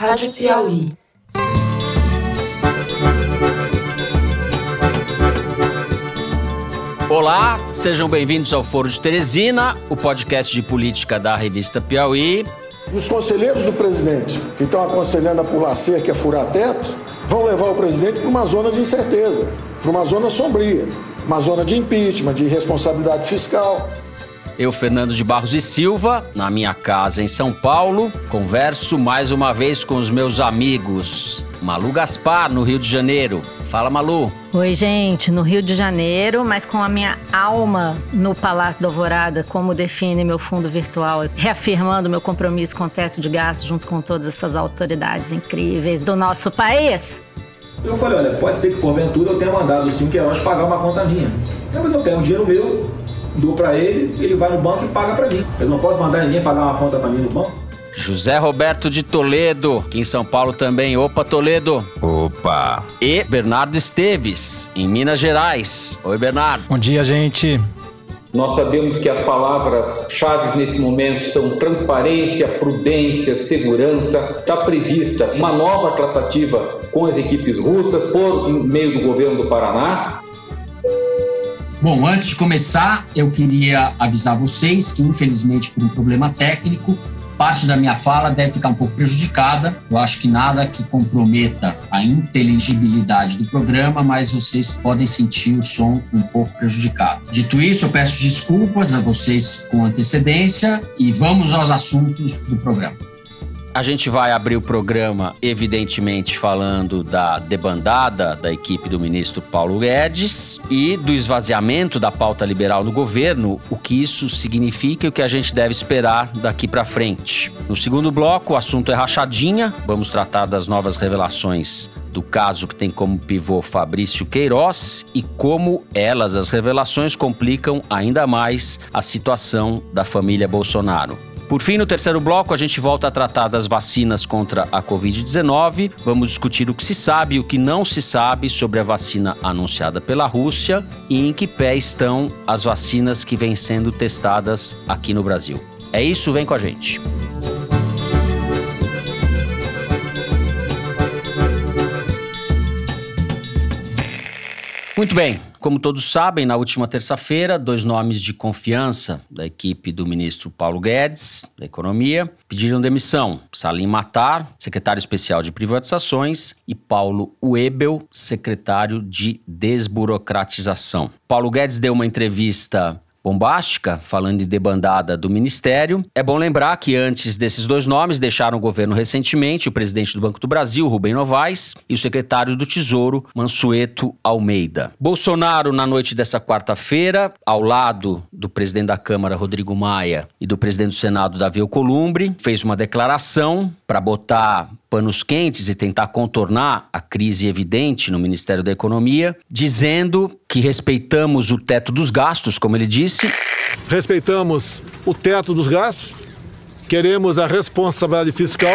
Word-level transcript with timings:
Rádio 0.00 0.32
Piauí. 0.32 0.88
Olá, 7.10 7.60
sejam 7.74 8.08
bem-vindos 8.08 8.54
ao 8.54 8.64
Foro 8.64 8.88
de 8.88 8.98
Teresina, 8.98 9.76
o 9.90 9.96
podcast 9.98 10.54
de 10.54 10.62
política 10.62 11.20
da 11.20 11.36
revista 11.36 11.82
Piauí. 11.82 12.46
E 12.90 12.96
os 12.96 13.08
conselheiros 13.08 13.62
do 13.64 13.74
presidente, 13.74 14.40
que 14.56 14.64
estão 14.64 14.82
aconselhando 14.84 15.42
a 15.42 15.44
pular 15.44 15.74
cerca 15.74 16.08
e 16.08 16.10
a 16.12 16.14
furar 16.14 16.46
teto, 16.46 16.96
vão 17.28 17.44
levar 17.44 17.68
o 17.68 17.74
presidente 17.74 18.20
para 18.20 18.28
uma 18.30 18.46
zona 18.46 18.70
de 18.70 18.80
incerteza, 18.80 19.52
para 19.82 19.90
uma 19.90 20.06
zona 20.06 20.30
sombria, 20.30 20.86
uma 21.26 21.40
zona 21.40 21.62
de 21.62 21.76
impeachment, 21.76 22.32
de 22.32 22.44
irresponsabilidade 22.44 23.28
fiscal. 23.28 23.86
Eu, 24.60 24.70
Fernando 24.70 25.14
de 25.14 25.24
Barros 25.24 25.54
e 25.54 25.60
Silva, 25.62 26.22
na 26.34 26.50
minha 26.50 26.74
casa 26.74 27.22
em 27.22 27.26
São 27.26 27.50
Paulo, 27.50 28.12
converso 28.28 28.98
mais 28.98 29.30
uma 29.30 29.54
vez 29.54 29.82
com 29.82 29.96
os 29.96 30.10
meus 30.10 30.38
amigos. 30.38 31.46
Malu 31.62 31.90
Gaspar, 31.90 32.52
no 32.52 32.62
Rio 32.62 32.78
de 32.78 32.86
Janeiro. 32.86 33.40
Fala, 33.70 33.88
Malu. 33.88 34.30
Oi, 34.52 34.74
gente, 34.74 35.30
no 35.30 35.40
Rio 35.40 35.62
de 35.62 35.74
Janeiro, 35.74 36.44
mas 36.44 36.66
com 36.66 36.82
a 36.82 36.90
minha 36.90 37.16
alma 37.32 37.96
no 38.12 38.34
Palácio 38.34 38.82
da 38.82 38.88
Alvorada, 38.88 39.42
como 39.48 39.74
define 39.74 40.26
meu 40.26 40.38
fundo 40.38 40.68
virtual, 40.68 41.22
reafirmando 41.34 42.10
meu 42.10 42.20
compromisso 42.20 42.76
com 42.76 42.84
o 42.84 42.90
teto 42.90 43.18
de 43.18 43.30
gastos 43.30 43.66
junto 43.66 43.86
com 43.86 44.02
todas 44.02 44.26
essas 44.26 44.56
autoridades 44.56 45.32
incríveis 45.32 46.04
do 46.04 46.14
nosso 46.14 46.50
país. 46.50 47.22
Eu 47.82 47.96
falei, 47.96 48.18
olha, 48.18 48.32
pode 48.32 48.58
ser 48.58 48.74
que 48.74 48.76
porventura 48.78 49.30
eu 49.30 49.38
tenha 49.38 49.50
mandado 49.50 49.88
o 49.88 49.90
5 49.90 50.10
Queiroz 50.10 50.38
pagar 50.40 50.64
uma 50.64 50.76
conta 50.76 51.02
minha. 51.04 51.30
Mas 51.72 51.90
eu 51.90 52.00
pego 52.00 52.20
o 52.20 52.22
dinheiro 52.22 52.46
meu, 52.46 52.99
dou 53.40 53.54
para 53.54 53.74
ele, 53.74 54.14
ele 54.22 54.34
vai 54.34 54.50
no 54.50 54.60
banco 54.60 54.84
e 54.84 54.88
paga 54.88 55.14
para 55.14 55.28
mim. 55.28 55.44
Mas 55.58 55.68
não 55.68 55.78
posso 55.78 55.98
mandar 55.98 56.24
ninguém 56.24 56.42
pagar 56.42 56.62
uma 56.62 56.74
conta 56.74 56.98
para 56.98 57.08
mim 57.08 57.22
no 57.22 57.30
banco? 57.30 57.52
José 57.92 58.38
Roberto 58.38 58.88
de 58.88 59.02
Toledo, 59.02 59.84
aqui 59.86 59.98
em 59.98 60.04
São 60.04 60.24
Paulo 60.24 60.52
também. 60.52 60.96
Opa, 60.96 61.24
Toledo. 61.24 61.84
Opa. 62.00 62.84
E 63.00 63.24
Bernardo 63.24 63.76
Esteves, 63.76 64.70
em 64.76 64.86
Minas 64.86 65.18
Gerais. 65.18 65.98
Oi, 66.04 66.16
Bernardo. 66.16 66.64
Bom 66.68 66.78
dia, 66.78 67.02
gente. 67.02 67.60
Nós 68.32 68.54
sabemos 68.54 68.96
que 68.98 69.08
as 69.08 69.20
palavras-chave 69.22 70.56
nesse 70.56 70.78
momento 70.78 71.28
são 71.30 71.56
transparência, 71.56 72.46
prudência, 72.46 73.34
segurança. 73.42 74.36
Está 74.38 74.58
prevista 74.58 75.32
uma 75.32 75.50
nova 75.50 75.96
tratativa 75.96 76.58
com 76.92 77.06
as 77.06 77.16
equipes 77.16 77.58
russas 77.58 78.10
por 78.12 78.48
meio 78.48 79.00
do 79.00 79.04
governo 79.04 79.42
do 79.42 79.48
Paraná. 79.48 80.19
Bom, 81.82 82.06
antes 82.06 82.28
de 82.28 82.36
começar, 82.36 83.06
eu 83.16 83.30
queria 83.30 83.94
avisar 83.98 84.36
vocês 84.36 84.92
que, 84.92 85.00
infelizmente, 85.00 85.70
por 85.70 85.82
um 85.82 85.88
problema 85.88 86.28
técnico, 86.28 86.98
parte 87.38 87.64
da 87.64 87.74
minha 87.74 87.96
fala 87.96 88.28
deve 88.30 88.52
ficar 88.52 88.68
um 88.68 88.74
pouco 88.74 88.94
prejudicada. 88.94 89.74
Eu 89.90 89.96
acho 89.96 90.18
que 90.18 90.28
nada 90.28 90.66
que 90.66 90.82
comprometa 90.82 91.74
a 91.90 92.04
inteligibilidade 92.04 93.38
do 93.38 93.46
programa, 93.46 94.02
mas 94.02 94.30
vocês 94.30 94.72
podem 94.72 95.06
sentir 95.06 95.58
o 95.58 95.64
som 95.64 96.02
um 96.12 96.20
pouco 96.20 96.52
prejudicado. 96.58 97.22
Dito 97.32 97.62
isso, 97.62 97.86
eu 97.86 97.88
peço 97.88 98.20
desculpas 98.20 98.92
a 98.92 99.00
vocês 99.00 99.64
com 99.70 99.82
antecedência 99.82 100.82
e 100.98 101.10
vamos 101.12 101.54
aos 101.54 101.70
assuntos 101.70 102.34
do 102.40 102.56
programa. 102.56 103.09
A 103.72 103.84
gente 103.84 104.10
vai 104.10 104.32
abrir 104.32 104.56
o 104.56 104.60
programa, 104.60 105.36
evidentemente, 105.40 106.36
falando 106.36 107.04
da 107.04 107.38
debandada 107.38 108.34
da 108.34 108.52
equipe 108.52 108.88
do 108.88 108.98
ministro 108.98 109.40
Paulo 109.40 109.78
Guedes 109.78 110.60
e 110.68 110.96
do 110.96 111.12
esvaziamento 111.12 112.00
da 112.00 112.10
pauta 112.10 112.44
liberal 112.44 112.82
no 112.82 112.90
governo, 112.90 113.60
o 113.70 113.76
que 113.76 114.02
isso 114.02 114.28
significa 114.28 115.06
e 115.06 115.08
o 115.08 115.12
que 115.12 115.22
a 115.22 115.28
gente 115.28 115.54
deve 115.54 115.70
esperar 115.70 116.32
daqui 116.32 116.66
para 116.66 116.84
frente. 116.84 117.52
No 117.68 117.76
segundo 117.76 118.10
bloco, 118.10 118.54
o 118.54 118.56
assunto 118.56 118.90
é 118.90 118.94
rachadinha. 118.94 119.72
Vamos 119.86 120.10
tratar 120.10 120.46
das 120.46 120.66
novas 120.66 120.96
revelações 120.96 121.88
do 122.10 122.22
caso 122.22 122.66
que 122.66 122.74
tem 122.74 122.90
como 122.90 123.20
pivô 123.20 123.62
Fabrício 123.62 124.26
Queiroz 124.26 125.06
e 125.14 125.22
como 125.22 125.84
elas, 125.94 126.34
as 126.34 126.48
revelações, 126.48 127.14
complicam 127.14 127.80
ainda 127.88 128.26
mais 128.26 128.80
a 128.92 129.00
situação 129.00 129.80
da 129.92 130.04
família 130.04 130.48
Bolsonaro. 130.48 131.16
Por 131.50 131.60
fim, 131.60 131.76
no 131.76 131.84
terceiro 131.84 132.20
bloco, 132.20 132.54
a 132.54 132.56
gente 132.56 132.78
volta 132.78 133.08
a 133.08 133.10
tratar 133.10 133.48
das 133.48 133.66
vacinas 133.66 134.24
contra 134.24 134.68
a 134.70 134.80
Covid-19. 134.80 135.90
Vamos 136.04 136.28
discutir 136.28 136.70
o 136.70 136.74
que 136.74 136.84
se 136.84 136.94
sabe 136.94 137.34
e 137.34 137.38
o 137.40 137.44
que 137.44 137.58
não 137.58 137.84
se 137.84 138.00
sabe 138.00 138.48
sobre 138.48 138.78
a 138.78 138.84
vacina 138.84 139.36
anunciada 139.42 140.00
pela 140.00 140.28
Rússia 140.28 140.86
e 141.08 141.26
em 141.26 141.32
que 141.32 141.48
pé 141.48 141.74
estão 141.74 142.30
as 142.46 142.62
vacinas 142.62 143.24
que 143.24 143.36
vêm 143.36 143.56
sendo 143.56 143.90
testadas 143.90 144.76
aqui 144.86 145.12
no 145.12 145.24
Brasil. 145.24 145.60
É 145.92 146.00
isso, 146.00 146.30
vem 146.30 146.46
com 146.46 146.54
a 146.54 146.58
gente. 146.60 147.00
Muito 155.00 155.14
bem, 155.14 155.40
como 155.60 155.78
todos 155.78 156.12
sabem, 156.12 156.44
na 156.44 156.56
última 156.56 156.86
terça-feira, 156.86 157.58
dois 157.58 157.84
nomes 157.84 158.20
de 158.20 158.34
confiança 158.34 159.22
da 159.30 159.46
equipe 159.46 159.92
do 159.92 160.06
ministro 160.06 160.50
Paulo 160.50 160.78
Guedes, 160.78 161.46
da 161.58 161.64
Economia, 161.64 162.30
pediram 162.46 162.82
demissão. 162.82 163.40
Salim 163.50 163.86
Matar, 163.86 164.54
secretário 164.58 165.00
especial 165.00 165.40
de 165.40 165.50
privatizações, 165.50 166.54
e 166.68 166.74
Paulo 166.74 167.34
Uebel, 167.42 168.06
secretário 168.12 169.00
de 169.00 169.40
desburocratização. 169.48 171.10
Paulo 171.26 171.50
Guedes 171.50 171.80
deu 171.80 171.94
uma 171.94 172.04
entrevista 172.04 173.00
bombástica, 173.22 173.98
falando 173.98 174.38
de 174.38 174.46
debandada 174.46 175.16
do 175.16 175.28
Ministério. 175.28 176.04
É 176.14 176.22
bom 176.22 176.36
lembrar 176.36 176.76
que 176.76 176.96
antes 176.96 177.36
desses 177.36 177.66
dois 177.66 177.86
nomes 177.86 178.18
deixaram 178.18 178.58
o 178.58 178.60
governo 178.60 178.94
recentemente 178.94 179.68
o 179.68 179.72
presidente 179.72 180.14
do 180.14 180.20
Banco 180.20 180.40
do 180.40 180.48
Brasil, 180.48 180.88
Rubem 180.88 181.14
Novaes, 181.14 181.74
e 181.88 181.94
o 181.94 181.98
secretário 181.98 182.56
do 182.56 182.66
Tesouro, 182.66 183.24
Mansueto 183.34 184.14
Almeida. 184.22 184.92
Bolsonaro, 184.98 185.72
na 185.72 185.86
noite 185.86 186.14
dessa 186.14 186.40
quarta-feira, 186.40 187.32
ao 187.44 187.62
lado 187.62 188.22
do 188.32 188.48
presidente 188.48 188.86
da 188.86 188.98
Câmara, 188.98 189.36
Rodrigo 189.36 189.74
Maia, 189.74 190.28
e 190.40 190.46
do 190.46 190.56
presidente 190.56 190.90
do 190.90 190.94
Senado, 190.94 191.38
Davi 191.38 191.60
Alcolumbre, 191.60 192.34
fez 192.38 192.64
uma 192.64 192.76
declaração 192.76 193.72
para 193.86 194.00
botar 194.00 194.70
panos 194.90 195.22
quentes 195.22 195.68
e 195.68 195.74
tentar 195.74 196.08
contornar 196.08 196.88
a 196.92 197.00
crise 197.00 197.46
evidente 197.46 198.10
no 198.10 198.18
Ministério 198.18 198.64
da 198.64 198.72
Economia, 198.72 199.36
dizendo 199.48 200.36
que 200.48 200.60
respeitamos 200.60 201.52
o 201.52 201.58
teto 201.58 201.92
dos 201.92 202.10
gastos, 202.10 202.58
como 202.58 202.76
ele 202.76 202.88
disse. 202.88 203.32
Respeitamos 203.88 204.82
o 205.06 205.14
teto 205.14 205.54
dos 205.54 205.68
gastos, 205.68 206.12
queremos 206.88 207.38
a 207.38 207.46
responsabilidade 207.46 208.32
fiscal 208.32 208.74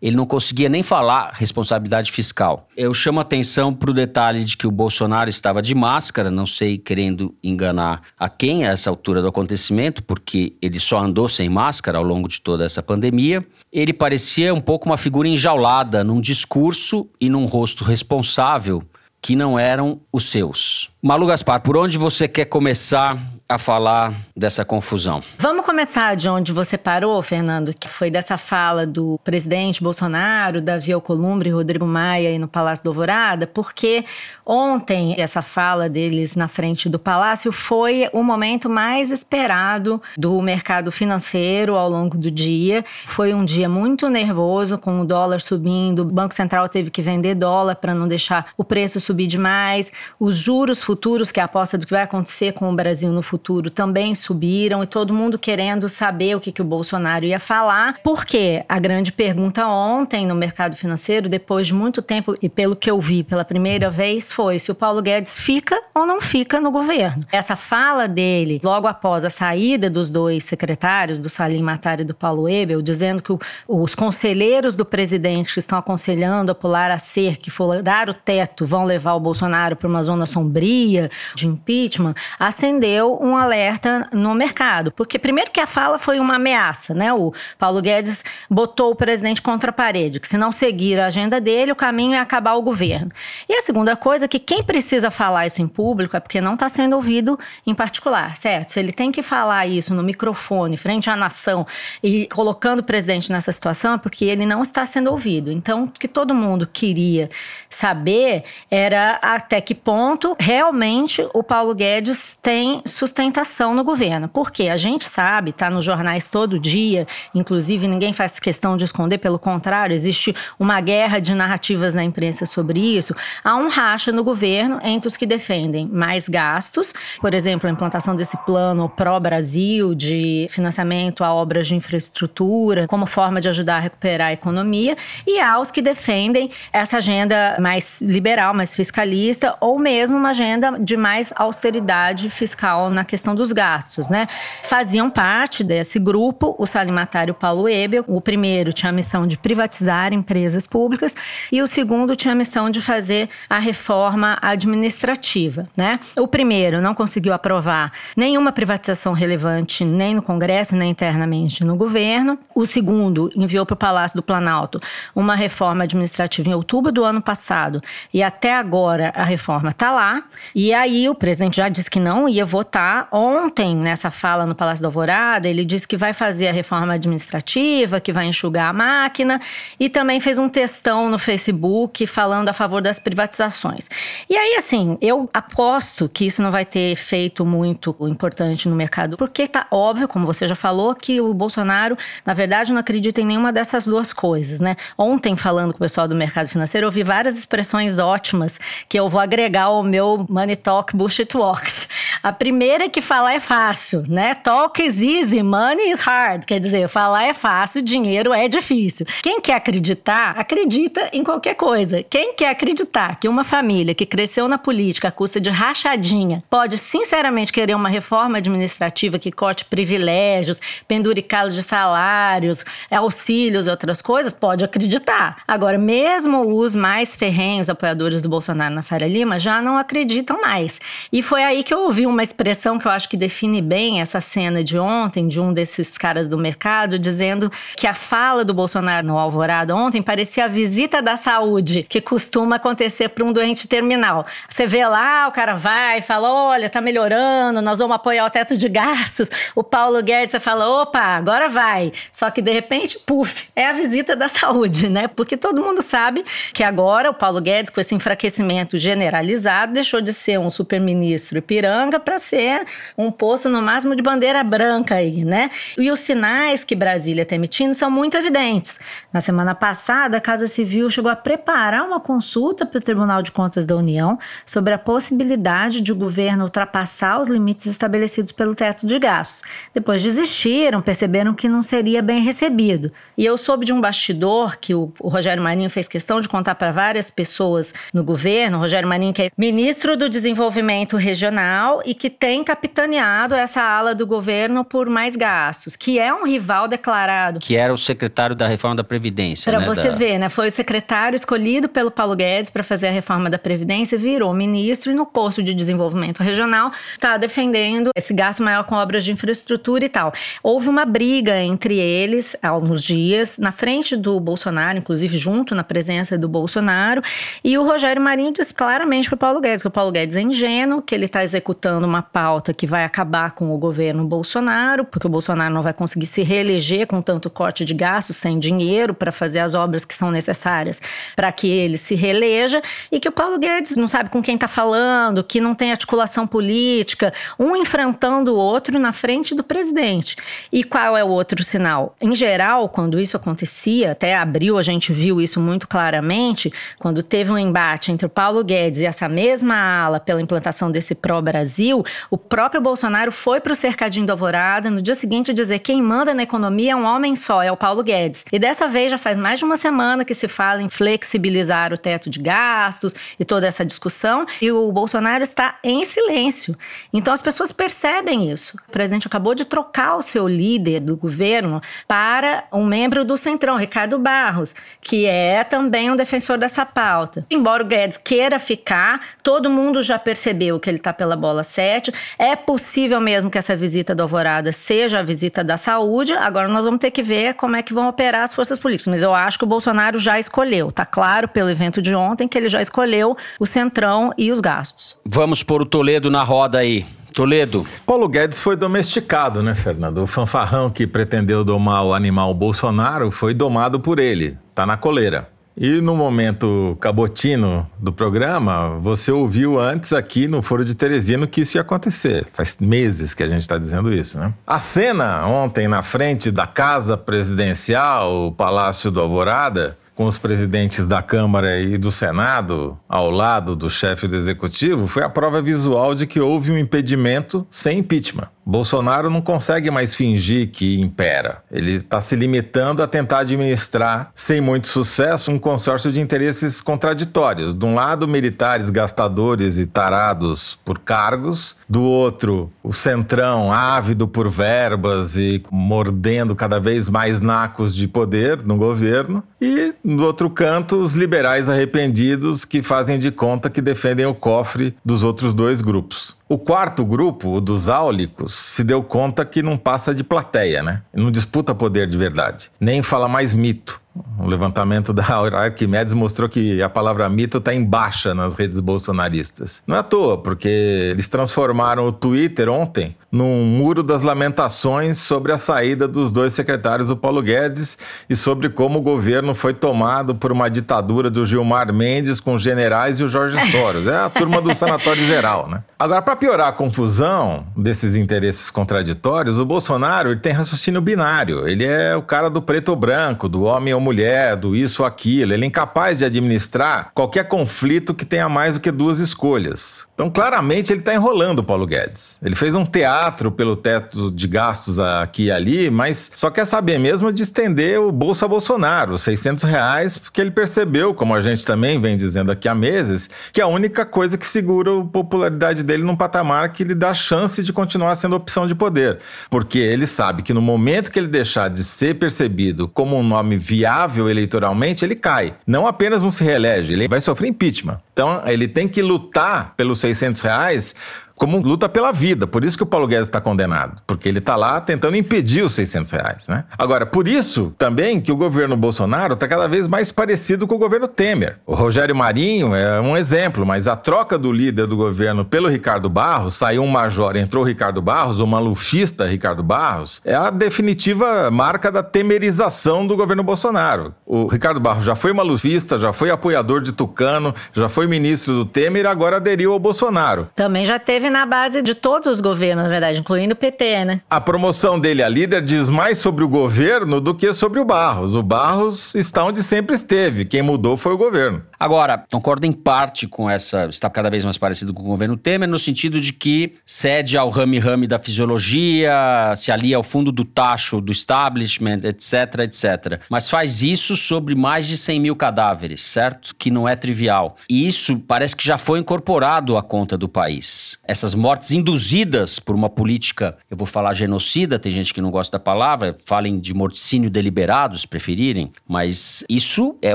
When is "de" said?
4.44-4.56, 5.60-5.74, 12.28-12.40, 26.14-26.28, 61.68-61.74, 81.36-81.46, 118.76-118.84, 121.18-121.34, 129.96-130.46, 131.66-131.74, 133.40-133.48, 140.78-140.96, 149.26-149.36, 152.70-152.80, 215.40-215.50, 221.54-221.62, 234.64-234.76, 235.28-235.40, 248.56-248.68, 252.40-252.50, 260.00-260.12, 263.94-264.02, 273.22-273.32, 275.80-275.92, 278.86-278.98, 283.66-283.72, 286.20-286.28, 305.42-305.52, 309.04-309.12, 327.64-327.74, 359.38-359.44, 362.10-362.20, 369.34-369.44, 391.80-391.94, 410.64-410.72, 425.92-426.06, 435.92-436.00, 437.52-437.66, 447.74-447.86, 452.98-453.10, 459.94-460.04, 461.88-461.96, 495.98-496.04, 504.12-504.28, 507.12-507.24, 517.42-517.52, 518.46-518.54, 521.48-521.64, 556.60-556.72, 561.62-561.74, 576.00-576.12, 584.66-584.76, 596.40-596.52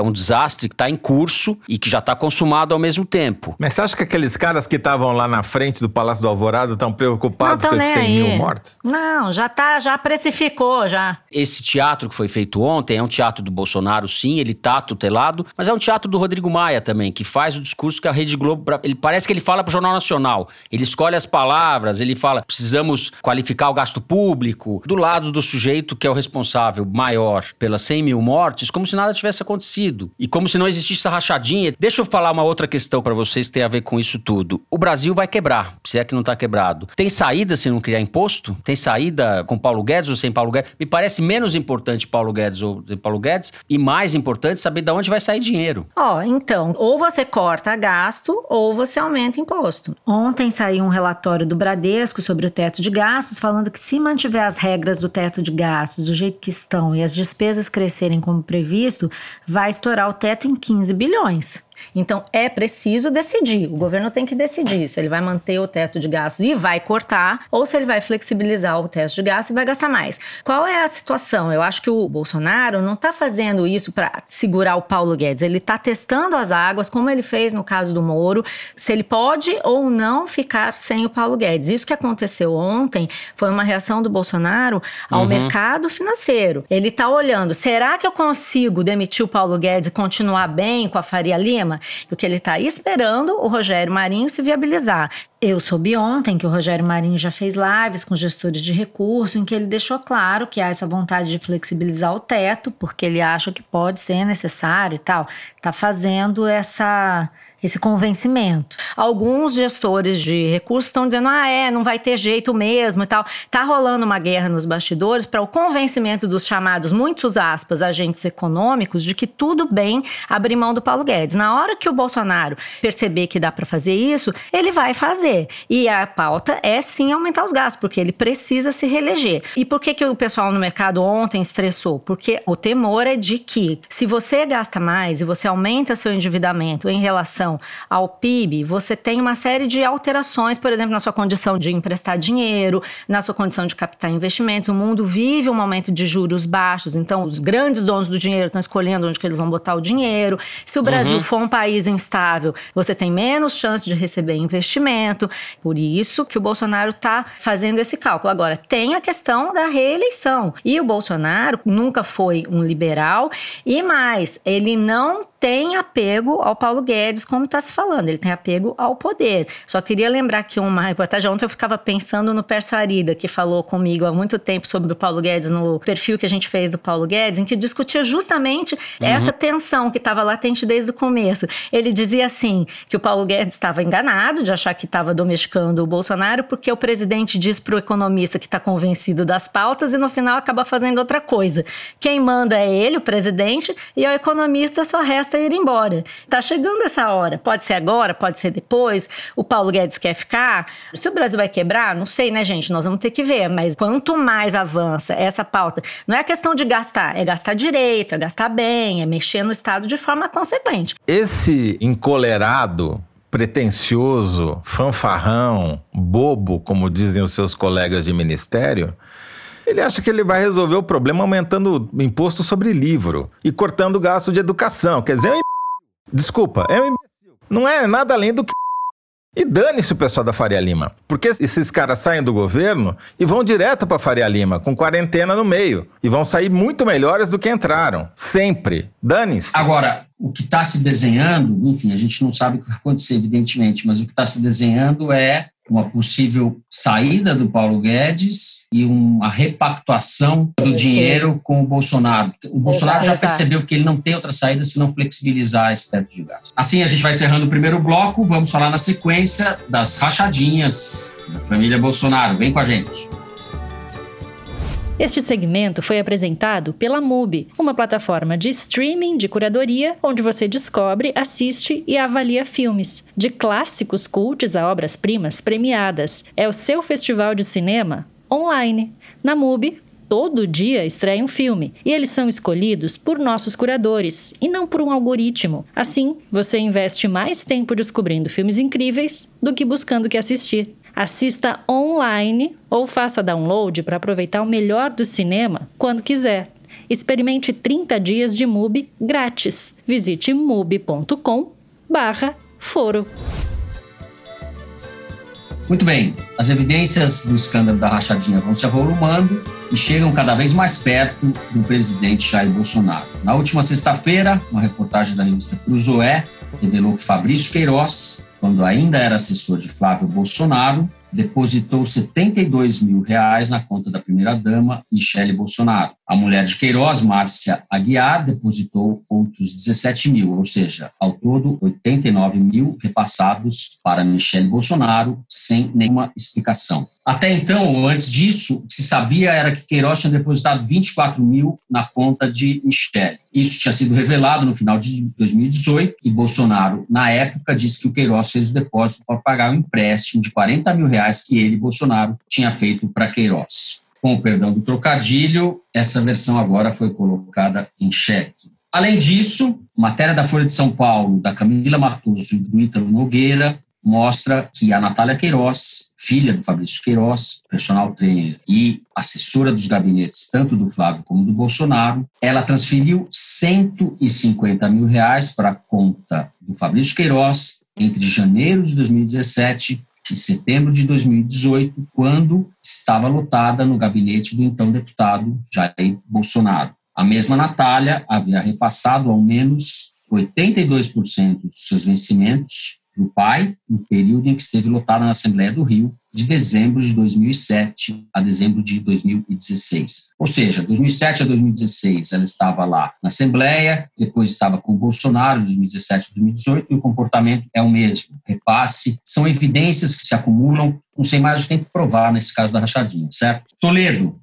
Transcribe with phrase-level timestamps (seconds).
[0.00, 3.54] um desastre que está em curso e que já está consumado ao mesmo tempo.
[3.58, 6.72] Mas você acha que aqueles caras que estavam lá na frente do Palácio do Alvorada
[6.72, 8.78] estão preocupados com esses 100 mil mortos?
[8.82, 11.18] Não, já tá, já precificou, já.
[11.30, 15.44] Esse teatro que foi feito ontem é um teatro do Bolsonaro, sim, ele tá tutelado,
[15.56, 18.36] mas é um teatro do Rodrigo Maia também, que faz o discurso que a Rede
[18.36, 20.48] Globo, ele parece que ele fala pro Jornal Nacional.
[20.70, 25.96] Ele escolhe as palavras, ele fala: precisamos qualificar o gasto público, do lado do sujeito
[25.96, 30.10] que é o responsável maior pelas 100 mil mortes, como se nada tivesse acontecido.
[30.18, 31.74] E como se não existisse essa rachadinha.
[31.78, 34.62] Deixa eu falar uma outra questão para vocês que tem a ver com isso tudo.
[34.70, 36.86] O Brasil vai quebrar, se é que não está quebrado.
[36.94, 38.56] Tem saída se não criar imposto?
[38.62, 40.72] Tem saída com Paulo Guedes ou sem Paulo Guedes?
[40.78, 44.92] Me parece menos importante Paulo Guedes ou sem Paulo Guedes e mais importante saber de
[44.92, 45.86] onde vai sair dinheiro.
[45.96, 49.96] Ó, oh, então, ou você corta gasto ou você aumenta imposto.
[50.06, 54.44] Ontem saiu um relatório do Bradesco sobre o teto de gastos, falando que se mantiver
[54.44, 58.42] as regras do teto de gastos do jeito que estão e as despesas crescerem como
[58.42, 59.10] previsto,
[59.46, 61.63] vai estourar o teto em 15 bilhões.
[61.94, 63.66] Então é preciso decidir.
[63.66, 66.80] O governo tem que decidir se ele vai manter o teto de gastos e vai
[66.80, 70.18] cortar, ou se ele vai flexibilizar o teto de gastos e vai gastar mais.
[70.44, 71.52] Qual é a situação?
[71.52, 75.42] Eu acho que o Bolsonaro não está fazendo isso para segurar o Paulo Guedes.
[75.42, 78.44] Ele está testando as águas, como ele fez no caso do Moro,
[78.76, 81.70] se ele pode ou não ficar sem o Paulo Guedes.
[81.70, 85.26] Isso que aconteceu ontem foi uma reação do Bolsonaro ao uhum.
[85.26, 86.64] mercado financeiro.
[86.70, 90.98] Ele está olhando, será que eu consigo demitir o Paulo Guedes e continuar bem com
[90.98, 91.63] a Faria Lima?
[92.08, 95.10] Porque ele está esperando o Rogério Marinho se viabilizar.
[95.40, 99.44] Eu soube ontem que o Rogério Marinho já fez lives com gestores de recurso em
[99.44, 103.52] que ele deixou claro que há essa vontade de flexibilizar o teto, porque ele acha
[103.52, 105.28] que pode ser necessário e tal.
[105.56, 107.28] Está fazendo essa
[107.64, 108.76] esse convencimento.
[108.94, 113.24] Alguns gestores de recursos estão dizendo: ah, é, não vai ter jeito mesmo e tal.
[113.50, 119.02] Tá rolando uma guerra nos bastidores para o convencimento dos chamados, muitos aspas, agentes econômicos,
[119.02, 121.34] de que tudo bem abrir mão do Paulo Guedes.
[121.34, 125.48] Na hora que o Bolsonaro perceber que dá para fazer isso, ele vai fazer.
[125.68, 129.42] E a pauta é sim aumentar os gastos, porque ele precisa se reeleger.
[129.56, 131.98] E por que, que o pessoal no mercado ontem estressou?
[131.98, 136.90] Porque o temor é de que, se você gasta mais e você aumenta seu endividamento
[136.90, 141.12] em relação relação ao PIB, você tem uma série de alterações, por exemplo, na sua
[141.12, 144.68] condição de emprestar dinheiro, na sua condição de captar investimentos.
[144.68, 148.60] O mundo vive um momento de juros baixos, então os grandes donos do dinheiro estão
[148.60, 150.38] escolhendo onde que eles vão botar o dinheiro.
[150.64, 151.22] Se o Brasil uhum.
[151.22, 155.28] for um país instável, você tem menos chance de receber investimento.
[155.62, 158.30] Por isso que o Bolsonaro está fazendo esse cálculo.
[158.30, 160.54] Agora, tem a questão da reeleição.
[160.64, 163.30] E o Bolsonaro nunca foi um liberal
[163.64, 168.32] e mais, ele não tem apego ao Paulo Guedes, como está se falando, ele tem
[168.32, 169.46] apego ao poder.
[169.66, 173.62] Só queria lembrar que uma reportagem, ontem eu ficava pensando no Perso Arida, que falou
[173.62, 176.78] comigo há muito tempo sobre o Paulo Guedes, no perfil que a gente fez do
[176.78, 179.06] Paulo Guedes, em que discutia justamente uhum.
[179.06, 181.46] essa tensão que estava latente desde o começo.
[181.70, 185.86] Ele dizia assim, que o Paulo Guedes estava enganado de achar que estava domesticando o
[185.86, 190.08] Bolsonaro, porque o presidente diz para o economista que está convencido das pautas e no
[190.08, 191.66] final acaba fazendo outra coisa.
[192.00, 196.04] Quem manda é ele, o presidente, e ao economista só resta ir embora.
[196.24, 197.38] Está chegando essa hora.
[197.38, 199.08] Pode ser agora, pode ser depois.
[199.36, 200.66] O Paulo Guedes quer ficar.
[200.94, 202.72] Se o Brasil vai quebrar, não sei, né, gente?
[202.72, 203.48] Nós vamos ter que ver.
[203.48, 208.18] Mas quanto mais avança essa pauta, não é questão de gastar, é gastar direito, é
[208.18, 210.94] gastar bem, é mexer no Estado de forma consequente.
[211.06, 213.02] Esse encolerado
[213.34, 218.94] pretencioso, fanfarrão, bobo, como dizem os seus colegas de ministério,
[219.66, 223.96] ele acha que ele vai resolver o problema aumentando o imposto sobre livro e cortando
[223.96, 225.02] o gasto de educação.
[225.02, 225.40] Quer dizer, é um
[226.12, 227.38] Desculpa, é um imbecil.
[227.48, 228.52] Não é nada além do que.
[229.36, 230.92] E dane-se o pessoal da Faria Lima.
[231.08, 235.44] Porque esses caras saem do governo e vão direto para Faria Lima, com quarentena no
[235.44, 235.88] meio.
[236.00, 238.08] E vão sair muito melhores do que entraram.
[238.14, 238.90] Sempre.
[239.02, 239.50] Dane-se.
[239.56, 243.16] Agora, o que está se desenhando, enfim, a gente não sabe o que vai acontecer,
[243.16, 248.84] evidentemente, mas o que está se desenhando é uma possível saída do Paulo Guedes e
[248.84, 252.32] uma repactuação do dinheiro com o Bolsonaro.
[252.50, 253.66] O Bolsonaro exato, já percebeu exato.
[253.66, 256.52] que ele não tem outra saída se não flexibilizar esse teto de gastos.
[256.54, 261.40] Assim, a gente vai encerrando o primeiro bloco, vamos falar na sequência das rachadinhas da
[261.40, 262.36] família Bolsonaro.
[262.36, 263.23] Vem com a gente.
[264.96, 271.12] Este segmento foi apresentado pela MUBI, uma plataforma de streaming de curadoria onde você descobre,
[271.16, 276.24] assiste e avalia filmes, de clássicos cultos a obras-primas premiadas.
[276.36, 278.92] É o seu festival de cinema online.
[279.20, 284.46] Na MUBI, todo dia estreia um filme e eles são escolhidos por nossos curadores e
[284.46, 285.66] não por um algoritmo.
[285.74, 290.72] Assim, você investe mais tempo descobrindo filmes incríveis do que buscando que assistir.
[290.94, 296.50] Assista online ou faça download para aproveitar o melhor do cinema quando quiser.
[296.88, 299.74] Experimente 30 dias de MUBI grátis.
[299.86, 301.52] Visite mubi.com
[302.58, 303.06] foro.
[305.68, 310.52] Muito bem, as evidências do escândalo da rachadinha vão se avolumando e chegam cada vez
[310.52, 313.06] mais perto do presidente Jair Bolsonaro.
[313.22, 316.24] Na última sexta-feira, uma reportagem da revista Cruzoé
[316.60, 323.48] revelou que Fabrício Queiroz quando ainda era assessor de Flávio Bolsonaro, depositou 72 mil reais
[323.48, 325.94] na conta da primeira-dama, Michele Bolsonaro.
[326.06, 332.38] A mulher de Queiroz, Márcia Aguiar, depositou outros 17 mil, ou seja, ao todo 89
[332.38, 336.88] mil repassados para Michele Bolsonaro, sem nenhuma explicação.
[337.06, 341.58] Até então, antes disso, o que se sabia era que Queiroz tinha depositado 24 mil
[341.70, 343.18] na conta de Michele.
[343.32, 347.92] Isso tinha sido revelado no final de 2018 e Bolsonaro, na época, disse que o
[347.92, 352.18] Queiroz fez o depósito para pagar o empréstimo de 40 mil reais que ele, Bolsonaro,
[352.28, 353.83] tinha feito para Queiroz.
[354.04, 358.52] Com o perdão do trocadilho, essa versão agora foi colocada em xeque.
[358.70, 363.58] Além disso, matéria da Folha de São Paulo, da Camila Matoso e do Ítalo Nogueira,
[363.82, 370.28] mostra que a Natália Queiroz, filha do Fabrício Queiroz, personal trainer e assessora dos gabinetes
[370.30, 376.52] tanto do Flávio como do Bolsonaro, ela transferiu 150 mil reais para a conta do
[376.52, 384.36] Fabrício Queiroz entre janeiro de 2017 e setembro de 2018, quando estava lotada no gabinete
[384.36, 386.74] do então deputado Jair Bolsonaro.
[386.94, 394.28] A mesma Natália havia repassado ao menos 82% dos seus vencimentos do pai no período
[394.28, 398.78] em que esteve lotada na Assembleia do Rio, de dezembro de 2007 a dezembro de
[398.78, 400.10] 2016.
[400.18, 405.40] Ou seja, 2007 a 2016 ela estava lá na Assembleia, depois estava com o Bolsonaro,
[405.40, 408.16] de 2017 a 2018, e o comportamento é o mesmo.
[408.24, 412.32] Repasse, são evidências que se acumulam, não sei mais o que tem que provar nesse
[412.32, 413.44] caso da rachadinha, certo?
[413.60, 414.20] Toledo.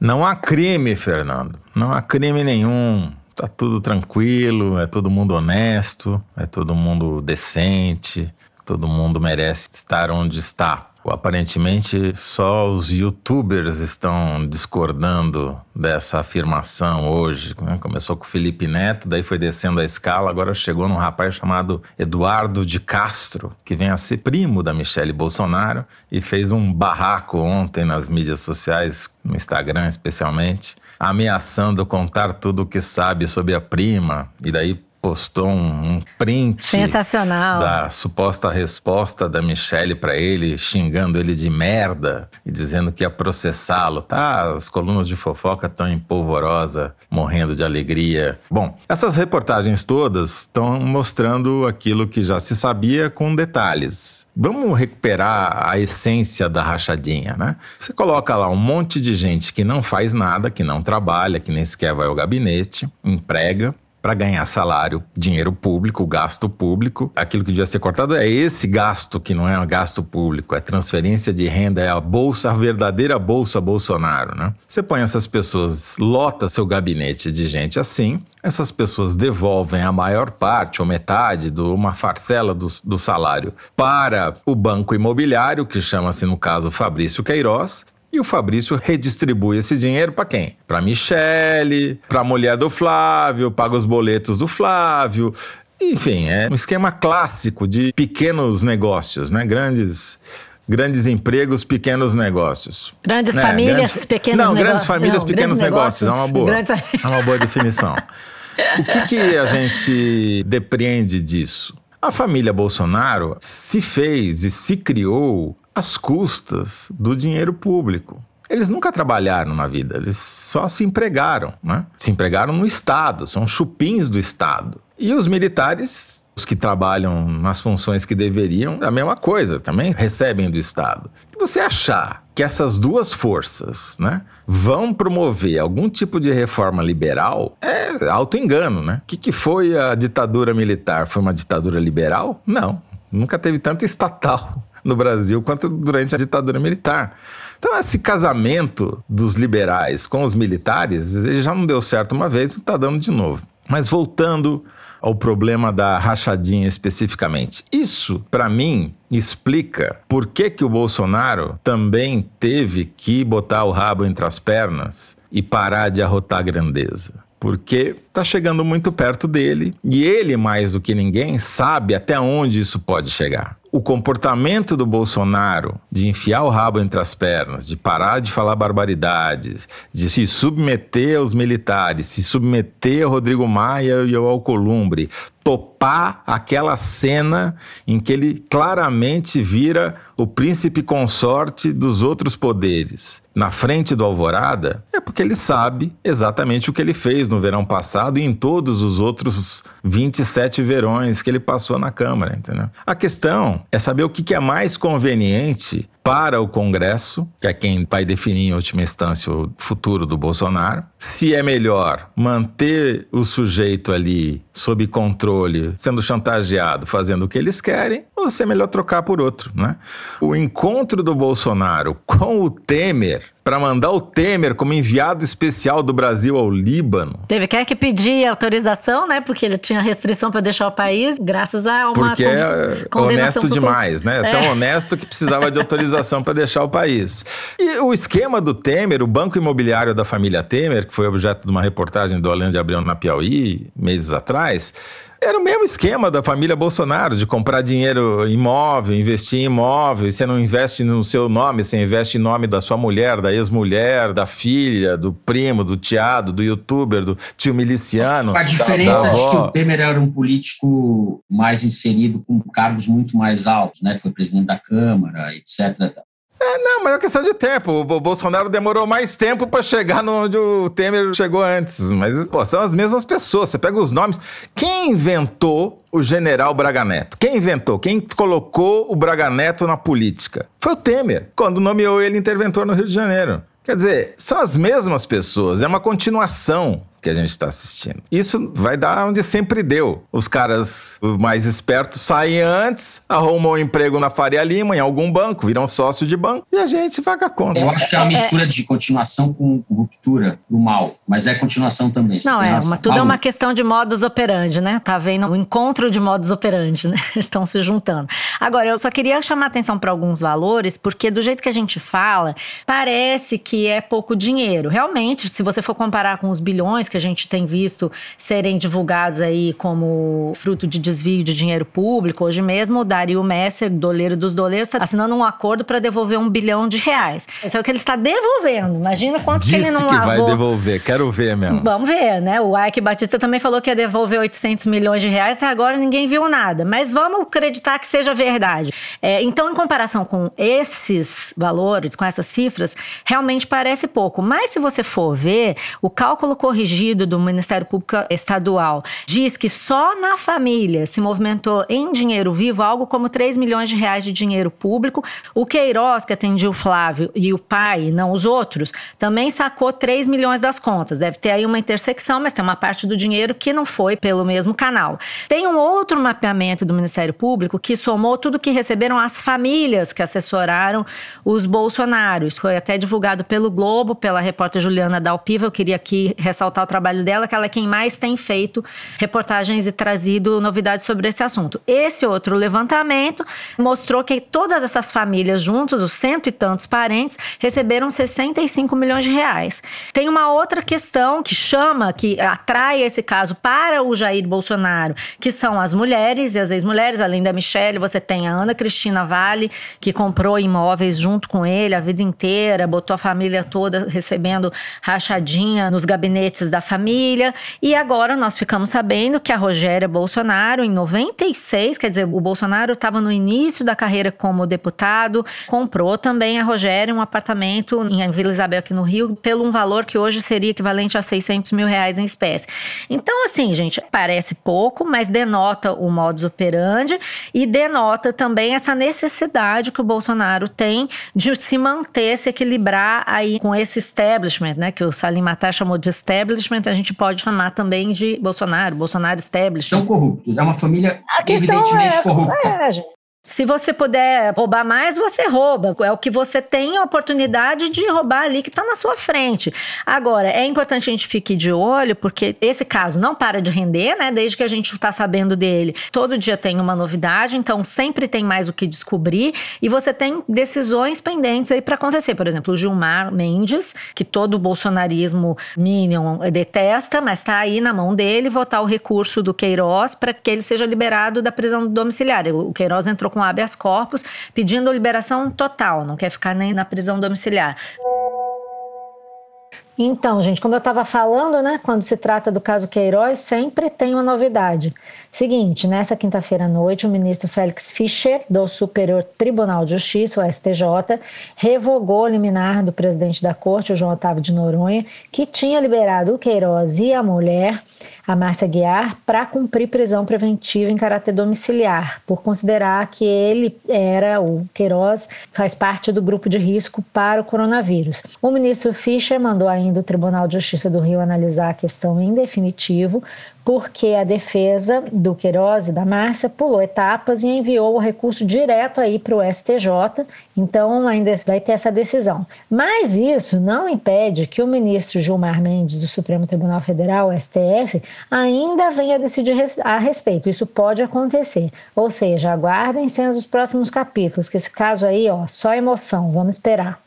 [0.00, 1.58] Não há crime, Fernando.
[1.74, 8.34] Não há crime nenhum tá tudo tranquilo, é todo mundo honesto, é todo mundo decente,
[8.66, 10.87] todo mundo merece estar onde está.
[11.10, 17.54] Aparentemente, só os youtubers estão discordando dessa afirmação hoje.
[17.60, 17.78] Né?
[17.78, 21.82] Começou com o Felipe Neto, daí foi descendo a escala, agora chegou num rapaz chamado
[21.98, 27.38] Eduardo de Castro, que vem a ser primo da Michelle Bolsonaro e fez um barraco
[27.38, 33.60] ontem nas mídias sociais, no Instagram especialmente, ameaçando contar tudo o que sabe sobre a
[33.60, 34.30] prima.
[34.42, 37.60] E daí postou um, print Sensacional.
[37.60, 43.10] da suposta resposta da Michelle para ele, xingando ele de merda e dizendo que ia
[43.10, 44.02] processá-lo.
[44.02, 48.38] Tá, as colunas de fofoca estão em polvorosa, morrendo de alegria.
[48.50, 54.26] Bom, essas reportagens todas estão mostrando aquilo que já se sabia com detalhes.
[54.36, 57.56] Vamos recuperar a essência da rachadinha, né?
[57.78, 61.52] Você coloca lá um monte de gente que não faz nada, que não trabalha, que
[61.52, 67.12] nem sequer vai ao gabinete, emprega, para ganhar salário, dinheiro público, gasto público.
[67.14, 70.60] Aquilo que devia ser cortado é esse gasto que não é um gasto público, é
[70.60, 74.54] transferência de renda, é a bolsa, a verdadeira bolsa Bolsonaro, né?
[74.66, 80.30] Você põe essas pessoas, lota seu gabinete de gente assim, essas pessoas devolvem a maior
[80.30, 86.24] parte ou metade de uma parcela do, do salário para o banco imobiliário, que chama-se,
[86.24, 90.56] no caso, Fabrício Queiroz, e o Fabrício redistribui esse dinheiro para quem?
[90.66, 95.34] Para Michele, para a mulher do Flávio, paga os boletos do Flávio.
[95.80, 99.44] Enfim, é um esquema clássico de pequenos negócios, né?
[99.44, 100.18] Grandes
[100.68, 102.92] grandes empregos, pequenos negócios.
[103.02, 103.42] Grandes né?
[103.42, 104.58] famílias, grandes, pequenos negócios.
[104.58, 106.02] Não, grandes famílias, não, pequenos negócios.
[106.02, 106.08] negócios.
[106.08, 106.46] É uma boa.
[106.46, 106.70] Grandes...
[107.04, 107.94] É uma boa definição.
[108.78, 111.74] o que, que a gente depreende disso?
[112.00, 118.22] A família Bolsonaro se fez e se criou às custas do dinheiro público.
[118.48, 121.84] Eles nunca trabalharam na vida, eles só se empregaram, né?
[121.98, 124.80] Se empregaram no Estado, são chupins do Estado.
[124.98, 130.50] E os militares, os que trabalham nas funções que deveriam, a mesma coisa, também recebem
[130.50, 131.10] do Estado.
[131.32, 137.56] E você achar que essas duas forças, né, vão promover algum tipo de reforma liberal
[137.60, 139.02] é auto-engano, né?
[139.02, 141.06] O que, que foi a ditadura militar?
[141.06, 142.42] Foi uma ditadura liberal?
[142.46, 142.80] Não,
[143.12, 147.16] nunca teve tanto estatal no Brasil quanto durante a ditadura militar.
[147.58, 152.54] Então, esse casamento dos liberais com os militares ele já não deu certo uma vez
[152.54, 153.42] e está dando de novo.
[153.68, 154.64] Mas voltando
[155.00, 157.64] ao problema da rachadinha especificamente.
[157.70, 164.04] Isso, para mim, explica por que, que o Bolsonaro também teve que botar o rabo
[164.04, 170.02] entre as pernas e parar de arrotar grandeza porque está chegando muito perto dele e
[170.02, 175.78] ele, mais do que ninguém, sabe até onde isso pode chegar o comportamento do Bolsonaro
[175.90, 181.18] de enfiar o rabo entre as pernas, de parar de falar barbaridades, de se submeter
[181.18, 185.10] aos militares, se submeter ao Rodrigo Maia e ao Alcolumbre,
[185.48, 187.56] topar aquela cena
[187.86, 194.84] em que ele claramente vira o príncipe consorte dos outros poderes na frente do Alvorada,
[194.92, 198.82] é porque ele sabe exatamente o que ele fez no verão passado e em todos
[198.82, 202.68] os outros 27 verões que ele passou na Câmara, entendeu?
[202.84, 207.86] A questão é saber o que é mais conveniente para o Congresso, que é quem
[207.88, 213.92] vai definir em última instância o futuro do Bolsonaro, se é melhor manter o sujeito
[213.92, 219.02] ali sob controle, sendo chantageado, fazendo o que eles querem, ou se é melhor trocar
[219.02, 219.76] por outro, né?
[220.20, 225.90] O encontro do Bolsonaro com o Temer para mandar o Temer como enviado especial do
[225.90, 227.18] Brasil ao Líbano.
[227.26, 229.22] Teve que, que pedir autorização, né?
[229.22, 234.02] Porque ele tinha restrição para deixar o país, graças a uma Porque é honesto demais,
[234.02, 234.18] né?
[234.18, 234.30] É.
[234.32, 237.24] Tão honesto que precisava de autorização para deixar o país.
[237.58, 241.50] E o esquema do Temer, o banco imobiliário da família Temer, que foi objeto de
[241.50, 244.74] uma reportagem do Alain de Abreu na Piauí, meses atrás,
[245.20, 250.12] era o mesmo esquema da família Bolsonaro, de comprar dinheiro imóvel, investir em imóvel, e
[250.12, 254.12] você não investe no seu nome, você investe em nome da sua mulher, da ex-mulher,
[254.12, 258.36] da filha, do primo, do tiado, do youtuber, do tio miliciano.
[258.36, 259.46] A diferença da é que avó.
[259.46, 263.98] o Temer era um político mais inserido com cargos muito mais altos, né?
[263.98, 265.76] Foi presidente da Câmara, etc.
[266.40, 267.72] É, não, mas é questão de tempo.
[267.72, 271.90] O Bo- Bolsonaro demorou mais tempo para chegar onde o Temer chegou antes.
[271.90, 273.48] Mas, pô, são as mesmas pessoas.
[273.48, 274.20] Você pega os nomes.
[274.54, 277.16] Quem inventou o general Braga Neto?
[277.18, 277.78] Quem inventou?
[277.78, 280.46] Quem colocou o Braga Neto na política?
[280.60, 283.42] Foi o Temer, quando nomeou ele interventor no Rio de Janeiro.
[283.64, 288.02] Quer dizer, são as mesmas pessoas, é uma continuação que a gente está assistindo.
[288.10, 290.04] Isso vai dar onde sempre deu.
[290.12, 295.46] Os caras mais espertos saem antes, arrumam um emprego na Faria Lima, em algum banco,
[295.46, 297.60] viram sócio de banco, e a gente paga conta.
[297.60, 301.90] Eu acho que é uma mistura de continuação com ruptura do mal, mas é continuação
[301.90, 302.20] também.
[302.24, 304.80] Não, é, uma, tudo é uma questão de modus operandi, né?
[304.82, 306.96] Tá vendo o encontro de modus operandi, né?
[307.16, 308.08] Estão se juntando.
[308.40, 311.78] Agora, eu só queria chamar atenção para alguns valores, porque do jeito que a gente
[311.78, 312.34] fala,
[312.66, 314.68] parece que é pouco dinheiro.
[314.68, 319.20] Realmente, se você for comparar com os bilhões que a gente tem visto serem divulgados
[319.20, 324.34] aí como fruto de desvio de dinheiro público, hoje mesmo o Dario Messer, doleiro dos
[324.34, 327.26] doleiros, está assinando um acordo para devolver um bilhão de reais.
[327.44, 328.76] Isso é o que ele está devolvendo.
[328.76, 330.26] Imagina quanto que ele Disse não que vai lavou.
[330.26, 331.62] devolver, quero ver mesmo.
[331.62, 332.40] Vamos ver, né?
[332.40, 336.06] O Ike Batista também falou que ia devolver 800 milhões de reais, até agora ninguém
[336.06, 336.64] viu nada.
[336.64, 338.72] Mas vamos acreditar que seja verdade.
[339.02, 344.22] É, então, em comparação com esses valores, com essas cifras, realmente parece pouco.
[344.22, 349.98] Mas se você for ver, o cálculo corrigido do Ministério Público Estadual diz que só
[350.00, 354.50] na família se movimentou em dinheiro vivo algo como 3 milhões de reais de dinheiro
[354.50, 355.02] público.
[355.34, 360.06] O Queiroz, que atendia o Flávio, e o pai, não os outros, também sacou 3
[360.06, 360.98] milhões das contas.
[360.98, 364.24] Deve ter aí uma intersecção, mas tem uma parte do dinheiro que não foi pelo
[364.24, 364.98] mesmo canal.
[365.28, 370.02] Tem um outro mapeamento do Ministério Público que somou tudo que receberam as famílias que
[370.02, 370.86] assessoraram
[371.24, 372.38] os Bolsonaros.
[372.38, 375.46] Foi até divulgado pelo Globo, pela repórter Juliana Dalpiva.
[375.46, 378.64] Eu queria aqui ressaltar trabalho dela, que ela é quem mais tem feito
[378.98, 381.60] reportagens e trazido novidades sobre esse assunto.
[381.66, 383.24] Esse outro levantamento
[383.58, 389.10] mostrou que todas essas famílias juntos, os cento e tantos parentes, receberam 65 milhões de
[389.10, 389.62] reais.
[389.92, 395.32] Tem uma outra questão que chama, que atrai esse caso para o Jair Bolsonaro, que
[395.32, 399.50] são as mulheres e as ex-mulheres, além da Michelle, você tem a Ana Cristina Vale,
[399.80, 404.52] que comprou imóveis junto com ele a vida inteira, botou a família toda recebendo
[404.82, 407.34] rachadinha nos gabinetes da família.
[407.62, 412.72] E agora nós ficamos sabendo que a Rogéria Bolsonaro, em 96, quer dizer, o Bolsonaro
[412.72, 418.30] estava no início da carreira como deputado, comprou também a Rogéria um apartamento em Vila
[418.30, 421.98] Isabel, aqui no Rio, pelo um valor que hoje seria equivalente a 600 mil reais
[421.98, 422.46] em espécie.
[422.88, 426.98] Então, assim, gente, parece pouco, mas denota o modus operandi
[427.32, 433.38] e denota também essa necessidade que o Bolsonaro tem de se manter, se equilibrar aí
[433.38, 434.72] com esse establishment, né?
[434.72, 439.18] Que o Salim Matar chamou de establishment, a gente pode chamar também de Bolsonaro, Bolsonaro
[439.18, 439.78] establishment.
[439.78, 440.36] São corruptos.
[440.36, 442.48] É uma família A questão evidentemente é, corrupta.
[442.48, 442.97] é.
[443.28, 445.76] Se você puder roubar mais, você rouba.
[445.84, 449.52] É o que você tem a oportunidade de roubar ali que está na sua frente.
[449.84, 453.94] Agora, é importante a gente fique de olho, porque esse caso não para de render,
[453.96, 454.10] né?
[454.10, 455.76] Desde que a gente está sabendo dele.
[455.92, 459.34] Todo dia tem uma novidade, então sempre tem mais o que descobrir.
[459.60, 462.14] E você tem decisões pendentes aí para acontecer.
[462.14, 467.74] Por exemplo, o Gilmar Mendes, que todo o bolsonarismo Minion detesta, mas está aí na
[467.74, 472.26] mão dele votar o recurso do Queiroz para que ele seja liberado da prisão domiciliar.
[472.28, 474.04] O Queiroz entrou com habeas corpus
[474.34, 477.56] pedindo liberação total, não quer ficar nem na prisão domiciliar.
[479.80, 483.94] Então, gente, como eu estava falando, né, quando se trata do caso Queiroz, sempre tem
[483.94, 484.74] uma novidade.
[485.12, 490.32] Seguinte, nessa quinta-feira à noite, o ministro Félix Fischer, do Superior Tribunal de Justiça, o
[490.32, 490.98] STJ,
[491.36, 496.12] revogou o liminar do presidente da corte, o João Otávio de Noronha, que tinha liberado
[496.12, 497.62] o Queiroz e a mulher,
[498.08, 504.18] a Márcia Guiar, para cumprir prisão preventiva em caráter domiciliar, por considerar que ele era,
[504.18, 508.02] o Queiroz, faz parte do grupo de risco para o coronavírus.
[508.22, 512.14] O ministro Fischer mandou ainda o Tribunal de Justiça do Rio analisar a questão em
[512.14, 513.02] definitivo,
[513.48, 518.78] porque a defesa do Queiroz e da Márcia pulou etapas e enviou o recurso direto
[518.78, 520.04] aí para o STJ,
[520.36, 522.26] então ainda vai ter essa decisão.
[522.50, 528.68] Mas isso não impede que o ministro Gilmar Mendes do Supremo Tribunal Federal, STF, ainda
[528.70, 529.34] venha decidir
[529.64, 530.28] a respeito.
[530.28, 531.50] Isso pode acontecer.
[531.74, 536.34] Ou seja, aguardem cenas dos próximos capítulos, que esse caso aí, ó, só emoção, vamos
[536.34, 536.86] esperar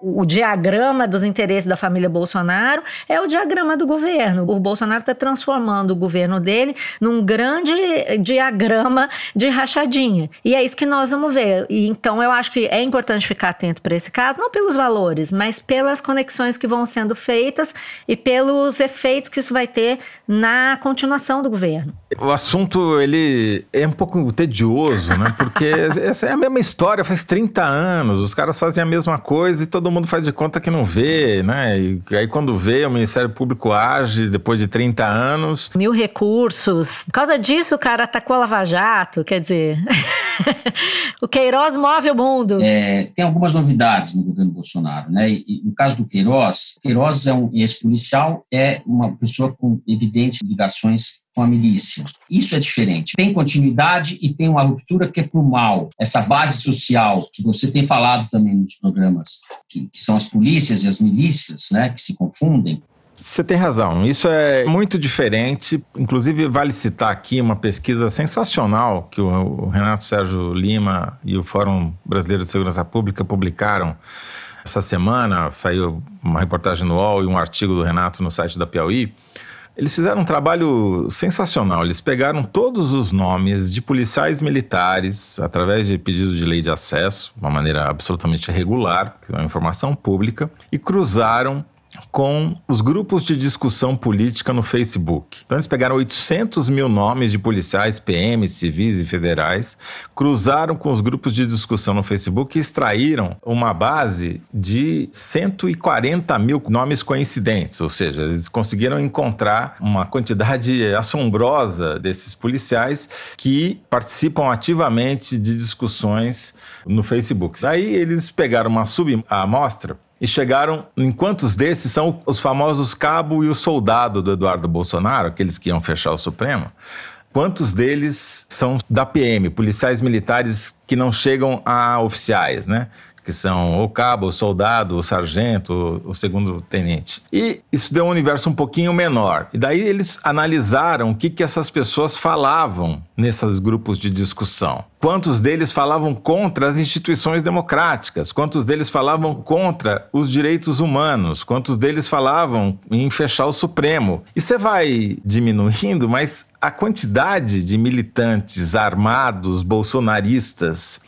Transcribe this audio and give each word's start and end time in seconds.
o 0.00 0.24
diagrama 0.24 1.06
dos 1.06 1.22
interesses 1.22 1.68
da 1.68 1.76
família 1.76 2.08
Bolsonaro 2.08 2.82
é 3.08 3.20
o 3.20 3.26
diagrama 3.26 3.76
do 3.76 3.86
governo. 3.86 4.50
O 4.50 4.58
Bolsonaro 4.58 5.00
está 5.00 5.14
transformando 5.14 5.90
o 5.90 5.96
governo 5.96 6.40
dele 6.40 6.74
num 7.00 7.22
grande 7.22 7.72
diagrama 8.20 9.08
de 9.36 9.48
rachadinha. 9.48 10.30
E 10.44 10.54
é 10.54 10.64
isso 10.64 10.76
que 10.76 10.86
nós 10.86 11.10
vamos 11.10 11.34
ver. 11.34 11.66
E 11.68 11.86
então 11.86 12.22
eu 12.22 12.30
acho 12.30 12.50
que 12.50 12.66
é 12.66 12.82
importante 12.82 13.26
ficar 13.26 13.50
atento 13.50 13.82
para 13.82 13.94
esse 13.94 14.10
caso, 14.10 14.40
não 14.40 14.50
pelos 14.50 14.74
valores, 14.74 15.32
mas 15.32 15.60
pelas 15.60 16.00
conexões 16.00 16.56
que 16.56 16.66
vão 16.66 16.84
sendo 16.86 17.14
feitas 17.14 17.74
e 18.08 18.16
pelos 18.16 18.80
efeitos 18.80 19.28
que 19.28 19.38
isso 19.38 19.52
vai 19.52 19.66
ter 19.66 19.98
na 20.26 20.78
continuação 20.80 21.42
do 21.42 21.50
governo. 21.50 21.99
O 22.18 22.30
assunto 22.30 23.00
ele 23.00 23.64
é 23.72 23.86
um 23.86 23.92
pouco 23.92 24.32
tedioso, 24.32 25.16
né? 25.16 25.32
Porque 25.36 25.66
essa 26.02 26.26
é 26.26 26.32
a 26.32 26.36
mesma 26.36 26.58
história 26.58 27.04
faz 27.04 27.22
30 27.22 27.62
anos, 27.62 28.18
os 28.18 28.34
caras 28.34 28.58
fazem 28.58 28.82
a 28.82 28.86
mesma 28.86 29.18
coisa 29.18 29.62
e 29.62 29.66
todo 29.66 29.90
mundo 29.90 30.08
faz 30.08 30.24
de 30.24 30.32
conta 30.32 30.60
que 30.60 30.70
não 30.70 30.84
vê, 30.84 31.42
né? 31.42 31.78
E 31.78 32.02
aí 32.10 32.26
quando 32.26 32.56
vê, 32.56 32.84
o 32.84 32.90
Ministério 32.90 33.30
Público 33.30 33.72
age 33.72 34.28
depois 34.28 34.58
de 34.58 34.66
30 34.66 35.06
anos. 35.06 35.70
Mil 35.76 35.92
recursos. 35.92 37.04
Por 37.04 37.12
causa 37.12 37.38
disso, 37.38 37.74
o 37.74 37.78
cara 37.78 38.04
atacou 38.04 38.36
a 38.36 38.40
Lava 38.40 38.64
Jato, 38.64 39.24
quer 39.24 39.40
dizer... 39.40 39.78
o 41.20 41.28
Queiroz 41.28 41.76
move 41.76 42.10
o 42.10 42.14
mundo. 42.14 42.58
É, 42.62 43.10
tem 43.14 43.24
algumas 43.24 43.52
novidades 43.52 44.14
no 44.14 44.22
governo 44.22 44.50
Bolsonaro, 44.50 45.10
né? 45.10 45.30
E, 45.30 45.62
no 45.64 45.74
caso 45.74 45.96
do 45.96 46.06
Queiroz, 46.06 46.74
Queiroz 46.80 47.26
é 47.26 47.32
um 47.32 47.50
ex-policial, 47.52 48.44
é 48.52 48.82
uma 48.86 49.16
pessoa 49.16 49.54
com 49.54 49.80
evidentes 49.86 50.40
ligações 50.42 51.20
com 51.34 51.42
a 51.42 51.46
milícia. 51.46 52.04
Isso 52.28 52.54
é 52.54 52.58
diferente. 52.58 53.14
Tem 53.16 53.32
continuidade 53.32 54.18
e 54.20 54.32
tem 54.32 54.48
uma 54.48 54.62
ruptura 54.62 55.08
que 55.08 55.20
é 55.20 55.26
para 55.26 55.40
o 55.40 55.48
mal. 55.48 55.90
Essa 55.98 56.22
base 56.22 56.60
social 56.60 57.28
que 57.32 57.42
você 57.42 57.70
tem 57.70 57.84
falado 57.84 58.28
também 58.30 58.54
nos 58.54 58.74
programas, 58.74 59.40
que, 59.68 59.88
que 59.88 60.00
são 60.00 60.16
as 60.16 60.28
polícias 60.28 60.82
e 60.84 60.88
as 60.88 61.00
milícias, 61.00 61.68
né, 61.70 61.90
que 61.90 62.00
se 62.00 62.14
confundem. 62.14 62.82
Você 63.22 63.44
tem 63.44 63.56
razão, 63.56 64.06
isso 64.06 64.26
é 64.26 64.64
muito 64.64 64.98
diferente. 64.98 65.84
Inclusive, 65.96 66.48
vale 66.48 66.72
citar 66.72 67.12
aqui 67.12 67.40
uma 67.40 67.54
pesquisa 67.54 68.08
sensacional 68.08 69.08
que 69.10 69.20
o 69.20 69.68
Renato 69.68 70.04
Sérgio 70.04 70.54
Lima 70.54 71.18
e 71.22 71.36
o 71.36 71.44
Fórum 71.44 71.92
Brasileiro 72.04 72.44
de 72.44 72.50
Segurança 72.50 72.82
Pública 72.82 73.22
publicaram 73.22 73.94
essa 74.64 74.80
semana. 74.80 75.50
Saiu 75.52 76.02
uma 76.22 76.40
reportagem 76.40 76.86
no 76.86 76.94
UOL 76.94 77.22
e 77.22 77.26
um 77.26 77.36
artigo 77.36 77.74
do 77.74 77.82
Renato 77.82 78.22
no 78.22 78.30
site 78.30 78.58
da 78.58 78.66
Piauí 78.66 79.14
eles 79.80 79.94
fizeram 79.94 80.20
um 80.20 80.24
trabalho 80.26 81.06
sensacional. 81.08 81.82
Eles 81.82 82.02
pegaram 82.02 82.42
todos 82.42 82.92
os 82.92 83.12
nomes 83.12 83.72
de 83.72 83.80
policiais 83.80 84.42
militares 84.42 85.40
através 85.40 85.86
de 85.86 85.96
pedido 85.96 86.36
de 86.36 86.44
lei 86.44 86.60
de 86.60 86.68
acesso, 86.68 87.32
uma 87.40 87.48
maneira 87.48 87.88
absolutamente 87.88 88.50
regular, 88.50 89.16
que 89.24 89.32
é 89.32 89.36
uma 89.38 89.44
informação 89.44 89.94
pública, 89.94 90.50
e 90.70 90.78
cruzaram 90.78 91.64
com 92.10 92.56
os 92.66 92.80
grupos 92.80 93.22
de 93.22 93.36
discussão 93.36 93.96
política 93.96 94.52
no 94.52 94.62
Facebook. 94.62 95.42
Então, 95.44 95.56
eles 95.56 95.66
pegaram 95.66 95.96
800 95.96 96.68
mil 96.68 96.88
nomes 96.88 97.30
de 97.30 97.38
policiais, 97.38 97.98
PMs, 97.98 98.52
civis 98.52 99.00
e 99.00 99.04
federais, 99.04 99.78
cruzaram 100.14 100.74
com 100.74 100.90
os 100.90 101.00
grupos 101.00 101.34
de 101.34 101.46
discussão 101.46 101.94
no 101.94 102.02
Facebook 102.02 102.58
e 102.58 102.60
extraíram 102.60 103.36
uma 103.44 103.72
base 103.72 104.42
de 104.52 105.08
140 105.12 106.38
mil 106.38 106.62
nomes 106.68 107.02
coincidentes, 107.02 107.80
ou 107.80 107.88
seja, 107.88 108.22
eles 108.22 108.48
conseguiram 108.48 108.98
encontrar 108.98 109.76
uma 109.80 110.04
quantidade 110.04 110.94
assombrosa 110.94 111.98
desses 111.98 112.34
policiais 112.34 113.08
que 113.36 113.80
participam 113.88 114.50
ativamente 114.50 115.38
de 115.38 115.56
discussões 115.56 116.54
no 116.86 117.02
Facebook. 117.02 117.64
Aí 117.64 117.94
eles 117.94 118.30
pegaram 118.30 118.70
uma 118.70 118.86
subamostra 118.86 119.96
e 120.20 120.26
chegaram 120.26 120.86
em 120.96 121.10
quantos 121.10 121.56
desses 121.56 121.90
são 121.90 122.20
os 122.26 122.40
famosos 122.40 122.94
cabo 122.94 123.42
e 123.42 123.48
o 123.48 123.54
soldado 123.54 124.22
do 124.22 124.32
Eduardo 124.32 124.68
Bolsonaro, 124.68 125.28
aqueles 125.28 125.56
que 125.56 125.70
iam 125.70 125.80
fechar 125.80 126.12
o 126.12 126.18
Supremo. 126.18 126.70
Quantos 127.32 127.72
deles 127.72 128.44
são 128.48 128.76
da 128.90 129.06
PM, 129.06 129.50
policiais 129.50 130.00
militares 130.00 130.76
que 130.84 130.96
não 130.96 131.12
chegam 131.12 131.62
a 131.64 132.00
oficiais, 132.00 132.66
né? 132.66 132.88
Que 133.24 133.32
são 133.32 133.82
o 133.82 133.88
cabo, 133.88 134.26
o 134.26 134.32
soldado, 134.32 134.96
o 134.96 135.02
sargento, 135.02 136.00
o 136.04 136.14
segundo 136.14 136.60
tenente. 136.60 137.22
E 137.32 137.60
isso 137.72 137.92
deu 137.92 138.04
um 138.04 138.10
universo 138.10 138.50
um 138.50 138.54
pouquinho 138.54 138.92
menor. 138.92 139.48
E 139.52 139.58
daí 139.58 139.80
eles 139.80 140.18
analisaram 140.22 141.10
o 141.10 141.14
que, 141.14 141.30
que 141.30 141.42
essas 141.42 141.70
pessoas 141.70 142.16
falavam 142.16 143.02
nesses 143.16 143.58
grupos 143.58 143.98
de 143.98 144.10
discussão. 144.10 144.84
Quantos 144.98 145.40
deles 145.40 145.72
falavam 145.72 146.14
contra 146.14 146.68
as 146.68 146.78
instituições 146.78 147.42
democráticas? 147.42 148.32
Quantos 148.32 148.66
deles 148.66 148.90
falavam 148.90 149.34
contra 149.34 150.08
os 150.12 150.30
direitos 150.30 150.78
humanos? 150.78 151.42
Quantos 151.42 151.78
deles 151.78 152.06
falavam 152.06 152.78
em 152.90 153.08
fechar 153.08 153.46
o 153.46 153.52
Supremo? 153.52 154.22
E 154.36 154.40
você 154.40 154.58
vai 154.58 155.16
diminuindo, 155.24 156.08
mas 156.08 156.46
a 156.60 156.70
quantidade 156.70 157.64
de 157.64 157.78
militantes 157.78 158.74
armados 158.74 159.62
bolsonaristas 159.62 161.00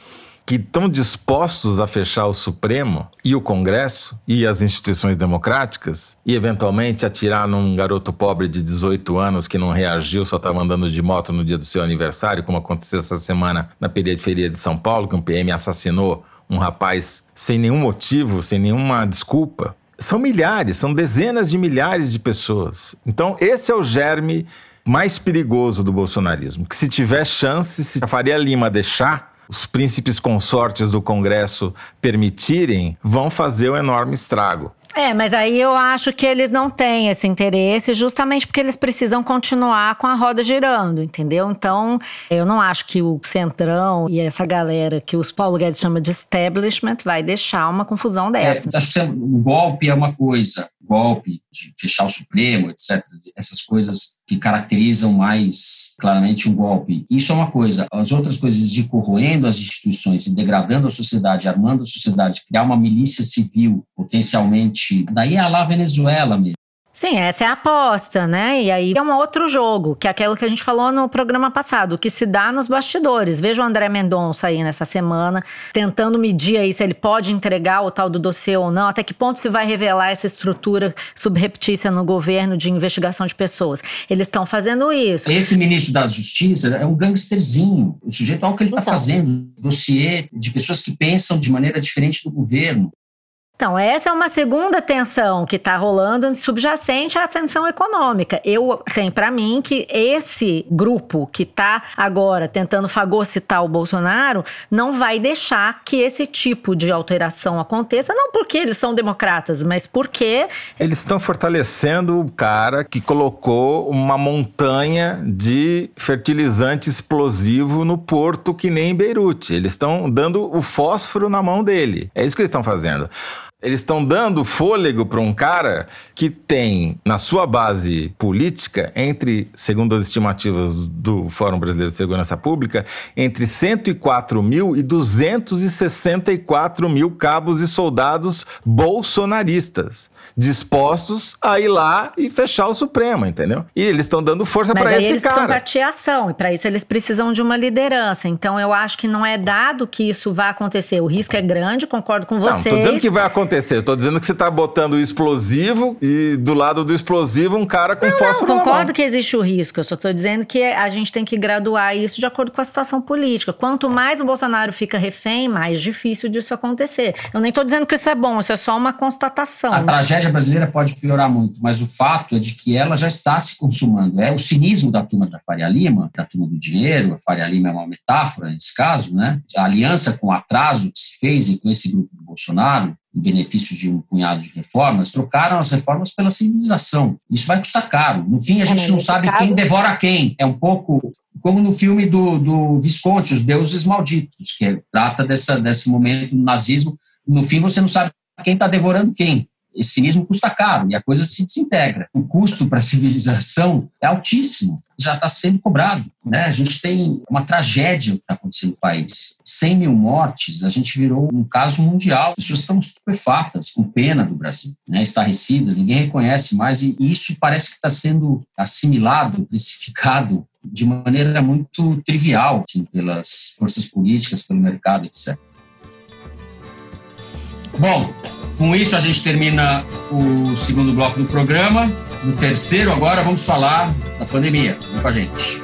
que 0.45 0.57
estão 0.57 0.89
dispostos 0.89 1.79
a 1.79 1.87
fechar 1.87 2.27
o 2.27 2.35
Supremo 2.35 3.09
e 3.25 3.35
o 3.35 3.41
Congresso 3.41 4.19
e 4.27 4.47
as 4.47 4.61
instituições 4.61 5.17
democráticas 5.17 6.17
e 6.27 6.35
eventualmente 6.35 7.07
atirar 7.07 7.47
num 7.47 7.75
garoto 7.77 8.13
pobre 8.13 8.49
de 8.49 8.63
18 8.63 9.19
anos 9.19 9.47
que 9.47 9.57
não 9.57 9.71
reagiu, 9.71 10.25
só 10.25 10.37
estava 10.37 10.61
andando 10.61 10.91
de 10.91 11.01
moto 11.01 11.33
no 11.33 11.45
dia 11.45 11.57
do 11.57 11.65
seu 11.65 11.83
aniversário, 11.83 12.43
como 12.43 12.59
aconteceu 12.59 12.99
essa 12.99 13.17
semana 13.17 13.71
na 13.79 13.89
periferia 13.89 14.51
de 14.51 14.59
São 14.59 14.77
Paulo, 14.77 15.09
que 15.09 15.15
um 15.15 15.23
PM 15.23 15.53
assassinou 15.53 16.25
um 16.51 16.59
rapaz 16.59 17.25
sem 17.35 17.59
nenhum 17.59 17.79
motivo, 17.79 18.43
sem 18.43 18.59
nenhuma 18.59 19.07
desculpa. 19.07 19.75
São 19.97 20.19
milhares, 20.19 20.77
são 20.77 20.93
dezenas 20.93 21.51
de 21.51 21.57
milhares 21.57 22.13
de 22.13 22.19
pessoas. 22.19 22.97
Então, 23.07 23.37
esse 23.41 23.71
é 23.71 23.75
o 23.75 23.83
germe 23.83 24.47
mais 24.85 25.19
perigoso 25.19 25.85
do 25.85 25.93
bolsonarismo, 25.93 26.67
que 26.67 26.75
se 26.75 26.89
tiver 26.89 27.25
chance, 27.25 27.85
se 27.85 28.03
a 28.03 28.07
Faria 28.07 28.37
Lima 28.37 28.69
deixar, 28.69 29.32
os 29.49 29.67
príncipes 29.67 30.19
consortes 30.19 30.91
do 30.91 31.03
Congresso 31.03 31.75
permitirem, 32.01 32.97
vão 33.03 33.31
fazer 33.31 33.71
um 33.71 33.77
enorme 33.77 34.15
estrago. 34.15 34.73
É, 34.95 35.15
mas 35.15 35.33
aí 35.33 35.59
eu 35.59 35.75
acho 35.75 36.13
que 36.13 36.27
eles 36.27 36.51
não 36.51 36.69
têm 36.69 37.09
esse 37.09 37.27
interesse 37.27 37.95
justamente 37.95 38.47
porque 38.47 38.61
eles 38.61 38.77
precisam 38.77 39.23
continuar 39.23 39.97
com 39.97 40.07
a 40.07 40.15
roda 40.15 40.43
girando, 40.43 41.03
entendeu? 41.03 41.51
Então, 41.51 41.99
eu 42.31 42.45
não 42.45 42.61
acho 42.61 42.87
que 42.87 43.01
o 43.01 43.19
Centrão 43.23 44.07
e 44.09 44.21
essa 44.21 44.45
galera 44.45 45.01
que 45.01 45.17
os 45.17 45.33
Paulo 45.33 45.57
Guedes 45.57 45.81
chama 45.81 46.01
de 46.01 46.11
establishment 46.11 46.99
vai 47.05 47.23
deixar 47.23 47.69
uma 47.69 47.85
confusão 47.85 48.29
é, 48.29 48.33
dessa. 48.33 48.69
É, 48.73 48.77
acho 48.77 48.93
que 48.93 49.01
o 49.01 49.39
golpe 49.39 49.89
é 49.89 49.95
uma 49.95 50.13
coisa, 50.13 50.69
golpe, 50.93 51.41
de 51.51 51.73
fechar 51.79 52.05
o 52.05 52.11
Supremo, 52.11 52.71
etc. 52.71 53.03
Essas 53.35 53.63
coisas 53.63 54.17
que 54.27 54.37
caracterizam 54.37 55.11
mais 55.11 55.95
claramente 55.99 56.51
um 56.51 56.55
golpe. 56.55 57.07
Isso 57.09 57.33
é 57.33 57.35
uma 57.35 57.51
coisa. 57.51 57.87
As 57.91 58.13
outras 58.13 58.37
coisas 58.37 58.71
de 58.71 58.85
corroendo 58.85 59.47
as 59.47 59.57
instituições 59.59 60.29
degradando 60.29 60.87
a 60.87 60.91
sociedade, 60.91 61.49
armando 61.49 61.83
a 61.83 61.87
sociedade, 61.87 62.43
criar 62.47 62.63
uma 62.63 62.77
milícia 62.77 63.25
civil 63.25 63.87
potencialmente. 63.97 65.05
Daí 65.11 65.37
é 65.37 65.41
a 65.41 65.49
lá 65.49 65.65
Venezuela 65.65 66.37
mesmo. 66.37 66.62
Sim, 67.03 67.19
essa 67.19 67.43
é 67.43 67.47
a 67.49 67.55
aposta, 67.55 68.29
né? 68.29 68.63
E 68.63 68.71
aí 68.71 68.93
é 68.97 69.03
um 69.03 69.13
outro 69.17 69.49
jogo, 69.49 69.97
que 69.97 70.07
é 70.07 70.11
aquilo 70.13 70.37
que 70.37 70.45
a 70.45 70.49
gente 70.49 70.63
falou 70.63 70.93
no 70.93 71.09
programa 71.09 71.51
passado, 71.51 71.99
que 71.99 72.09
se 72.09 72.25
dá 72.25 72.53
nos 72.53 72.69
bastidores. 72.69 73.41
Veja 73.41 73.61
o 73.61 73.65
André 73.65 73.89
Mendonça 73.89 74.47
aí 74.47 74.63
nessa 74.63 74.85
semana, 74.85 75.43
tentando 75.73 76.17
medir 76.17 76.59
aí 76.59 76.73
se 76.73 76.81
ele 76.81 76.95
pode 76.95 77.33
entregar 77.33 77.83
o 77.83 77.91
tal 77.91 78.09
do 78.09 78.21
dossiê 78.21 78.57
ou 78.57 78.71
não, 78.71 78.87
até 78.87 79.03
que 79.03 79.13
ponto 79.13 79.41
se 79.41 79.49
vai 79.49 79.67
revelar 79.67 80.11
essa 80.11 80.29
estrutura 80.29 80.95
subreptícia 81.13 81.91
no 81.91 82.05
governo 82.05 82.57
de 82.57 82.71
investigação 82.71 83.27
de 83.27 83.35
pessoas. 83.35 83.83
Eles 84.09 84.29
estão 84.29 84.47
fazendo 84.47 84.93
isso. 84.93 85.29
Esse 85.29 85.57
ministro 85.57 85.93
da 85.93 86.07
Justiça 86.07 86.69
é 86.69 86.87
um 86.87 86.95
gangsterzinho. 86.95 87.99
O 88.01 88.13
sujeito, 88.13 88.45
olha 88.45 88.55
o 88.55 88.57
que 88.57 88.63
ele 88.63 88.71
está 88.71 88.81
então. 88.81 88.93
fazendo. 88.93 89.49
Dossiê 89.59 90.29
de 90.33 90.53
pessoas 90.53 90.81
que 90.81 90.97
pensam 90.97 91.37
de 91.37 91.51
maneira 91.51 91.81
diferente 91.81 92.23
do 92.23 92.31
governo. 92.31 92.93
Então, 93.63 93.79
essa 93.79 94.11
é 94.11 94.13
uma 94.13 94.29
segunda 94.29 94.83
tensão 94.83 95.47
que 95.47 95.55
está 95.55 95.77
rolando 95.77 96.35
subjacente 96.35 97.17
à 97.17 97.29
tensão 97.29 97.65
econômica. 97.65 98.41
Eu 98.45 98.83
tenho 98.93 99.13
para 99.13 99.31
mim 99.31 99.61
que 99.63 99.87
esse 99.89 100.67
grupo 100.69 101.29
que 101.31 101.45
está 101.45 101.81
agora 101.97 102.49
tentando 102.49 102.89
fagocitar 102.89 103.63
o 103.63 103.69
Bolsonaro 103.69 104.45
não 104.69 104.93
vai 104.93 105.21
deixar 105.21 105.85
que 105.85 106.01
esse 106.01 106.27
tipo 106.27 106.75
de 106.75 106.91
alteração 106.91 107.61
aconteça, 107.61 108.13
não 108.13 108.33
porque 108.33 108.59
eles 108.59 108.79
são 108.79 108.93
democratas, 108.93 109.63
mas 109.63 109.87
porque. 109.87 110.49
Eles 110.81 110.99
estão 110.99 111.21
fortalecendo 111.21 112.19
o 112.19 112.29
cara 112.33 112.83
que 112.83 113.01
colocou 113.01 113.89
uma 113.89 114.19
montanha 114.19 115.23
de 115.25 115.89
fertilizante 115.97 116.91
explosivo 116.91 117.85
no 117.85 117.97
porto, 117.97 118.53
que 118.53 118.71
nem 118.71 118.91
em 118.91 118.95
Beirute. 118.97 119.55
Eles 119.55 119.75
estão 119.75 120.11
dando 120.11 120.53
o 120.53 120.61
fósforo 120.61 121.29
na 121.29 121.41
mão 121.41 121.63
dele. 121.63 122.11
É 122.13 122.25
isso 122.25 122.35
que 122.35 122.43
eles 122.43 122.51
estão 122.51 122.65
fazendo. 122.65 123.09
Eles 123.63 123.79
estão 123.79 124.05
dando 124.05 124.45
fôlego 124.45 125.07
para 125.07 125.21
um 125.21 125.33
cara 125.33 125.87
que 126.17 126.29
tem 126.29 126.99
na 127.05 127.17
sua 127.17 127.47
base 127.47 128.13
política, 128.19 128.91
entre, 128.97 129.49
segundo 129.55 129.95
as 129.95 130.07
estimativas 130.07 130.89
do 130.89 131.29
Fórum 131.29 131.61
Brasileiro 131.61 131.91
de 131.91 131.97
Segurança 131.97 132.37
Pública, 132.37 132.85
entre 133.17 133.47
104 133.47 134.43
mil 134.43 134.75
e 134.75 134.83
264 134.83 136.89
mil 136.89 137.13
cabos 137.13 137.61
e 137.61 137.69
soldados 137.69 138.45
bolsonaristas, 138.65 140.11
dispostos 140.37 141.37
a 141.41 141.61
ir 141.61 141.69
lá 141.69 142.13
e 142.19 142.29
fechar 142.29 142.67
o 142.67 142.75
Supremo, 142.75 143.27
entendeu? 143.27 143.65
E 143.77 143.83
eles 143.83 144.07
estão 144.07 144.21
dando 144.21 144.45
força 144.45 144.73
para 144.73 144.83
esse 144.83 144.91
cara. 144.91 145.03
Mas 145.03 145.11
eles 145.11 145.23
precisam 145.23 145.47
partir 145.47 145.81
ação, 145.81 146.31
e 146.31 146.35
para 146.35 146.53
isso 146.53 146.67
eles 146.67 146.83
precisam 146.83 147.33
de 147.33 147.41
uma 147.41 147.57
liderança. 147.57 148.27
Então 148.27 148.59
eu 148.59 148.73
acho 148.73 148.99
que 148.99 149.07
não 149.07 149.25
é 149.25 149.39
dado 149.39 149.87
que 149.87 150.09
isso 150.09 150.33
vá 150.33 150.49
acontecer. 150.49 151.01
O 151.01 151.07
risco 151.07 151.37
é 151.37 151.43
grande, 151.43 151.87
concordo 151.87 152.27
com 152.27 152.41
vocês. 152.41 152.65
Não, 152.65 152.73
tô 152.73 152.79
dizendo 152.79 153.01
que 153.01 153.09
vai 153.09 153.25
acontecer 153.25 153.52
acontecer. 153.53 153.77
Eu 153.77 153.83
tô 153.83 153.95
dizendo 153.95 154.19
que 154.19 154.25
você 154.25 154.35
tá 154.35 154.51
botando 154.51 154.95
o 154.95 155.01
explosivo 155.01 155.97
e 156.01 156.37
do 156.37 156.55
lado 156.55 156.85
do 156.85 156.95
explosivo 156.95 157.57
um 157.57 157.67
cara 157.67 157.95
com 157.95 158.07
não, 158.07 158.19
fósforo 158.19 158.55
não, 158.55 158.59
concordo 158.59 158.93
que 158.93 159.03
existe 159.03 159.37
o 159.37 159.43
risco. 159.43 159.81
Eu 159.81 159.85
só 159.85 159.97
tô 159.97 160.13
dizendo 160.13 160.47
que 160.47 160.63
a 160.63 160.89
gente 160.89 161.13
tem 161.13 161.25
que 161.25 161.37
graduar 161.37 161.97
isso 161.97 162.19
de 162.19 162.27
acordo 162.27 162.51
com 162.51 162.61
a 162.61 162.65
situação 162.65 163.03
política. 163.03 163.53
Quanto 163.53 163.91
mais 163.91 164.21
o 164.21 164.25
Bolsonaro 164.25 164.73
fica 164.73 164.97
refém, 164.97 165.49
mais 165.49 165.81
difícil 165.81 166.29
disso 166.29 166.55
acontecer. 166.55 167.15
Eu 167.33 167.41
nem 167.41 167.53
tô 167.53 167.63
dizendo 167.63 167.87
que 167.87 167.95
isso 167.95 168.09
é 168.09 168.15
bom, 168.15 168.39
isso 168.41 168.53
é 168.53 168.57
só 168.57 168.77
uma 168.77 168.93
constatação. 168.93 169.73
A 169.73 169.81
né? 169.81 169.87
tragédia 169.87 170.31
brasileira 170.31 170.67
pode 170.67 170.97
piorar 170.97 171.31
muito, 171.31 171.61
mas 171.61 171.83
o 171.83 171.87
fato 171.87 172.37
é 172.37 172.39
de 172.39 172.55
que 172.55 172.77
ela 172.77 172.97
já 172.97 173.09
está 173.09 173.41
se 173.41 173.57
consumando. 173.57 174.21
É 174.21 174.33
o 174.33 174.39
cinismo 174.39 174.91
da 174.91 175.03
turma 175.03 175.27
da 175.27 175.41
Faria 175.41 175.69
Lima, 175.69 176.11
da 176.15 176.25
turma 176.25 176.47
do 176.47 176.59
dinheiro, 176.59 177.15
a 177.15 177.19
Faria 177.21 177.47
Lima 177.47 177.69
é 177.69 177.73
uma 177.73 177.87
metáfora 177.87 178.49
nesse 178.49 178.75
caso, 178.75 179.15
né? 179.15 179.41
A 179.57 179.65
aliança 179.65 180.13
com 180.17 180.29
o 180.29 180.33
atraso 180.33 180.91
que 180.91 180.99
se 180.99 181.19
fez 181.19 181.43
com 181.61 181.71
esse 181.71 181.91
grupo 181.91 182.15
do 182.15 182.23
Bolsonaro, 182.23 182.97
em 183.15 183.21
benefício 183.21 183.77
de 183.77 183.91
um 183.91 184.01
punhado 184.01 184.43
de 184.43 184.51
reformas, 184.51 185.11
trocaram 185.11 185.59
as 185.59 185.71
reformas 185.71 186.13
pela 186.13 186.31
civilização. 186.31 187.19
Isso 187.31 187.47
vai 187.47 187.59
custar 187.59 187.89
caro. 187.89 188.25
No 188.27 188.41
fim, 188.41 188.63
a 188.63 188.65
gente 188.65 188.91
não 188.91 188.99
sabe 188.99 189.29
caso... 189.29 189.45
quem 189.45 189.55
devora 189.55 189.97
quem. 189.97 190.35
É 190.39 190.47
um 190.47 190.55
pouco 190.55 191.13
como 191.41 191.61
no 191.61 191.73
filme 191.73 192.07
do, 192.07 192.39
do 192.39 192.81
Visconti, 192.81 193.35
Os 193.35 193.43
Deuses 193.43 193.85
Malditos, 193.85 194.53
que 194.57 194.65
é, 194.65 194.81
trata 194.91 195.25
dessa, 195.25 195.61
desse 195.61 195.91
momento 195.91 196.35
do 196.35 196.43
nazismo. 196.43 196.97
No 197.27 197.43
fim, 197.43 197.61
você 197.61 197.81
não 197.81 197.89
sabe 197.89 198.13
quem 198.43 198.55
está 198.55 198.67
devorando 198.67 199.13
quem 199.13 199.49
esse 199.75 199.91
cinismo 199.91 200.27
custa 200.27 200.51
caro 200.51 200.89
e 200.91 200.95
a 200.95 201.03
coisa 201.03 201.25
se 201.25 201.45
desintegra. 201.45 202.09
O 202.13 202.23
custo 202.23 202.67
para 202.67 202.79
a 202.79 202.83
civilização 202.83 203.89
é 204.01 204.07
altíssimo, 204.07 204.83
já 204.99 205.15
está 205.15 205.29
sendo 205.29 205.59
cobrado. 205.59 206.05
Né? 206.25 206.45
A 206.45 206.53
gente 206.53 206.81
tem 206.81 207.23
uma 207.29 207.45
tragédia 207.45 208.15
que 208.15 208.21
está 208.21 208.35
acontecendo 208.35 208.71
no 208.71 208.77
país. 208.77 209.39
100 209.45 209.77
mil 209.77 209.93
mortes, 209.93 210.63
a 210.63 210.69
gente 210.69 210.99
virou 210.99 211.29
um 211.33 211.45
caso 211.45 211.83
mundial. 211.83 212.31
As 212.31 212.37
pessoas 212.37 212.61
estão 212.61 212.79
estupefatas, 212.79 213.71
com 213.71 213.83
pena 213.83 214.25
do 214.25 214.35
Brasil, 214.35 214.75
né? 214.89 215.03
estarrecidas, 215.03 215.77
ninguém 215.77 216.05
reconhece 216.05 216.55
mais 216.55 216.83
e 216.83 216.97
isso 216.99 217.37
parece 217.41 217.69
que 217.69 217.75
está 217.77 217.91
sendo 217.91 218.43
assimilado, 218.57 219.47
precificado 219.47 220.47
de 220.65 220.87
maneira 220.87 221.43
muito 221.43 222.01
trivial 222.03 222.63
assim, 222.67 222.85
pelas 222.85 223.55
forças 223.59 223.87
políticas, 223.87 224.43
pelo 224.43 224.61
mercado, 224.61 225.07
etc. 225.07 225.37
Bom, 227.79 228.13
com 228.63 228.77
isso, 228.77 228.95
a 228.95 229.01
gente 229.01 229.25
termina 229.25 229.85
o 230.09 230.57
segundo 230.57 230.93
bloco 230.93 231.19
do 231.19 231.25
programa. 231.25 231.91
No 232.23 232.37
terceiro, 232.37 232.93
agora, 232.93 233.21
vamos 233.21 233.45
falar 233.45 233.93
da 234.21 234.25
pandemia. 234.25 234.79
Vem 234.93 235.03
com 235.03 235.09
a 235.09 235.11
gente. 235.11 235.63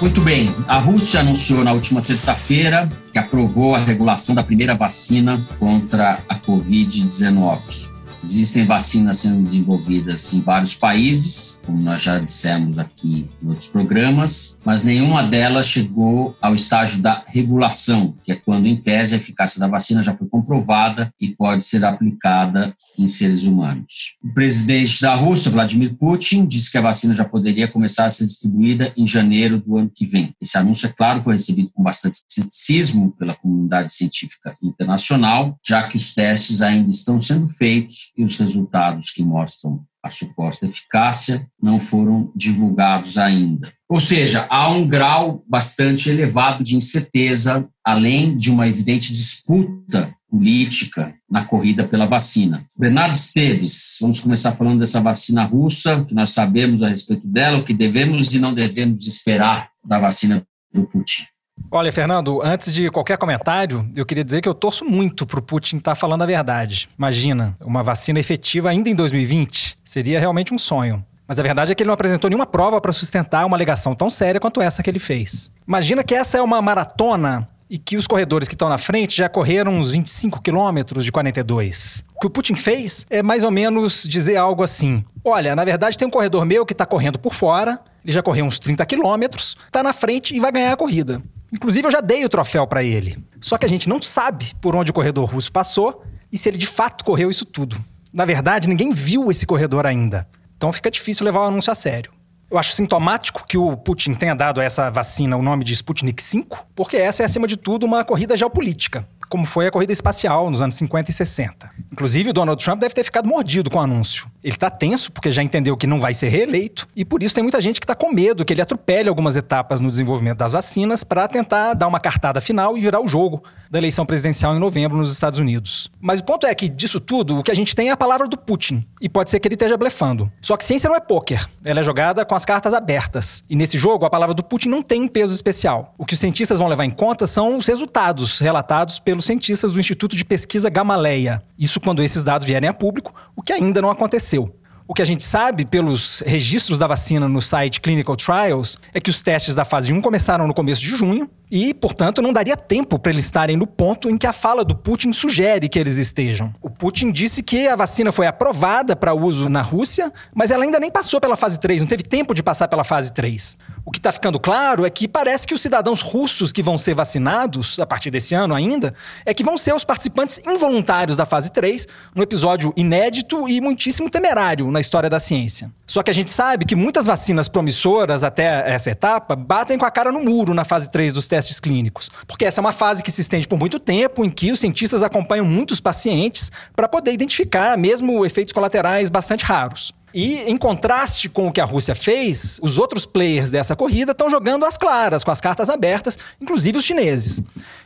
Muito 0.00 0.20
bem. 0.20 0.52
A 0.66 0.78
Rússia 0.78 1.20
anunciou 1.20 1.62
na 1.62 1.72
última 1.72 2.02
terça-feira 2.02 2.90
que 3.12 3.20
aprovou 3.20 3.76
a 3.76 3.78
regulação 3.78 4.34
da 4.34 4.42
primeira 4.42 4.74
vacina 4.74 5.40
contra 5.60 6.18
a 6.28 6.34
Covid-19. 6.34 7.91
Existem 8.24 8.64
vacinas 8.64 9.18
sendo 9.18 9.42
desenvolvidas 9.42 10.32
em 10.32 10.40
vários 10.40 10.74
países, 10.74 11.60
como 11.66 11.78
nós 11.80 12.02
já 12.02 12.18
dissemos 12.18 12.78
aqui 12.78 13.28
em 13.42 13.48
outros 13.48 13.66
programas, 13.66 14.58
mas 14.64 14.84
nenhuma 14.84 15.22
delas 15.22 15.66
chegou 15.66 16.36
ao 16.40 16.54
estágio 16.54 17.00
da 17.02 17.24
regulação, 17.26 18.14
que 18.22 18.30
é 18.30 18.36
quando, 18.36 18.66
em 18.66 18.76
tese, 18.76 19.14
a 19.14 19.18
eficácia 19.18 19.58
da 19.58 19.66
vacina 19.66 20.02
já 20.02 20.14
foi 20.14 20.28
comprovada 20.28 21.12
e 21.20 21.34
pode 21.34 21.64
ser 21.64 21.84
aplicada 21.84 22.74
em 22.98 23.08
seres 23.08 23.42
humanos. 23.42 24.16
O 24.22 24.32
presidente 24.32 25.00
da 25.00 25.14
Rússia, 25.14 25.50
Vladimir 25.50 25.94
Putin, 25.94 26.46
disse 26.46 26.70
que 26.70 26.78
a 26.78 26.82
vacina 26.82 27.14
já 27.14 27.24
poderia 27.24 27.66
começar 27.66 28.04
a 28.06 28.10
ser 28.10 28.24
distribuída 28.24 28.92
em 28.96 29.06
janeiro 29.06 29.58
do 29.58 29.76
ano 29.76 29.90
que 29.92 30.06
vem. 30.06 30.34
Esse 30.40 30.56
anúncio, 30.58 30.86
é 30.86 30.92
claro, 30.92 31.22
foi 31.22 31.34
recebido 31.34 31.70
com 31.74 31.82
bastante 31.82 32.18
ceticismo 32.28 33.12
pela 33.12 33.34
comunidade 33.34 33.92
científica 33.92 34.54
internacional, 34.62 35.58
já 35.66 35.82
que 35.88 35.96
os 35.96 36.14
testes 36.14 36.60
ainda 36.60 36.90
estão 36.90 37.20
sendo 37.20 37.48
feitos 37.48 38.11
e 38.16 38.24
os 38.24 38.36
resultados 38.36 39.10
que 39.10 39.22
mostram 39.22 39.84
a 40.02 40.10
suposta 40.10 40.66
eficácia 40.66 41.46
não 41.62 41.78
foram 41.78 42.32
divulgados 42.34 43.16
ainda. 43.16 43.72
Ou 43.88 44.00
seja, 44.00 44.46
há 44.50 44.68
um 44.68 44.86
grau 44.86 45.44
bastante 45.48 46.10
elevado 46.10 46.64
de 46.64 46.76
incerteza, 46.76 47.68
além 47.84 48.36
de 48.36 48.50
uma 48.50 48.66
evidente 48.66 49.12
disputa 49.12 50.12
política 50.28 51.14
na 51.30 51.44
corrida 51.44 51.86
pela 51.86 52.06
vacina. 52.06 52.66
Bernardo 52.76 53.14
Esteves, 53.14 53.98
vamos 54.00 54.18
começar 54.18 54.52
falando 54.52 54.80
dessa 54.80 55.00
vacina 55.00 55.44
russa, 55.44 56.04
que 56.04 56.14
nós 56.14 56.30
sabemos 56.30 56.82
a 56.82 56.88
respeito 56.88 57.26
dela, 57.26 57.58
o 57.58 57.64
que 57.64 57.74
devemos 57.74 58.34
e 58.34 58.40
não 58.40 58.54
devemos 58.54 59.06
esperar 59.06 59.70
da 59.84 60.00
vacina 60.00 60.42
do 60.72 60.84
Putin. 60.84 61.24
Olha, 61.70 61.92
Fernando, 61.92 62.40
antes 62.42 62.72
de 62.72 62.90
qualquer 62.90 63.16
comentário, 63.16 63.88
eu 63.96 64.04
queria 64.04 64.24
dizer 64.24 64.40
que 64.40 64.48
eu 64.48 64.54
torço 64.54 64.84
muito 64.84 65.24
para 65.26 65.38
o 65.38 65.42
Putin 65.42 65.76
estar 65.76 65.92
tá 65.92 65.94
falando 65.94 66.22
a 66.22 66.26
verdade. 66.26 66.88
Imagina, 66.98 67.56
uma 67.60 67.82
vacina 67.82 68.20
efetiva 68.20 68.70
ainda 68.70 68.90
em 68.90 68.94
2020 68.94 69.78
seria 69.84 70.20
realmente 70.20 70.52
um 70.52 70.58
sonho. 70.58 71.04
Mas 71.26 71.38
a 71.38 71.42
verdade 71.42 71.72
é 71.72 71.74
que 71.74 71.82
ele 71.82 71.88
não 71.88 71.94
apresentou 71.94 72.28
nenhuma 72.28 72.46
prova 72.46 72.80
para 72.80 72.92
sustentar 72.92 73.46
uma 73.46 73.56
alegação 73.56 73.94
tão 73.94 74.10
séria 74.10 74.40
quanto 74.40 74.60
essa 74.60 74.82
que 74.82 74.90
ele 74.90 74.98
fez. 74.98 75.50
Imagina 75.66 76.04
que 76.04 76.14
essa 76.14 76.36
é 76.36 76.42
uma 76.42 76.60
maratona 76.60 77.48
e 77.70 77.78
que 77.78 77.96
os 77.96 78.06
corredores 78.06 78.46
que 78.46 78.54
estão 78.54 78.68
na 78.68 78.76
frente 78.76 79.16
já 79.16 79.30
correram 79.30 79.72
uns 79.78 79.90
25 79.90 80.42
quilômetros 80.42 81.06
de 81.06 81.10
42. 81.10 82.04
O 82.14 82.20
que 82.20 82.26
o 82.26 82.30
Putin 82.30 82.54
fez 82.54 83.06
é 83.08 83.22
mais 83.22 83.44
ou 83.44 83.50
menos 83.50 84.02
dizer 84.02 84.36
algo 84.36 84.62
assim: 84.62 85.02
olha, 85.24 85.56
na 85.56 85.64
verdade 85.64 85.96
tem 85.96 86.06
um 86.06 86.10
corredor 86.10 86.44
meu 86.44 86.66
que 86.66 86.74
está 86.74 86.84
correndo 86.84 87.18
por 87.18 87.32
fora, 87.32 87.80
ele 88.04 88.12
já 88.12 88.22
correu 88.22 88.44
uns 88.44 88.58
30 88.58 88.84
quilômetros, 88.84 89.56
está 89.64 89.82
na 89.82 89.94
frente 89.94 90.36
e 90.36 90.40
vai 90.40 90.52
ganhar 90.52 90.74
a 90.74 90.76
corrida. 90.76 91.22
Inclusive, 91.52 91.86
eu 91.86 91.90
já 91.92 92.00
dei 92.00 92.24
o 92.24 92.28
troféu 92.28 92.66
para 92.66 92.82
ele. 92.82 93.22
Só 93.40 93.58
que 93.58 93.66
a 93.66 93.68
gente 93.68 93.88
não 93.88 94.00
sabe 94.00 94.52
por 94.60 94.74
onde 94.74 94.90
o 94.90 94.94
corredor 94.94 95.28
russo 95.28 95.52
passou 95.52 96.02
e 96.30 96.38
se 96.38 96.48
ele 96.48 96.56
de 96.56 96.66
fato 96.66 97.04
correu 97.04 97.28
isso 97.28 97.44
tudo. 97.44 97.78
Na 98.12 98.24
verdade, 98.24 98.68
ninguém 98.68 98.92
viu 98.92 99.30
esse 99.30 99.46
corredor 99.46 99.86
ainda. 99.86 100.26
Então 100.56 100.72
fica 100.72 100.90
difícil 100.90 101.24
levar 101.24 101.40
o 101.40 101.44
anúncio 101.44 101.70
a 101.70 101.74
sério. 101.74 102.10
Eu 102.50 102.58
acho 102.58 102.72
sintomático 102.74 103.46
que 103.46 103.56
o 103.56 103.76
Putin 103.76 104.14
tenha 104.14 104.34
dado 104.34 104.60
a 104.60 104.64
essa 104.64 104.90
vacina 104.90 105.36
o 105.36 105.42
nome 105.42 105.64
de 105.64 105.72
Sputnik 105.72 106.22
V, 106.22 106.46
porque 106.74 106.96
essa 106.96 107.22
é, 107.22 107.26
acima 107.26 107.46
de 107.46 107.56
tudo, 107.56 107.86
uma 107.86 108.04
corrida 108.04 108.36
geopolítica 108.36 109.06
como 109.32 109.46
foi 109.46 109.66
a 109.66 109.70
corrida 109.70 109.94
espacial 109.94 110.50
nos 110.50 110.60
anos 110.60 110.74
50 110.74 111.10
e 111.10 111.14
60. 111.14 111.70
Inclusive, 111.90 112.28
o 112.28 112.32
Donald 112.34 112.62
Trump 112.62 112.78
deve 112.78 112.94
ter 112.94 113.02
ficado 113.02 113.26
mordido 113.26 113.70
com 113.70 113.78
o 113.78 113.80
anúncio. 113.80 114.30
Ele 114.44 114.54
está 114.54 114.68
tenso 114.68 115.10
porque 115.10 115.32
já 115.32 115.42
entendeu 115.42 115.74
que 115.74 115.86
não 115.86 116.02
vai 116.02 116.12
ser 116.12 116.28
reeleito 116.28 116.86
e 116.94 117.02
por 117.02 117.22
isso 117.22 117.34
tem 117.34 117.42
muita 117.42 117.58
gente 117.58 117.80
que 117.80 117.84
está 117.84 117.94
com 117.94 118.12
medo 118.12 118.44
que 118.44 118.52
ele 118.52 118.60
atropele 118.60 119.08
algumas 119.08 119.34
etapas 119.34 119.80
no 119.80 119.88
desenvolvimento 119.88 120.36
das 120.36 120.52
vacinas 120.52 121.02
para 121.02 121.26
tentar 121.26 121.72
dar 121.72 121.88
uma 121.88 121.98
cartada 121.98 122.42
final 122.42 122.76
e 122.76 122.82
virar 122.82 123.00
o 123.00 123.08
jogo 123.08 123.42
da 123.70 123.78
eleição 123.78 124.04
presidencial 124.04 124.54
em 124.54 124.58
novembro 124.58 124.98
nos 124.98 125.10
Estados 125.10 125.38
Unidos. 125.38 125.90
Mas 125.98 126.20
o 126.20 126.24
ponto 126.24 126.46
é 126.46 126.54
que 126.54 126.68
disso 126.68 127.00
tudo, 127.00 127.38
o 127.38 127.42
que 127.42 127.50
a 127.50 127.54
gente 127.56 127.74
tem 127.74 127.88
é 127.88 127.92
a 127.92 127.96
palavra 127.96 128.28
do 128.28 128.36
Putin 128.36 128.84
e 129.00 129.08
pode 129.08 129.30
ser 129.30 129.40
que 129.40 129.48
ele 129.48 129.54
esteja 129.54 129.78
blefando. 129.78 130.30
Só 130.42 130.58
que 130.58 130.64
ciência 130.64 130.90
não 130.90 130.96
é 130.96 131.00
pôquer, 131.00 131.48
ela 131.64 131.80
é 131.80 131.82
jogada 131.82 132.22
com 132.26 132.34
as 132.34 132.44
cartas 132.44 132.74
abertas. 132.74 133.42
E 133.48 133.56
nesse 133.56 133.78
jogo, 133.78 134.04
a 134.04 134.10
palavra 134.10 134.34
do 134.34 134.42
Putin 134.42 134.68
não 134.68 134.82
tem 134.82 135.00
um 135.00 135.08
peso 135.08 135.34
especial. 135.34 135.94
O 135.96 136.04
que 136.04 136.12
os 136.12 136.20
cientistas 136.20 136.58
vão 136.58 136.68
levar 136.68 136.84
em 136.84 136.90
conta 136.90 137.26
são 137.26 137.56
os 137.56 137.66
resultados 137.66 138.38
relatados 138.38 138.98
pelos 138.98 139.21
pelos 139.22 139.24
cientistas 139.24 139.72
do 139.72 139.78
Instituto 139.80 140.16
de 140.16 140.24
Pesquisa 140.24 140.68
Gamaleia. 140.68 141.42
Isso 141.58 141.80
quando 141.80 142.02
esses 142.02 142.24
dados 142.24 142.46
vierem 142.46 142.68
a 142.68 142.74
público, 142.74 143.14
o 143.36 143.42
que 143.42 143.52
ainda 143.52 143.80
não 143.80 143.90
aconteceu. 143.90 144.54
O 144.86 144.94
que 144.94 145.02
a 145.02 145.04
gente 145.04 145.22
sabe 145.22 145.64
pelos 145.64 146.22
registros 146.26 146.78
da 146.78 146.86
vacina 146.86 147.28
no 147.28 147.40
site 147.40 147.80
Clinical 147.80 148.16
Trials 148.16 148.76
é 148.92 149.00
que 149.00 149.10
os 149.10 149.22
testes 149.22 149.54
da 149.54 149.64
fase 149.64 149.92
1 149.92 150.00
começaram 150.00 150.46
no 150.46 150.52
começo 150.52 150.82
de 150.82 150.88
junho 150.88 151.30
E, 151.54 151.74
portanto, 151.74 152.22
não 152.22 152.32
daria 152.32 152.56
tempo 152.56 152.98
para 152.98 153.12
eles 153.12 153.26
estarem 153.26 153.58
no 153.58 153.66
ponto 153.66 154.08
em 154.08 154.16
que 154.16 154.26
a 154.26 154.32
fala 154.32 154.64
do 154.64 154.74
Putin 154.74 155.12
sugere 155.12 155.68
que 155.68 155.78
eles 155.78 155.98
estejam. 155.98 156.50
O 156.62 156.70
Putin 156.70 157.12
disse 157.12 157.42
que 157.42 157.68
a 157.68 157.76
vacina 157.76 158.10
foi 158.10 158.26
aprovada 158.26 158.96
para 158.96 159.12
uso 159.12 159.50
na 159.50 159.60
Rússia, 159.60 160.10
mas 160.34 160.50
ela 160.50 160.64
ainda 160.64 160.80
nem 160.80 160.90
passou 160.90 161.20
pela 161.20 161.36
fase 161.36 161.60
3, 161.60 161.82
não 161.82 161.88
teve 161.88 162.04
tempo 162.04 162.32
de 162.32 162.42
passar 162.42 162.68
pela 162.68 162.84
fase 162.84 163.12
3. 163.12 163.58
O 163.84 163.90
que 163.90 163.98
está 163.98 164.10
ficando 164.10 164.40
claro 164.40 164.86
é 164.86 164.88
que 164.88 165.06
parece 165.06 165.46
que 165.46 165.52
os 165.52 165.60
cidadãos 165.60 166.00
russos 166.00 166.52
que 166.52 166.62
vão 166.62 166.78
ser 166.78 166.94
vacinados, 166.94 167.78
a 167.78 167.84
partir 167.84 168.10
desse 168.10 168.34
ano 168.34 168.54
ainda, 168.54 168.94
é 169.26 169.34
que 169.34 169.44
vão 169.44 169.58
ser 169.58 169.74
os 169.74 169.84
participantes 169.84 170.40
involuntários 170.46 171.18
da 171.18 171.26
fase 171.26 171.52
3, 171.52 171.86
um 172.16 172.22
episódio 172.22 172.72
inédito 172.78 173.46
e 173.46 173.60
muitíssimo 173.60 174.08
temerário 174.08 174.70
na 174.70 174.80
história 174.80 175.10
da 175.10 175.20
ciência. 175.20 175.70
Só 175.86 176.02
que 176.02 176.10
a 176.10 176.14
gente 176.14 176.30
sabe 176.30 176.64
que 176.64 176.74
muitas 176.74 177.04
vacinas 177.04 177.46
promissoras 177.46 178.24
até 178.24 178.72
essa 178.72 178.90
etapa 178.90 179.36
batem 179.36 179.76
com 179.76 179.84
a 179.84 179.90
cara 179.90 180.10
no 180.10 180.24
muro 180.24 180.54
na 180.54 180.64
fase 180.64 180.90
3 180.90 181.12
dos 181.12 181.28
testes 181.28 181.41
clínicos, 181.60 182.10
porque 182.26 182.44
essa 182.44 182.60
é 182.60 182.62
uma 182.62 182.72
fase 182.72 183.02
que 183.02 183.10
se 183.10 183.20
estende 183.20 183.48
por 183.48 183.58
muito 183.58 183.78
tempo, 183.78 184.24
em 184.24 184.30
que 184.30 184.52
os 184.52 184.60
cientistas 184.60 185.02
acompanham 185.02 185.44
muitos 185.44 185.80
pacientes 185.80 186.50
para 186.74 186.88
poder 186.88 187.12
identificar 187.12 187.76
mesmo 187.76 188.24
efeitos 188.24 188.52
colaterais 188.52 189.10
bastante 189.10 189.44
raros. 189.44 189.92
E, 190.14 190.40
em 190.40 190.56
contraste 190.56 191.28
com 191.28 191.48
o 191.48 191.52
que 191.52 191.60
a 191.60 191.64
Rússia 191.64 191.94
fez, 191.94 192.60
os 192.62 192.78
outros 192.78 193.06
players 193.06 193.50
dessa 193.50 193.74
corrida 193.74 194.12
estão 194.12 194.28
jogando 194.28 194.64
às 194.66 194.76
claras, 194.76 195.24
com 195.24 195.30
as 195.30 195.40
cartas 195.40 195.70
abertas, 195.70 196.18
inclusive 196.40 196.78
os 196.78 196.84
chineses. 196.84 197.40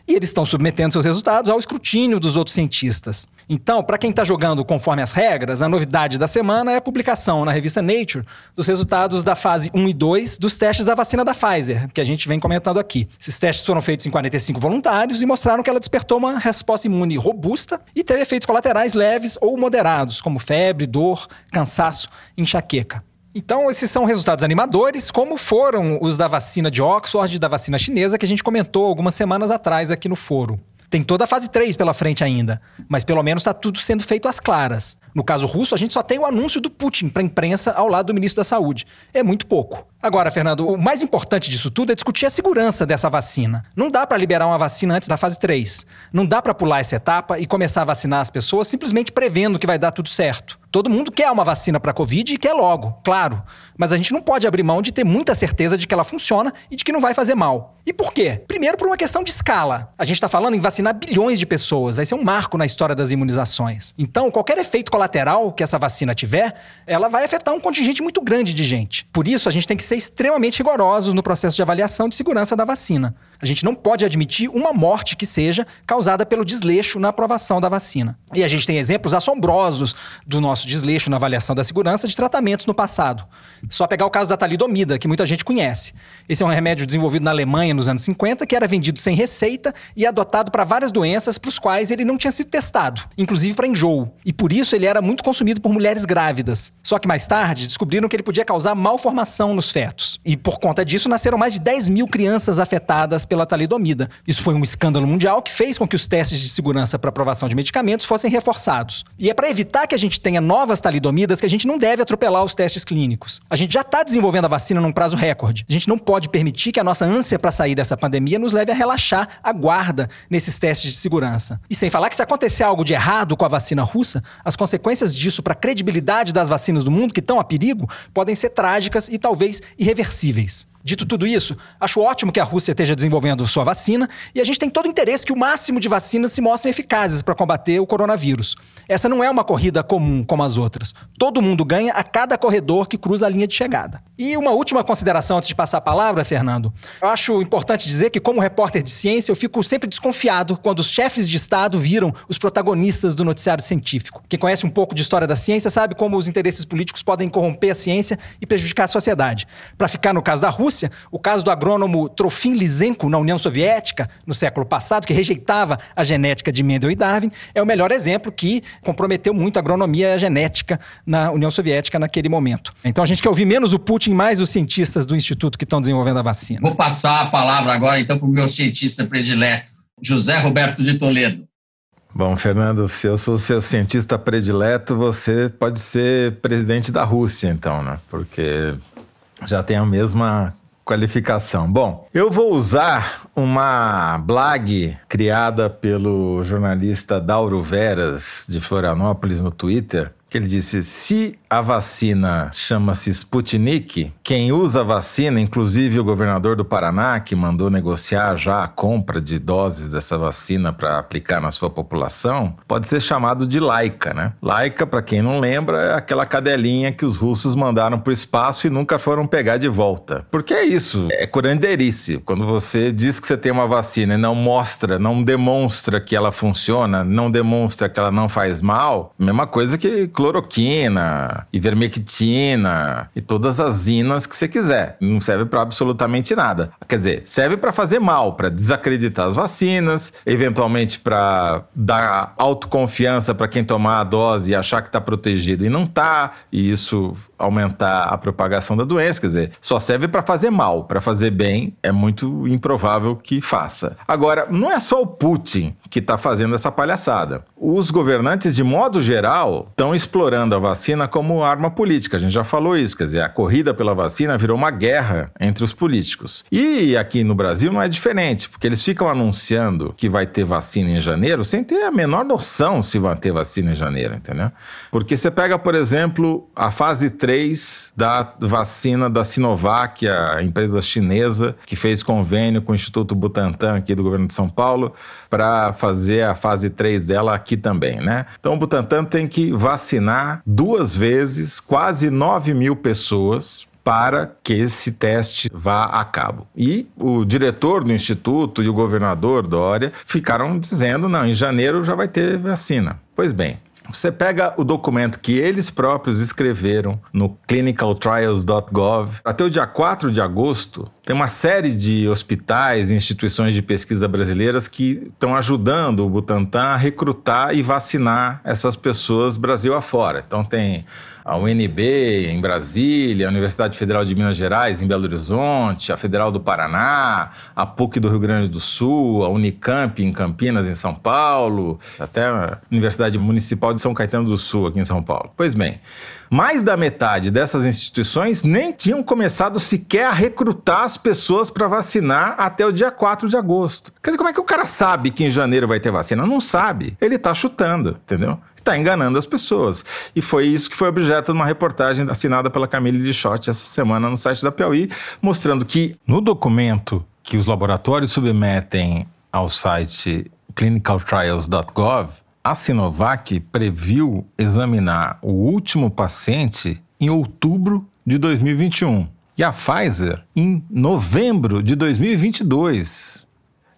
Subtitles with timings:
[0.09, 3.27] E eles estão submetendo seus resultados ao escrutínio dos outros cientistas.
[3.49, 7.45] Então, para quem está jogando conforme as regras, a novidade da semana é a publicação
[7.45, 11.35] na revista Nature dos resultados da fase 1 e 2 dos testes da vacina da
[11.35, 13.09] Pfizer, que a gente vem comentando aqui.
[13.21, 17.17] Esses testes foram feitos em 45 voluntários e mostraram que ela despertou uma resposta imune
[17.17, 23.06] robusta e teve efeitos colaterais leves ou moderados, como febre, dor, cansaço enxaqueca.
[23.39, 28.17] Então, esses são resultados animadores, como foram os da vacina de Oxford da vacina chinesa
[28.17, 30.59] que a gente comentou algumas semanas atrás aqui no foro.
[30.89, 34.27] Tem toda a fase 3 pela frente ainda, mas pelo menos está tudo sendo feito
[34.27, 34.97] às claras.
[35.17, 37.89] No caso russo, a gente só tem o anúncio do Putin para a imprensa ao
[37.89, 38.85] lado do ministro da Saúde.
[39.15, 39.87] É muito pouco.
[40.03, 43.65] Agora, Fernando, o mais importante disso tudo é discutir a segurança dessa vacina.
[43.75, 45.87] Não dá para liberar uma vacina antes da fase 3.
[46.13, 49.67] Não dá para pular essa etapa e começar a vacinar as pessoas simplesmente prevendo que
[49.67, 50.59] vai dar tudo certo.
[50.71, 53.43] Todo mundo quer uma vacina para Covid e quer logo, claro.
[53.79, 56.53] Mas a gente não pode abrir mão de ter muita certeza de que ela funciona
[56.71, 57.79] e de que não vai fazer mal.
[57.87, 58.43] E por quê?
[58.47, 59.93] Primeiro, por uma questão de escala.
[59.97, 62.95] A gente está falando em vacinar bilhões de pessoas, vai ser um marco na história
[62.95, 63.95] das imunizações.
[63.97, 65.06] Então, qualquer efeito colateral
[65.55, 66.55] que essa vacina tiver,
[66.87, 69.05] ela vai afetar um contingente muito grande de gente.
[69.13, 72.57] Por isso, a gente tem que ser extremamente rigorosos no processo de avaliação de segurança
[72.57, 73.15] da vacina.
[73.41, 77.69] A gente não pode admitir uma morte que seja causada pelo desleixo na aprovação da
[77.69, 78.19] vacina.
[78.35, 79.95] E a gente tem exemplos assombrosos
[80.27, 83.25] do nosso desleixo na avaliação da segurança de tratamentos no passado.
[83.69, 85.93] Só pegar o caso da talidomida, que muita gente conhece.
[86.29, 89.75] Esse é um remédio desenvolvido na Alemanha nos anos 50, que era vendido sem receita
[89.95, 93.67] e adotado para várias doenças para os quais ele não tinha sido testado, inclusive para
[93.67, 94.13] enjoo.
[94.25, 96.73] E por isso ele era muito consumido por mulheres grávidas.
[96.83, 100.21] Só que mais tarde descobriram que ele podia causar malformação nos fetos.
[100.25, 104.09] E por conta disso nasceram mais de 10 mil crianças afetadas pela talidomida.
[104.27, 107.49] Isso foi um escândalo mundial que fez com que os testes de segurança para aprovação
[107.49, 109.05] de medicamentos fossem reforçados.
[109.19, 112.03] E é para evitar que a gente tenha novas talidomidas que a gente não deve
[112.03, 113.41] atropelar os testes clínicos.
[113.51, 115.65] A gente já está desenvolvendo a vacina num prazo recorde.
[115.69, 118.73] A gente não pode permitir que a nossa ânsia para sair dessa pandemia nos leve
[118.73, 121.61] a relaxar a guarda nesses testes de segurança.
[121.69, 124.86] E sem falar que se acontecer algo de errado com a vacina russa, as consequências
[125.15, 129.09] disso para a credibilidade das vacinas do mundo que estão a perigo podem ser trágicas
[129.09, 130.67] e talvez irreversíveis.
[130.87, 134.57] Dito tudo isso, acho ótimo que a Rússia esteja desenvolvendo sua vacina e a gente
[134.57, 137.87] tem todo o interesse que o máximo de vacinas se mostrem eficazes para combater o
[137.89, 138.55] coronavírus.
[138.89, 140.95] Essa não é uma corrida comum como as outras.
[141.19, 144.01] Todo mundo ganha a cada corredor que cruza a linha de chegada.
[144.17, 146.73] E uma última consideração antes de passar a palavra, Fernando.
[147.03, 150.89] Eu acho importante dizer que, como repórter de ciência, eu fico sempre desconfiado quando os
[150.89, 154.23] chefes de Estado viram os protagonistas do noticiário científico.
[154.29, 157.73] Quem conhece um pouco de história da ciência sabe como os interesses políticos podem corromper
[157.73, 159.49] a ciência e prejudicar a sociedade.
[159.77, 163.39] Para ficar no caso da Rússia, Rússia, o caso do agrônomo Trofim Lisenko na União
[163.39, 167.91] Soviética, no século passado, que rejeitava a genética de Mendel e Darwin, é o melhor
[167.91, 172.73] exemplo que comprometeu muito a agronomia e a genética na União Soviética naquele momento.
[172.85, 175.81] Então a gente quer ouvir menos o Putin, mais os cientistas do instituto que estão
[175.81, 176.61] desenvolvendo a vacina.
[176.61, 179.73] Vou passar a palavra agora, então, para o meu cientista predileto,
[180.03, 181.47] José Roberto de Toledo.
[182.15, 187.83] Bom, Fernando, se eu sou seu cientista predileto, você pode ser presidente da Rússia, então,
[187.83, 187.99] né?
[188.09, 188.75] Porque
[189.45, 190.55] já tem a mesma
[190.87, 191.71] qualificação.
[191.71, 200.13] Bom, eu vou usar uma blog criada pelo jornalista Dauro Veras, de Florianópolis, no Twitter,
[200.37, 206.57] que ele disse: se a vacina chama-se Sputnik, quem usa a vacina, inclusive o governador
[206.57, 211.51] do Paraná, que mandou negociar já a compra de doses dessa vacina para aplicar na
[211.51, 214.33] sua população, pode ser chamado de laica, né?
[214.43, 218.67] Laica, para quem não lembra, é aquela cadelinha que os russos mandaram para o espaço
[218.67, 220.27] e nunca foram pegar de volta.
[220.31, 222.19] Porque é isso, é curanderice.
[222.19, 226.33] Quando você diz que você tem uma vacina e não mostra, não demonstra que ela
[226.33, 233.61] funciona, não demonstra que ela não faz mal, mesma coisa que cloroquina, ivermectina e todas
[233.61, 234.97] as inas que você quiser.
[235.01, 236.73] Não serve para absolutamente nada.
[236.89, 243.47] Quer dizer, serve para fazer mal, para desacreditar as vacinas, eventualmente para dar autoconfiança para
[243.47, 246.33] quem tomar a dose e achar que está protegido e não está.
[246.51, 251.01] E isso aumentar a propagação da doença, quer dizer, só serve para fazer mal, para
[251.01, 253.97] fazer bem é muito improvável que faça.
[254.07, 257.45] Agora, não é só o Putin que está fazendo essa palhaçada.
[257.57, 262.17] Os governantes, de modo geral, estão explorando a vacina como arma política.
[262.17, 265.65] A gente já falou isso, quer dizer, a corrida pela vacina virou uma guerra entre
[265.65, 266.45] os políticos.
[266.51, 270.91] E aqui no Brasil não é diferente, porque eles ficam anunciando que vai ter vacina
[270.91, 274.51] em janeiro sem ter a menor noção se vai ter vacina em janeiro, entendeu?
[274.91, 277.26] Porque você pega, por exemplo, a fase 3
[277.97, 283.95] da vacina da Sinovac, a empresa chinesa que fez convênio com o Instituto Butantan aqui
[283.95, 284.93] do governo de São Paulo
[285.29, 288.27] para fazer a fase 3 dela aqui também, né?
[288.39, 294.91] Então o Butantan tem que vacinar duas vezes quase 9 mil pessoas para que esse
[294.91, 296.49] teste vá a cabo.
[296.57, 301.95] E o diretor do instituto e o governador Dória ficaram dizendo: não, em janeiro já
[301.95, 302.99] vai ter vacina.
[303.15, 303.61] Pois bem,
[303.91, 309.21] você pega o documento que eles próprios escreveram no clinicaltrials.gov.
[309.25, 314.09] Até o dia 4 de agosto, tem uma série de hospitais e instituições de pesquisa
[314.09, 320.23] brasileiras que estão ajudando o Butantan a recrutar e vacinar essas pessoas Brasil afora.
[320.27, 320.85] Então tem
[321.27, 326.31] a UNB em Brasília, a Universidade Federal de Minas Gerais em Belo Horizonte, a Federal
[326.31, 330.95] do Paraná, a PUC do Rio Grande do Sul, a Unicamp em Campinas, em São
[330.95, 335.33] Paulo, até a Universidade Municipal de São Caetano do Sul, aqui em São Paulo.
[335.37, 335.81] Pois bem,
[336.31, 342.37] mais da metade dessas instituições nem tinham começado sequer a recrutar as pessoas para vacinar
[342.39, 343.93] até o dia 4 de agosto.
[344.01, 346.25] Quer dizer, como é que o cara sabe que em janeiro vai ter vacina?
[346.25, 346.97] Não sabe.
[347.01, 348.39] Ele está chutando, entendeu?
[348.67, 349.85] Está enganando as pessoas.
[350.15, 354.11] E foi isso que foi objeto de uma reportagem assinada pela Camille Lichotti essa semana
[354.11, 354.91] no site da Piauí,
[355.23, 362.11] mostrando que no documento que os laboratórios submetem ao site clinicaltrials.gov,
[362.43, 370.65] a Sinovac previu examinar o último paciente em outubro de 2021 e a Pfizer em
[370.71, 373.26] novembro de 2022.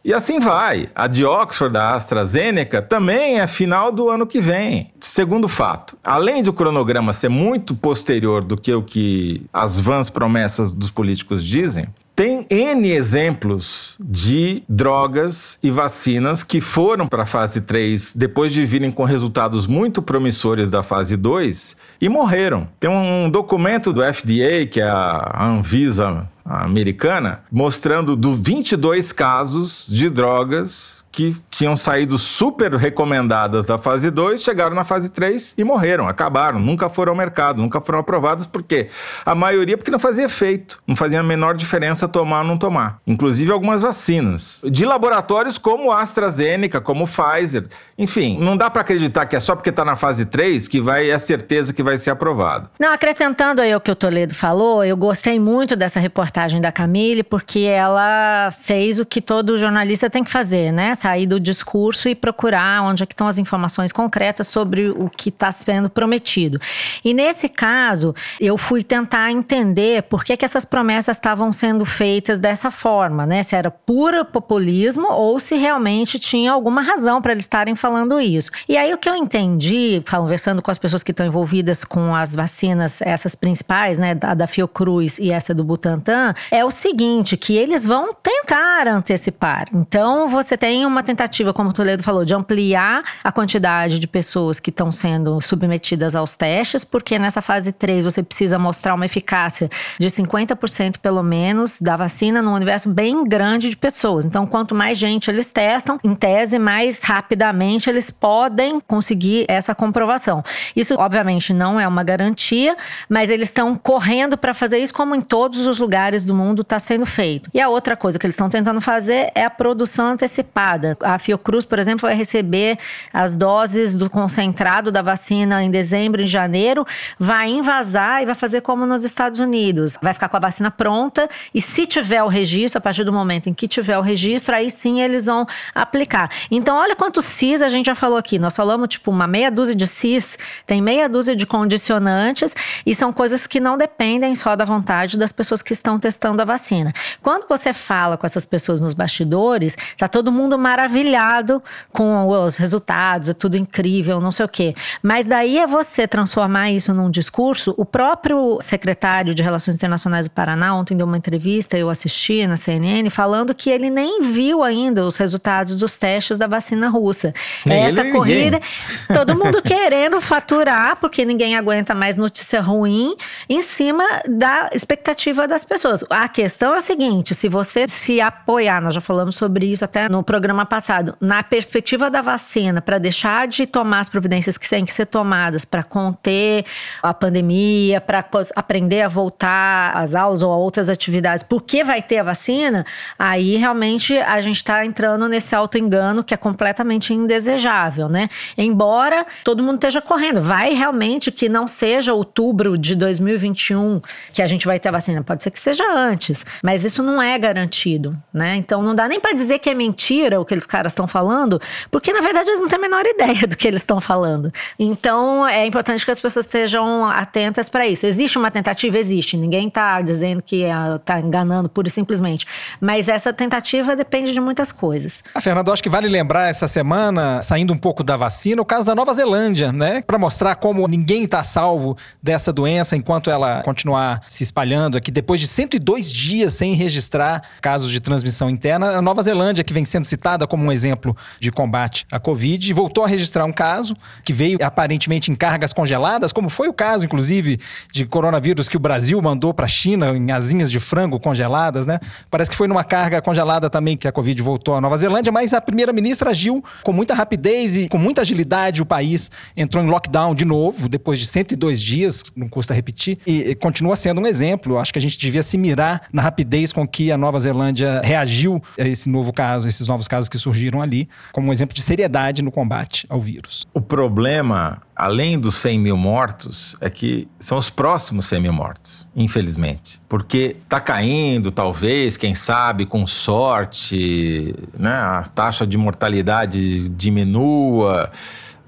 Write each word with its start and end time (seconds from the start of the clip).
E 0.08 0.14
assim 0.14 0.40
vai. 0.40 0.88
A 0.94 1.06
de 1.06 1.22
Oxford, 1.22 1.70
da 1.70 1.94
AstraZeneca, 1.94 2.80
também 2.80 3.40
é 3.40 3.46
final 3.46 3.92
do 3.92 4.08
ano 4.08 4.26
que 4.26 4.40
vem. 4.40 4.90
Segundo 4.98 5.46
fato, 5.46 5.98
além 6.02 6.42
do 6.42 6.50
cronograma 6.50 7.12
ser 7.12 7.28
muito 7.28 7.74
posterior 7.74 8.42
do 8.42 8.56
que 8.56 8.72
o 8.72 8.82
que 8.82 9.42
as 9.52 9.78
vãs 9.78 10.08
promessas 10.08 10.72
dos 10.72 10.90
políticos 10.90 11.44
dizem, 11.44 11.88
tem 12.16 12.46
N 12.48 12.90
exemplos 12.90 13.98
de 14.00 14.62
drogas 14.66 15.58
e 15.62 15.70
vacinas 15.70 16.42
que 16.42 16.60
foram 16.60 17.06
para 17.06 17.24
a 17.24 17.26
fase 17.26 17.60
3 17.60 18.14
depois 18.16 18.52
de 18.52 18.64
virem 18.64 18.90
com 18.90 19.04
resultados 19.04 19.66
muito 19.66 20.00
promissores 20.00 20.70
da 20.70 20.82
fase 20.82 21.18
2 21.18 21.76
e 22.00 22.08
morreram. 22.08 22.66
Tem 22.80 22.88
um 22.88 23.28
documento 23.28 23.92
do 23.92 24.02
FDA, 24.02 24.66
que 24.68 24.80
é 24.80 24.88
a 24.88 25.44
Anvisa 25.44 26.26
americana, 26.48 27.40
mostrando 27.52 28.16
do 28.16 28.34
22 28.34 29.12
casos 29.12 29.86
de 29.88 30.08
drogas 30.08 31.04
que 31.12 31.36
tinham 31.50 31.76
saído 31.76 32.16
super 32.16 32.74
recomendadas 32.74 33.66
da 33.66 33.76
fase 33.76 34.10
2, 34.10 34.40
chegaram 34.40 34.74
na 34.74 34.84
fase 34.84 35.10
3 35.10 35.54
e 35.58 35.64
morreram, 35.64 36.08
acabaram, 36.08 36.58
nunca 36.58 36.88
foram 36.88 37.12
ao 37.12 37.16
mercado, 37.16 37.60
nunca 37.60 37.80
foram 37.80 37.98
aprovadas, 37.98 38.46
por 38.46 38.62
quê? 38.62 38.88
A 39.26 39.34
maioria 39.34 39.76
porque 39.76 39.90
não 39.90 39.98
fazia 39.98 40.24
efeito, 40.24 40.80
não 40.86 40.94
fazia 40.94 41.20
a 41.20 41.22
menor 41.22 41.54
diferença 41.54 42.06
tomar 42.06 42.40
ou 42.40 42.46
não 42.46 42.56
tomar. 42.56 43.00
Inclusive 43.06 43.50
algumas 43.50 43.80
vacinas. 43.80 44.62
De 44.70 44.84
laboratórios 44.84 45.58
como 45.58 45.90
AstraZeneca, 45.90 46.80
como 46.80 47.06
Pfizer, 47.06 47.66
enfim, 47.98 48.38
não 48.38 48.56
dá 48.56 48.70
para 48.70 48.82
acreditar 48.82 49.26
que 49.26 49.34
é 49.34 49.40
só 49.40 49.56
porque 49.56 49.70
está 49.70 49.84
na 49.84 49.96
fase 49.96 50.24
3 50.24 50.68
que 50.68 50.80
vai 50.80 51.10
é 51.10 51.18
certeza 51.18 51.72
que 51.72 51.82
vai 51.82 51.98
ser 51.98 52.10
aprovado. 52.10 52.70
Não, 52.78 52.92
acrescentando 52.92 53.60
aí 53.60 53.74
o 53.74 53.80
que 53.80 53.90
o 53.90 53.96
Toledo 53.96 54.34
falou, 54.34 54.84
eu 54.84 54.96
gostei 54.96 55.40
muito 55.40 55.74
dessa 55.74 55.98
reportagem 55.98 56.37
da 56.60 56.72
Camille, 56.72 57.22
porque 57.22 57.60
ela 57.60 58.50
fez 58.52 58.98
o 58.98 59.04
que 59.04 59.20
todo 59.20 59.58
jornalista 59.58 60.08
tem 60.08 60.22
que 60.22 60.30
fazer, 60.30 60.72
né? 60.72 60.94
Sair 60.94 61.26
do 61.26 61.40
discurso 61.40 62.08
e 62.08 62.14
procurar 62.14 62.82
onde 62.82 63.02
é 63.02 63.06
estão 63.18 63.26
as 63.26 63.38
informações 63.38 63.90
concretas 63.90 64.46
sobre 64.46 64.90
o 64.90 65.10
que 65.10 65.30
está 65.30 65.50
sendo 65.50 65.90
prometido. 65.90 66.60
E 67.04 67.12
nesse 67.12 67.48
caso, 67.48 68.14
eu 68.40 68.56
fui 68.56 68.84
tentar 68.84 69.32
entender 69.32 70.04
por 70.04 70.22
que, 70.22 70.36
que 70.36 70.44
essas 70.44 70.64
promessas 70.64 71.16
estavam 71.16 71.50
sendo 71.50 71.84
feitas 71.84 72.38
dessa 72.38 72.70
forma, 72.70 73.26
né? 73.26 73.42
Se 73.42 73.56
era 73.56 73.70
puro 73.70 74.24
populismo 74.24 75.08
ou 75.10 75.40
se 75.40 75.56
realmente 75.56 76.18
tinha 76.18 76.52
alguma 76.52 76.80
razão 76.80 77.20
para 77.20 77.32
eles 77.32 77.44
estarem 77.44 77.74
falando 77.74 78.20
isso. 78.20 78.52
E 78.68 78.76
aí 78.76 78.94
o 78.94 78.98
que 78.98 79.08
eu 79.08 79.16
entendi, 79.16 80.02
conversando 80.08 80.62
com 80.62 80.70
as 80.70 80.78
pessoas 80.78 81.02
que 81.02 81.10
estão 81.10 81.26
envolvidas 81.26 81.84
com 81.84 82.14
as 82.14 82.36
vacinas, 82.36 83.02
essas 83.02 83.34
principais, 83.34 83.98
né, 83.98 84.16
a 84.22 84.34
da 84.34 84.46
Fiocruz 84.46 85.18
e 85.18 85.32
essa 85.32 85.52
do 85.52 85.64
Butantan, 85.64 86.27
é 86.50 86.64
o 86.64 86.70
seguinte, 86.70 87.36
que 87.36 87.56
eles 87.56 87.86
vão 87.86 88.14
tentar 88.14 88.88
antecipar. 88.88 89.66
Então 89.72 90.28
você 90.28 90.56
tem 90.56 90.86
uma 90.86 91.02
tentativa, 91.02 91.52
como 91.52 91.70
o 91.70 91.72
Toledo 91.72 92.02
falou, 92.02 92.24
de 92.24 92.34
ampliar 92.34 93.02
a 93.22 93.32
quantidade 93.32 93.98
de 93.98 94.06
pessoas 94.06 94.60
que 94.60 94.70
estão 94.70 94.90
sendo 94.92 95.40
submetidas 95.40 96.14
aos 96.14 96.34
testes, 96.34 96.84
porque 96.84 97.18
nessa 97.18 97.40
fase 97.40 97.72
3 97.72 98.04
você 98.04 98.22
precisa 98.22 98.58
mostrar 98.58 98.94
uma 98.94 99.06
eficácia 99.06 99.70
de 99.98 100.08
50% 100.08 100.98
pelo 100.98 101.22
menos 101.22 101.80
da 101.80 101.96
vacina 101.96 102.42
num 102.42 102.54
universo 102.54 102.88
bem 102.90 103.24
grande 103.24 103.70
de 103.70 103.76
pessoas. 103.76 104.24
Então, 104.24 104.46
quanto 104.46 104.74
mais 104.74 104.98
gente 104.98 105.30
eles 105.30 105.50
testam, 105.50 105.98
em 106.02 106.14
tese, 106.14 106.58
mais 106.58 107.02
rapidamente 107.02 107.88
eles 107.88 108.10
podem 108.10 108.80
conseguir 108.80 109.44
essa 109.48 109.74
comprovação. 109.74 110.42
Isso, 110.74 110.94
obviamente, 110.98 111.52
não 111.52 111.78
é 111.80 111.86
uma 111.86 112.02
garantia, 112.02 112.76
mas 113.08 113.30
eles 113.30 113.48
estão 113.48 113.76
correndo 113.76 114.36
para 114.36 114.54
fazer 114.54 114.78
isso, 114.78 114.94
como 114.94 115.14
em 115.14 115.20
todos 115.20 115.66
os 115.66 115.78
lugares 115.78 115.98
do 116.16 116.34
mundo 116.34 116.62
está 116.62 116.78
sendo 116.78 117.04
feito. 117.06 117.50
E 117.52 117.60
a 117.60 117.68
outra 117.68 117.96
coisa 117.96 118.18
que 118.18 118.26
eles 118.26 118.34
estão 118.34 118.48
tentando 118.48 118.80
fazer 118.80 119.30
é 119.34 119.44
a 119.44 119.50
produção 119.50 120.08
antecipada. 120.08 120.96
A 121.02 121.18
Fiocruz, 121.18 121.64
por 121.64 121.78
exemplo, 121.78 122.08
vai 122.08 122.14
receber 122.14 122.78
as 123.12 123.34
doses 123.34 123.94
do 123.94 124.08
concentrado 124.08 124.90
da 124.90 125.02
vacina 125.02 125.62
em 125.62 125.70
dezembro, 125.70 126.22
em 126.22 126.26
janeiro, 126.26 126.86
vai 127.18 127.50
invasar 127.50 128.22
e 128.22 128.26
vai 128.26 128.34
fazer 128.34 128.60
como 128.60 128.86
nos 128.86 129.04
Estados 129.04 129.38
Unidos. 129.38 129.98
Vai 130.02 130.14
ficar 130.14 130.28
com 130.28 130.36
a 130.36 130.40
vacina 130.40 130.70
pronta 130.70 131.28
e 131.54 131.60
se 131.60 131.86
tiver 131.86 132.22
o 132.22 132.28
registro, 132.28 132.78
a 132.78 132.80
partir 132.80 133.04
do 133.04 133.12
momento 133.12 133.48
em 133.48 133.54
que 133.54 133.68
tiver 133.68 133.98
o 133.98 134.02
registro, 134.02 134.54
aí 134.54 134.70
sim 134.70 135.00
eles 135.00 135.26
vão 135.26 135.46
aplicar. 135.74 136.30
Então, 136.50 136.76
olha 136.76 136.96
quanto 136.96 137.20
CIS 137.22 137.62
a 137.62 137.68
gente 137.68 137.86
já 137.86 137.94
falou 137.94 138.16
aqui. 138.16 138.38
Nós 138.38 138.56
falamos, 138.56 138.88
tipo, 138.88 139.10
uma 139.10 139.26
meia 139.26 139.50
dúzia 139.50 139.74
de 139.74 139.86
cis, 139.86 140.38
tem 140.66 140.80
meia 140.80 141.08
dúzia 141.08 141.34
de 141.34 141.46
condicionantes, 141.46 142.54
e 142.84 142.94
são 142.94 143.12
coisas 143.12 143.46
que 143.46 143.60
não 143.60 143.76
dependem 143.76 144.34
só 144.34 144.54
da 144.56 144.64
vontade 144.64 145.18
das 145.18 145.32
pessoas 145.32 145.62
que 145.62 145.72
estão 145.72 145.97
estão 145.98 146.28
testando 146.28 146.42
a 146.42 146.44
vacina. 146.44 146.92
Quando 147.22 147.46
você 147.48 147.72
fala 147.72 148.16
com 148.16 148.26
essas 148.26 148.46
pessoas 148.46 148.80
nos 148.80 148.94
bastidores, 148.94 149.76
tá 149.96 150.08
todo 150.08 150.30
mundo 150.30 150.58
maravilhado 150.58 151.62
com 151.92 152.26
os 152.28 152.56
resultados, 152.56 153.28
é 153.28 153.34
tudo 153.34 153.56
incrível, 153.56 154.20
não 154.20 154.30
sei 154.30 154.46
o 154.46 154.48
quê. 154.48 154.74
Mas 155.02 155.26
daí 155.26 155.58
é 155.58 155.66
você 155.66 156.06
transformar 156.06 156.70
isso 156.70 156.94
num 156.94 157.10
discurso. 157.10 157.74
O 157.76 157.84
próprio 157.84 158.58
secretário 158.60 159.34
de 159.34 159.42
Relações 159.42 159.76
Internacionais 159.76 160.26
do 160.26 160.30
Paraná 160.30 160.74
ontem 160.74 160.96
deu 160.96 161.06
uma 161.06 161.16
entrevista, 161.16 161.76
eu 161.76 161.90
assisti 161.90 162.46
na 162.46 162.56
CNN, 162.56 163.08
falando 163.10 163.54
que 163.54 163.70
ele 163.70 163.90
nem 163.90 164.22
viu 164.22 164.62
ainda 164.62 165.04
os 165.04 165.16
resultados 165.16 165.76
dos 165.76 165.98
testes 165.98 166.38
da 166.38 166.46
vacina 166.46 166.88
russa. 166.88 167.34
Nem 167.64 167.84
Essa 167.84 168.00
ele, 168.00 168.12
corrida, 168.12 168.60
ninguém. 168.60 169.16
todo 169.16 169.36
mundo 169.36 169.62
querendo 169.62 170.20
faturar, 170.20 170.96
porque 170.96 171.24
ninguém 171.24 171.56
aguenta 171.56 171.94
mais 171.94 172.16
notícia 172.16 172.60
ruim, 172.60 173.16
em 173.48 173.62
cima 173.62 174.04
da 174.28 174.70
expectativa 174.72 175.48
das 175.48 175.64
pessoas. 175.64 175.87
A 176.10 176.28
questão 176.28 176.74
é 176.74 176.78
o 176.78 176.80
seguinte: 176.80 177.34
se 177.34 177.48
você 177.48 177.88
se 177.88 178.20
apoiar, 178.20 178.82
nós 178.82 178.94
já 178.94 179.00
falamos 179.00 179.36
sobre 179.36 179.66
isso 179.66 179.84
até 179.84 180.08
no 180.08 180.22
programa 180.22 180.66
passado, 180.66 181.16
na 181.20 181.42
perspectiva 181.42 182.10
da 182.10 182.20
vacina, 182.20 182.82
para 182.82 182.98
deixar 182.98 183.48
de 183.48 183.66
tomar 183.66 184.00
as 184.00 184.08
providências 184.08 184.58
que 184.58 184.68
têm 184.68 184.84
que 184.84 184.92
ser 184.92 185.06
tomadas 185.06 185.64
para 185.64 185.82
conter 185.82 186.64
a 187.02 187.14
pandemia, 187.14 188.00
para 188.00 188.24
aprender 188.54 189.02
a 189.02 189.08
voltar 189.08 189.96
às 189.96 190.14
aulas 190.14 190.42
ou 190.42 190.52
a 190.52 190.56
outras 190.56 190.90
atividades, 190.90 191.42
porque 191.42 191.82
vai 191.82 192.02
ter 192.02 192.18
a 192.18 192.22
vacina, 192.22 192.84
aí 193.18 193.56
realmente 193.56 194.16
a 194.18 194.40
gente 194.40 194.56
está 194.56 194.84
entrando 194.84 195.28
nesse 195.28 195.54
auto-engano 195.54 196.22
que 196.22 196.34
é 196.34 196.36
completamente 196.36 197.14
indesejável, 197.14 198.08
né? 198.08 198.28
Embora 198.56 199.24
todo 199.44 199.62
mundo 199.62 199.76
esteja 199.76 200.02
correndo, 200.02 200.42
vai 200.42 200.74
realmente 200.74 201.32
que 201.32 201.48
não 201.48 201.66
seja 201.66 202.12
outubro 202.12 202.76
de 202.76 202.94
2021 202.94 204.00
que 204.32 204.42
a 204.42 204.46
gente 204.46 204.66
vai 204.66 204.78
ter 204.78 204.88
a 204.88 204.92
vacina, 204.92 205.22
pode 205.22 205.42
ser 205.42 205.50
que 205.50 205.58
seja 205.58 205.77
antes, 205.84 206.44
mas 206.62 206.84
isso 206.84 207.02
não 207.02 207.20
é 207.20 207.38
garantido, 207.38 208.16
né? 208.32 208.56
Então 208.56 208.82
não 208.82 208.94
dá 208.94 209.08
nem 209.08 209.20
para 209.20 209.32
dizer 209.32 209.58
que 209.58 209.70
é 209.70 209.74
mentira 209.74 210.40
o 210.40 210.44
que 210.44 210.54
eles 210.54 210.66
caras 210.66 210.92
estão 210.92 211.06
falando, 211.06 211.60
porque 211.90 212.12
na 212.12 212.20
verdade 212.20 212.50
eles 212.50 212.60
não 212.60 212.68
têm 212.68 212.78
a 212.78 212.82
menor 212.82 213.04
ideia 213.06 213.46
do 213.46 213.56
que 213.56 213.66
eles 213.66 213.80
estão 213.80 214.00
falando. 214.00 214.52
Então 214.78 215.46
é 215.46 215.66
importante 215.66 216.04
que 216.04 216.10
as 216.10 216.20
pessoas 216.20 216.44
estejam 216.46 217.04
atentas 217.06 217.68
para 217.68 217.86
isso. 217.86 218.06
Existe 218.06 218.38
uma 218.38 218.50
tentativa? 218.50 218.98
Existe. 218.98 219.36
Ninguém 219.36 219.68
está 219.68 220.00
dizendo 220.00 220.42
que 220.42 220.64
está 220.96 221.20
enganando 221.20 221.68
pura 221.68 221.88
e 221.88 221.90
simplesmente. 221.90 222.46
Mas 222.80 223.08
essa 223.08 223.32
tentativa 223.32 223.94
depende 223.94 224.32
de 224.32 224.40
muitas 224.40 224.72
coisas. 224.72 225.22
Ah, 225.34 225.40
Fernando, 225.40 225.72
acho 225.72 225.82
que 225.82 225.88
vale 225.88 226.08
lembrar 226.08 226.48
essa 226.48 226.66
semana, 226.66 227.40
saindo 227.42 227.72
um 227.72 227.78
pouco 227.78 228.02
da 228.02 228.16
vacina, 228.16 228.60
o 228.62 228.64
caso 228.64 228.86
da 228.86 228.94
Nova 228.94 229.12
Zelândia, 229.14 229.72
né? 229.72 230.02
Para 230.02 230.18
mostrar 230.18 230.56
como 230.56 230.86
ninguém 230.86 231.24
está 231.24 231.42
salvo 231.44 231.96
dessa 232.22 232.52
doença 232.52 232.96
enquanto 232.96 233.30
ela 233.30 233.62
continuar 233.62 234.22
se 234.28 234.42
espalhando 234.42 234.96
aqui. 234.96 235.10
Depois 235.10 235.40
de 235.40 235.46
102 235.68 236.10
dias 236.10 236.54
sem 236.54 236.72
registrar 236.72 237.42
casos 237.60 237.90
de 237.90 238.00
transmissão 238.00 238.48
interna, 238.48 238.96
a 238.96 239.02
Nova 239.02 239.22
Zelândia, 239.22 239.62
que 239.62 239.74
vem 239.74 239.84
sendo 239.84 240.04
citada 240.04 240.46
como 240.46 240.64
um 240.64 240.72
exemplo 240.72 241.14
de 241.38 241.50
combate 241.52 242.06
à 242.10 242.18
Covid, 242.18 242.72
voltou 242.72 243.04
a 243.04 243.08
registrar 243.08 243.44
um 243.44 243.52
caso 243.52 243.94
que 244.24 244.32
veio 244.32 244.58
aparentemente 244.62 245.30
em 245.30 245.34
cargas 245.34 245.74
congeladas, 245.74 246.32
como 246.32 246.48
foi 246.48 246.68
o 246.68 246.72
caso, 246.72 247.04
inclusive, 247.04 247.60
de 247.92 248.06
coronavírus 248.06 248.68
que 248.68 248.78
o 248.78 248.80
Brasil 248.80 249.20
mandou 249.20 249.52
para 249.52 249.66
a 249.66 249.68
China 249.68 250.16
em 250.16 250.30
asinhas 250.30 250.70
de 250.70 250.80
frango 250.80 251.20
congeladas, 251.20 251.86
né? 251.86 252.00
Parece 252.30 252.50
que 252.50 252.56
foi 252.56 252.66
numa 252.66 252.84
carga 252.84 253.20
congelada 253.20 253.68
também 253.68 253.96
que 253.96 254.08
a 254.08 254.12
Covid 254.12 254.42
voltou 254.42 254.74
à 254.74 254.80
Nova 254.80 254.96
Zelândia, 254.96 255.30
mas 255.30 255.52
a 255.52 255.60
primeira-ministra 255.60 256.30
agiu 256.30 256.64
com 256.82 256.92
muita 256.92 257.12
rapidez 257.12 257.76
e 257.76 257.88
com 257.88 257.98
muita 257.98 258.22
agilidade. 258.22 258.80
O 258.80 258.86
país 258.86 259.30
entrou 259.54 259.84
em 259.84 259.88
lockdown 259.88 260.34
de 260.34 260.46
novo, 260.46 260.88
depois 260.88 261.18
de 261.18 261.26
102 261.26 261.80
dias, 261.80 262.22
não 262.34 262.48
custa 262.48 262.72
repetir, 262.72 263.18
e, 263.26 263.54
continua 263.56 263.96
sendo 263.96 264.22
um 264.22 264.26
exemplo. 264.26 264.78
Acho 264.78 264.92
que 264.92 264.98
a 264.98 265.02
gente 265.02 265.18
devia 265.18 265.42
se 265.42 265.57
mirar 265.58 266.02
na 266.12 266.22
rapidez 266.22 266.72
com 266.72 266.86
que 266.86 267.12
a 267.12 267.18
Nova 267.18 267.38
Zelândia 267.40 268.00
reagiu 268.04 268.62
a 268.78 268.86
esse 268.86 269.08
novo 269.08 269.32
caso, 269.32 269.68
esses 269.68 269.86
novos 269.86 270.08
casos 270.08 270.28
que 270.28 270.38
surgiram 270.38 270.80
ali, 270.80 271.08
como 271.32 271.48
um 271.48 271.52
exemplo 271.52 271.74
de 271.74 271.82
seriedade 271.82 272.42
no 272.42 272.50
combate 272.50 273.06
ao 273.08 273.20
vírus. 273.20 273.66
O 273.74 273.80
problema, 273.80 274.80
além 274.94 275.38
dos 275.38 275.56
100 275.56 275.78
mil 275.78 275.96
mortos, 275.96 276.76
é 276.80 276.88
que 276.88 277.28
são 277.38 277.58
os 277.58 277.70
próximos 277.70 278.26
100 278.26 278.40
mil 278.40 278.52
mortos, 278.52 279.06
infelizmente. 279.14 280.00
Porque 280.08 280.56
tá 280.68 280.80
caindo, 280.80 281.50
talvez, 281.50 282.16
quem 282.16 282.34
sabe, 282.34 282.86
com 282.86 283.06
sorte, 283.06 284.54
né, 284.78 284.92
a 284.92 285.22
taxa 285.22 285.66
de 285.66 285.76
mortalidade 285.76 286.88
diminua. 286.88 288.10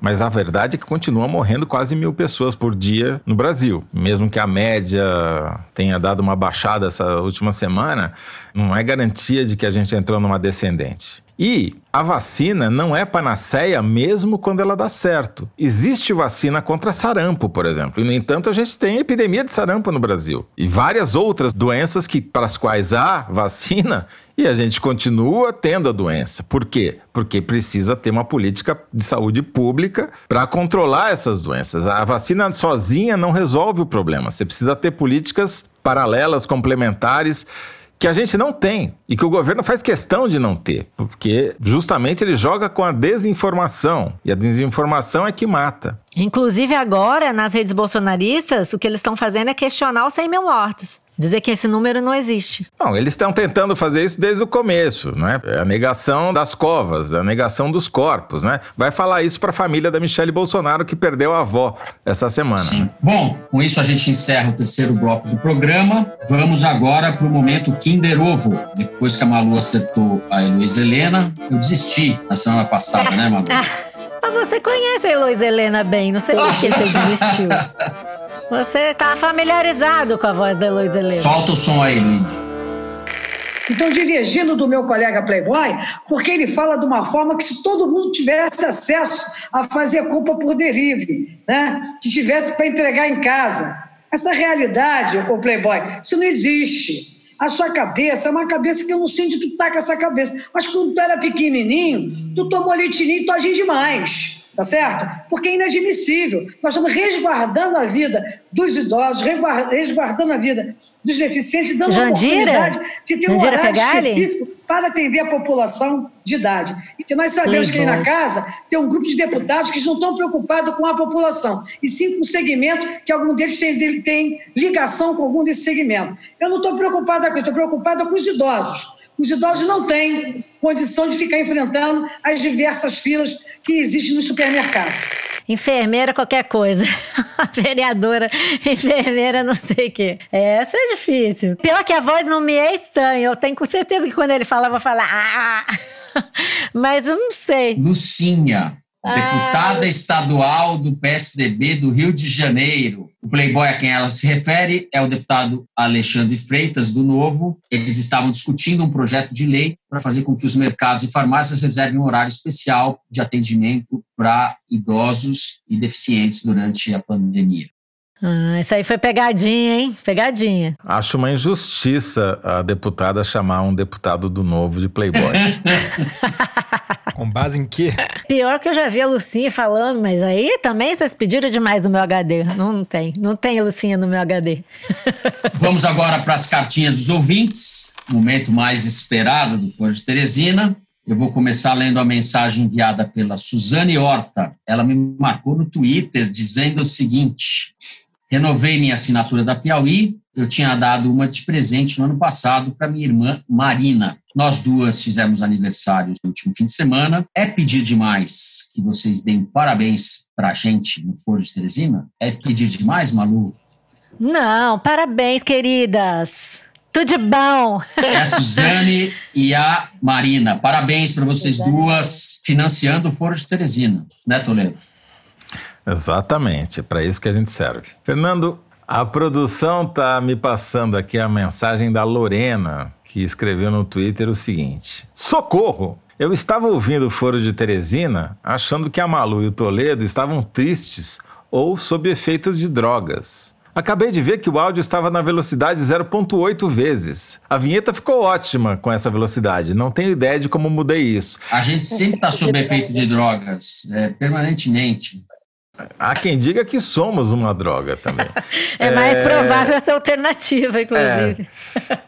Mas 0.01 0.23
a 0.23 0.29
verdade 0.29 0.77
é 0.77 0.79
que 0.79 0.87
continua 0.87 1.29
morrendo 1.29 1.67
quase 1.67 1.95
mil 1.95 2.13
pessoas 2.13 2.55
por 2.55 2.75
dia 2.75 3.21
no 3.27 3.35
Brasil. 3.35 3.85
Mesmo 3.93 4.31
que 4.31 4.39
a 4.39 4.47
média 4.47 5.05
tenha 5.75 5.99
dado 5.99 6.21
uma 6.21 6.35
baixada 6.35 6.87
essa 6.87 7.17
última 7.17 7.53
semana, 7.53 8.15
não 8.55 8.75
é 8.75 8.83
garantia 8.83 9.45
de 9.45 9.57
que 9.57 9.67
a 9.67 9.71
gente 9.71 9.95
entrou 9.95 10.19
numa 10.19 10.39
descendente. 10.39 11.23
E 11.43 11.75
a 11.91 12.03
vacina 12.03 12.69
não 12.69 12.95
é 12.95 13.07
panaceia 13.07 13.81
mesmo 13.81 14.39
quando 14.39 14.61
ela 14.61 14.77
dá 14.77 14.91
certo. 14.91 15.49
Existe 15.57 16.13
vacina 16.13 16.61
contra 16.61 16.93
sarampo, 16.93 17.49
por 17.49 17.65
exemplo. 17.65 18.03
E, 18.03 18.05
no 18.05 18.13
entanto, 18.13 18.51
a 18.51 18.53
gente 18.53 18.79
tem 18.79 18.99
epidemia 18.99 19.43
de 19.43 19.51
sarampo 19.51 19.91
no 19.91 19.99
Brasil. 19.99 20.47
E 20.55 20.69
várias 20.69 21.17
outras 21.17 21.55
doenças 21.55 22.07
que, 22.07 22.21
para 22.21 22.45
as 22.45 22.59
quais 22.59 22.93
há 22.93 23.23
vacina 23.23 24.07
e 24.37 24.47
a 24.47 24.55
gente 24.55 24.83
continua 24.83 25.51
tendo 25.51 25.89
a 25.89 25.93
doença. 25.93 26.43
Por 26.43 26.67
quê? 26.67 26.99
Porque 27.11 27.41
precisa 27.41 27.97
ter 27.97 28.11
uma 28.11 28.25
política 28.25 28.79
de 28.93 29.03
saúde 29.03 29.41
pública 29.41 30.11
para 30.29 30.47
controlar 30.47 31.11
essas 31.11 31.41
doenças. 31.41 31.87
A 31.87 32.05
vacina 32.05 32.53
sozinha 32.53 33.17
não 33.17 33.31
resolve 33.31 33.81
o 33.81 33.87
problema. 33.87 34.31
Você 34.31 34.45
precisa 34.45 34.77
ter 34.77 34.91
políticas 34.91 35.65
paralelas, 35.83 36.45
complementares 36.45 37.47
que 38.01 38.09
a 38.09 38.15
gente 38.15 38.39
não 38.39 38.51
tem 38.51 38.95
e 39.07 39.15
que 39.15 39.27
o 39.27 39.29
governo 39.29 39.63
faz 39.63 39.83
questão 39.83 40.27
de 40.27 40.39
não 40.39 40.57
ter, 40.57 40.89
porque 40.97 41.55
justamente 41.61 42.25
ele 42.25 42.35
joga 42.35 42.67
com 42.67 42.83
a 42.83 42.93
desinformação 42.93 44.15
e 44.25 44.33
a 44.33 44.35
desinformação 44.35 45.27
é 45.27 45.33
que 45.33 45.47
mata. 45.47 46.01
Inclusive 46.17 46.75
agora, 46.75 47.31
nas 47.31 47.53
redes 47.53 47.75
bolsonaristas, 47.75 48.73
o 48.73 48.79
que 48.79 48.87
eles 48.87 49.01
estão 49.01 49.15
fazendo 49.15 49.51
é 49.51 49.55
questionar 49.55 50.07
os 50.07 50.15
100 50.15 50.31
mil 50.31 50.45
mortos. 50.45 50.99
Dizer 51.21 51.43
que 51.43 51.51
esse 51.51 51.69
número 51.69 52.01
não 52.01 52.15
existe. 52.15 52.67
Não, 52.81 52.97
eles 52.97 53.13
estão 53.13 53.31
tentando 53.31 53.77
fazer 53.77 54.03
isso 54.03 54.19
desde 54.19 54.43
o 54.43 54.47
começo, 54.47 55.15
né? 55.15 55.39
É 55.45 55.59
a 55.59 55.67
negação 55.67 56.33
das 56.33 56.55
covas, 56.55 57.13
a 57.13 57.23
negação 57.23 57.71
dos 57.71 57.89
corpos, 57.89 58.43
né? 58.43 58.59
Vai 58.75 58.91
falar 58.91 59.23
isso 59.23 59.39
para 59.39 59.51
a 59.51 59.53
família 59.53 59.91
da 59.91 60.01
Michelle 60.01 60.33
Bolsonaro 60.33 60.83
que 60.83 60.97
perdeu 60.97 61.35
a 61.35 61.41
avó 61.41 61.77
essa 62.07 62.31
semana. 62.31 62.65
Sim. 62.65 62.89
Bom, 63.03 63.37
com 63.51 63.61
isso 63.63 63.79
a 63.79 63.83
gente 63.83 64.11
encerra 64.11 64.49
o 64.49 64.53
terceiro 64.55 64.95
bloco 64.95 65.29
do 65.29 65.37
programa. 65.37 66.11
Vamos 66.27 66.65
agora 66.65 67.13
para 67.13 67.27
o 67.27 67.29
momento 67.29 67.71
Kinder 67.73 68.19
Ovo. 68.19 68.59
Depois 68.75 69.15
que 69.15 69.23
a 69.23 69.27
Malu 69.27 69.59
acertou 69.59 70.23
a 70.31 70.43
Heloísa 70.43 70.81
Helena, 70.81 71.35
eu 71.51 71.59
desisti 71.59 72.19
na 72.31 72.35
semana 72.35 72.65
passada, 72.65 73.11
né, 73.11 73.29
Malu? 73.29 73.45
Mas 74.23 74.49
você 74.49 74.59
conhece 74.61 75.07
a 75.07 75.13
Heloísa 75.13 75.45
Helena 75.45 75.85
bem, 75.85 76.13
não 76.13 76.21
sei 76.21 76.35
por 76.35 76.55
que 76.61 76.71
você 76.71 76.89
desistiu. 76.99 77.49
Você 78.51 78.93
tá 78.95 79.15
familiarizado 79.15 80.19
com 80.19 80.27
a 80.27 80.33
voz 80.33 80.59
da 80.59 80.67
Heloísa 80.67 80.99
Helena. 80.99 81.23
Solta 81.23 81.53
o 81.53 81.57
som 81.57 81.81
aí, 81.81 82.01
Lid. 82.01 82.27
Então, 83.71 83.89
divergindo 83.91 84.57
do 84.57 84.67
meu 84.67 84.83
colega 84.89 85.23
Playboy, 85.23 85.69
porque 86.09 86.33
ele 86.33 86.49
fala 86.49 86.77
de 86.77 86.85
uma 86.85 87.05
forma 87.05 87.39
que 87.39 87.45
se 87.45 87.63
todo 87.63 87.87
mundo 87.87 88.11
tivesse 88.11 88.65
acesso 88.65 89.47
a 89.53 89.63
fazer 89.73 90.09
culpa 90.09 90.35
por 90.35 90.57
delivery, 90.57 91.39
né? 91.47 91.81
que 92.03 92.11
tivesse 92.11 92.51
para 92.55 92.67
entregar 92.67 93.09
em 93.09 93.21
casa. 93.21 93.85
Essa 94.11 94.33
realidade, 94.33 95.19
o 95.31 95.39
Playboy, 95.39 95.79
isso 96.03 96.17
não 96.17 96.25
existe. 96.25 97.23
A 97.39 97.49
sua 97.49 97.71
cabeça 97.71 98.27
é 98.27 98.33
uma 98.33 98.49
cabeça 98.49 98.85
que 98.85 98.93
eu 98.93 98.99
não 98.99 99.07
sei 99.07 99.27
onde 99.27 99.39
tu 99.39 99.57
tá 99.57 99.71
com 99.71 99.79
essa 99.79 99.97
cabeça. 99.97 100.35
Mas 100.53 100.67
quando 100.67 100.93
tu 100.93 101.01
era 101.01 101.19
pequenininho, 101.19 102.35
tu 102.35 102.49
tomou 102.49 102.75
leitinho 102.75 103.19
e 103.19 103.25
tu 103.25 103.31
agiu 103.31 103.55
demais 103.55 104.40
tá 104.61 104.65
certo? 104.65 105.09
Porque 105.31 105.49
é 105.49 105.55
inadmissível. 105.55 106.45
Nós 106.63 106.75
estamos 106.75 106.93
resguardando 106.93 107.79
a 107.79 107.87
vida 107.87 108.23
dos 108.53 108.77
idosos, 108.77 109.23
resguardando 109.23 110.33
a 110.33 110.37
vida 110.37 110.77
dos 111.03 111.17
deficientes, 111.17 111.79
dando 111.79 111.99
a 111.99 112.05
oportunidade 112.05 112.79
de 113.07 113.17
ter 113.17 113.31
um 113.31 113.41
Jandira 113.41 113.53
horário 113.53 113.75
Fegali? 113.75 113.99
específico 113.99 114.47
para 114.67 114.89
atender 114.89 115.21
a 115.21 115.27
população 115.27 116.11
de 116.25 116.35
idade. 116.35 116.77
Porque 116.97 117.15
nós 117.15 117.33
sabemos 117.33 117.71
que 117.71 117.79
aí 117.79 117.87
na 117.87 118.03
casa 118.03 118.47
tem 118.69 118.79
um 118.79 118.87
grupo 118.87 119.07
de 119.07 119.17
deputados 119.17 119.71
que 119.71 119.83
não 119.85 119.95
estão 119.95 120.15
preocupados 120.15 120.75
com 120.75 120.87
a 120.87 120.95
população, 120.95 121.65
e 121.83 121.89
sim 121.89 122.17
com 122.17 122.21
o 122.21 122.25
segmento, 122.25 122.87
que 123.05 123.11
algum 123.11 123.35
deles 123.35 123.59
tem, 123.59 124.03
tem 124.03 124.41
ligação 124.55 125.17
com 125.17 125.23
algum 125.23 125.43
desse 125.43 125.63
segmento. 125.63 126.17
Eu 126.39 126.51
não 126.51 126.59
estou 126.59 126.77
preocupada 126.77 127.29
com 127.29 127.39
isso, 127.39 127.49
estou 127.49 127.55
preocupada 127.55 128.05
com 128.05 128.15
os 128.15 128.27
idosos. 128.27 129.00
Os 129.21 129.29
idosos 129.29 129.69
não 129.69 129.87
têm 129.87 130.43
condição 130.63 131.11
de 131.11 131.19
ficar 131.19 131.39
enfrentando 131.39 132.09
as 132.25 132.41
diversas 132.41 133.01
filas 133.01 133.45
que 133.63 133.75
existem 133.75 134.15
nos 134.15 134.27
supermercados. 134.27 135.11
Enfermeira, 135.47 136.15
qualquer 136.15 136.45
coisa. 136.45 136.85
Vereadora, 137.53 138.31
enfermeira, 138.65 139.45
não 139.45 139.55
sei 139.55 139.89
o 139.89 139.91
quê. 139.91 140.19
Essa 140.33 140.75
é 140.75 140.95
difícil. 140.95 141.55
Pior 141.57 141.85
que 141.85 141.93
a 141.93 142.01
voz 142.01 142.27
não 142.27 142.41
me 142.41 142.55
é 142.55 142.75
estranha. 142.75 143.27
Eu 143.27 143.37
tenho 143.37 143.55
com 143.55 143.67
certeza 143.67 144.09
que 144.09 144.15
quando 144.15 144.31
ele 144.31 144.47
fala, 144.47 144.69
eu 144.69 144.71
vou 144.71 144.81
falar. 144.81 145.07
Ah! 145.13 145.67
Mas 146.73 147.07
eu 147.07 147.19
não 147.19 147.31
sei. 147.31 147.75
Lucinha. 147.75 148.79
Deputada 149.03 149.87
estadual 149.87 150.77
do 150.77 150.95
PSDB 150.97 151.77
do 151.77 151.91
Rio 151.91 152.13
de 152.13 152.29
Janeiro. 152.29 153.09
O 153.23 153.29
playboy 153.29 153.69
a 153.69 153.77
quem 153.77 153.91
ela 153.91 154.11
se 154.11 154.27
refere 154.27 154.89
é 154.93 155.01
o 155.01 155.09
deputado 155.09 155.67
Alexandre 155.77 156.37
Freitas, 156.37 156.91
do 156.91 157.03
Novo. 157.03 157.59
Eles 157.71 157.97
estavam 157.97 158.31
discutindo 158.31 158.85
um 158.85 158.91
projeto 158.91 159.35
de 159.35 159.47
lei 159.47 159.77
para 159.89 160.01
fazer 160.01 160.23
com 160.23 160.37
que 160.37 160.47
os 160.47 160.57
mercados 160.57 161.05
e 161.05 161.11
farmácias 161.11 161.63
reservem 161.63 161.99
um 161.99 162.05
horário 162.05 162.29
especial 162.29 163.01
de 163.11 163.21
atendimento 163.21 164.03
para 164.17 164.57
idosos 164.71 165.63
e 165.69 165.79
deficientes 165.79 166.45
durante 166.45 166.95
a 166.95 167.03
pandemia. 167.03 167.69
Ah, 168.23 168.61
isso 168.61 168.75
aí 168.75 168.85
foi 168.85 168.99
pegadinha, 168.99 169.81
hein? 169.81 169.97
Pegadinha. 170.05 170.75
Acho 170.85 171.17
uma 171.17 171.33
injustiça 171.33 172.39
a 172.43 172.61
deputada 172.63 173.25
chamar 173.25 173.63
um 173.63 173.75
deputado 173.75 174.29
do 174.29 174.45
Novo 174.45 174.79
de 174.81 174.89
playboy. 174.89 175.23
Com 177.15 177.29
base 177.29 177.59
em 177.59 177.67
quê? 177.67 177.93
Pior 178.29 178.59
que 178.59 178.69
eu 178.69 178.75
já 178.75 178.89
vi 178.89 179.01
a 179.01 179.07
Lucinha 179.07 179.51
falando, 179.51 180.01
mas 180.01 180.23
aí 180.23 180.59
também 180.63 180.95
vocês 180.95 181.15
pediram 181.15 181.51
demais 181.51 181.85
no 181.85 181.91
meu 181.91 182.01
HD. 182.01 182.45
Não 182.45 182.85
tem, 182.85 183.15
não 183.17 183.35
tem 183.35 183.61
Lucinha 183.61 183.97
no 183.97 184.07
meu 184.07 184.21
HD. 184.21 184.63
Vamos 185.55 185.85
agora 185.85 186.19
para 186.21 186.35
as 186.35 186.47
cartinhas 186.47 186.97
dos 186.97 187.09
ouvintes, 187.09 187.93
momento 188.11 188.53
mais 188.53 188.85
esperado 188.85 189.57
do 189.57 189.73
Cor 189.73 189.93
de 189.93 190.03
Teresina. 190.03 190.77
Eu 191.07 191.17
vou 191.17 191.33
começar 191.33 191.75
lendo 191.75 191.99
a 191.99 192.05
mensagem 192.05 192.65
enviada 192.65 193.05
pela 193.05 193.37
Suzane 193.37 193.99
Horta. 193.99 194.53
Ela 194.67 194.85
me 194.85 194.95
marcou 195.19 195.57
no 195.57 195.65
Twitter 195.65 196.29
dizendo 196.29 196.83
o 196.83 196.85
seguinte: 196.85 197.75
renovei 198.31 198.79
minha 198.79 198.95
assinatura 198.95 199.45
da 199.45 199.57
Piauí. 199.57 200.17
Eu 200.35 200.47
tinha 200.47 200.75
dado 200.77 201.13
uma 201.13 201.27
de 201.27 201.43
presente 201.43 201.99
no 201.99 202.05
ano 202.05 202.17
passado 202.17 202.75
para 202.77 202.89
minha 202.89 203.05
irmã 203.05 203.43
Marina. 203.49 204.17
Nós 204.35 204.61
duas 204.61 205.03
fizemos 205.03 205.43
aniversário 205.43 206.15
no 206.23 206.31
último 206.31 206.55
fim 206.57 206.65
de 206.65 206.73
semana. 206.73 207.27
É 207.37 207.45
pedir 207.45 207.83
demais 207.83 208.71
que 208.73 208.81
vocês 208.81 209.23
deem 209.23 209.45
parabéns 209.45 210.27
para 210.37 210.51
a 210.51 210.55
gente 210.55 211.05
no 211.05 211.17
Foro 211.17 211.43
de 211.43 211.53
Teresina? 211.53 212.09
É 212.21 212.31
pedir 212.31 212.69
demais, 212.69 213.13
Malu? 213.13 213.53
Não, 214.19 214.79
parabéns, 214.79 215.43
queridas. 215.43 216.61
Tudo 216.93 217.07
de 217.07 217.19
bom. 217.19 217.81
É 217.97 218.17
a 218.17 218.27
Suzane 218.27 219.13
e 219.35 219.55
a 219.55 219.89
Marina. 220.01 220.57
Parabéns 220.57 221.13
para 221.13 221.25
vocês 221.25 221.59
duas 221.59 222.41
financiando 222.45 223.09
o 223.09 223.13
Foro 223.13 223.35
de 223.35 223.47
Teresina, 223.47 224.07
né, 224.27 224.39
Toledo? 224.41 224.77
Exatamente, 225.91 226.81
é 226.81 226.83
para 226.83 227.03
isso 227.03 227.21
que 227.21 227.29
a 227.29 227.33
gente 227.33 227.51
serve. 227.51 227.89
Fernando, 228.05 228.59
a 228.87 229.05
produção 229.05 229.87
tá 229.87 230.21
me 230.21 230.35
passando 230.35 230.97
aqui 230.97 231.19
a 231.19 231.29
mensagem 231.29 231.93
da 231.93 232.05
Lorena, 232.05 232.93
que 233.05 233.23
escreveu 233.23 233.71
no 233.71 233.85
Twitter 233.85 234.29
o 234.29 234.35
seguinte: 234.35 235.07
Socorro! 235.15 235.99
Eu 236.19 236.35
estava 236.35 236.67
ouvindo 236.67 237.07
o 237.07 237.11
Foro 237.11 237.41
de 237.41 237.51
Teresina, 237.51 238.39
achando 238.45 238.91
que 238.91 239.01
a 239.01 239.09
Malu 239.09 239.43
e 239.43 239.47
o 239.47 239.51
Toledo 239.51 240.05
estavam 240.05 240.43
tristes 240.43 241.19
ou 241.51 241.79
sob 241.79 242.11
efeito 242.11 242.53
de 242.53 242.69
drogas. 242.69 243.55
Acabei 243.75 244.11
de 244.11 244.21
ver 244.21 244.39
que 244.39 244.51
o 244.51 244.59
áudio 244.59 244.81
estava 244.81 245.11
na 245.11 245.23
velocidade 245.23 245.81
0.8 245.81 246.69
vezes. 246.69 247.41
A 247.49 247.57
vinheta 247.57 247.95
ficou 247.95 248.23
ótima 248.23 248.77
com 248.77 248.93
essa 248.93 249.09
velocidade. 249.09 249.73
Não 249.73 249.91
tenho 249.91 250.11
ideia 250.11 250.39
de 250.39 250.49
como 250.49 250.69
mudei 250.69 251.03
isso. 251.03 251.39
A 251.51 251.63
gente 251.63 251.87
sempre 251.87 252.17
está 252.17 252.31
sob 252.31 252.59
efeito 252.59 252.93
de 252.93 253.07
drogas, 253.07 253.89
é, 253.93 254.09
permanentemente. 254.09 255.25
Há 255.99 256.15
quem 256.15 256.39
diga 256.39 256.65
que 256.65 256.81
somos 256.81 257.31
uma 257.31 257.55
droga 257.55 257.97
também. 257.97 258.27
é 258.79 258.91
mais 258.91 259.19
é... 259.19 259.23
provável 259.23 259.75
essa 259.75 259.93
alternativa, 259.93 260.81
inclusive. 260.81 261.49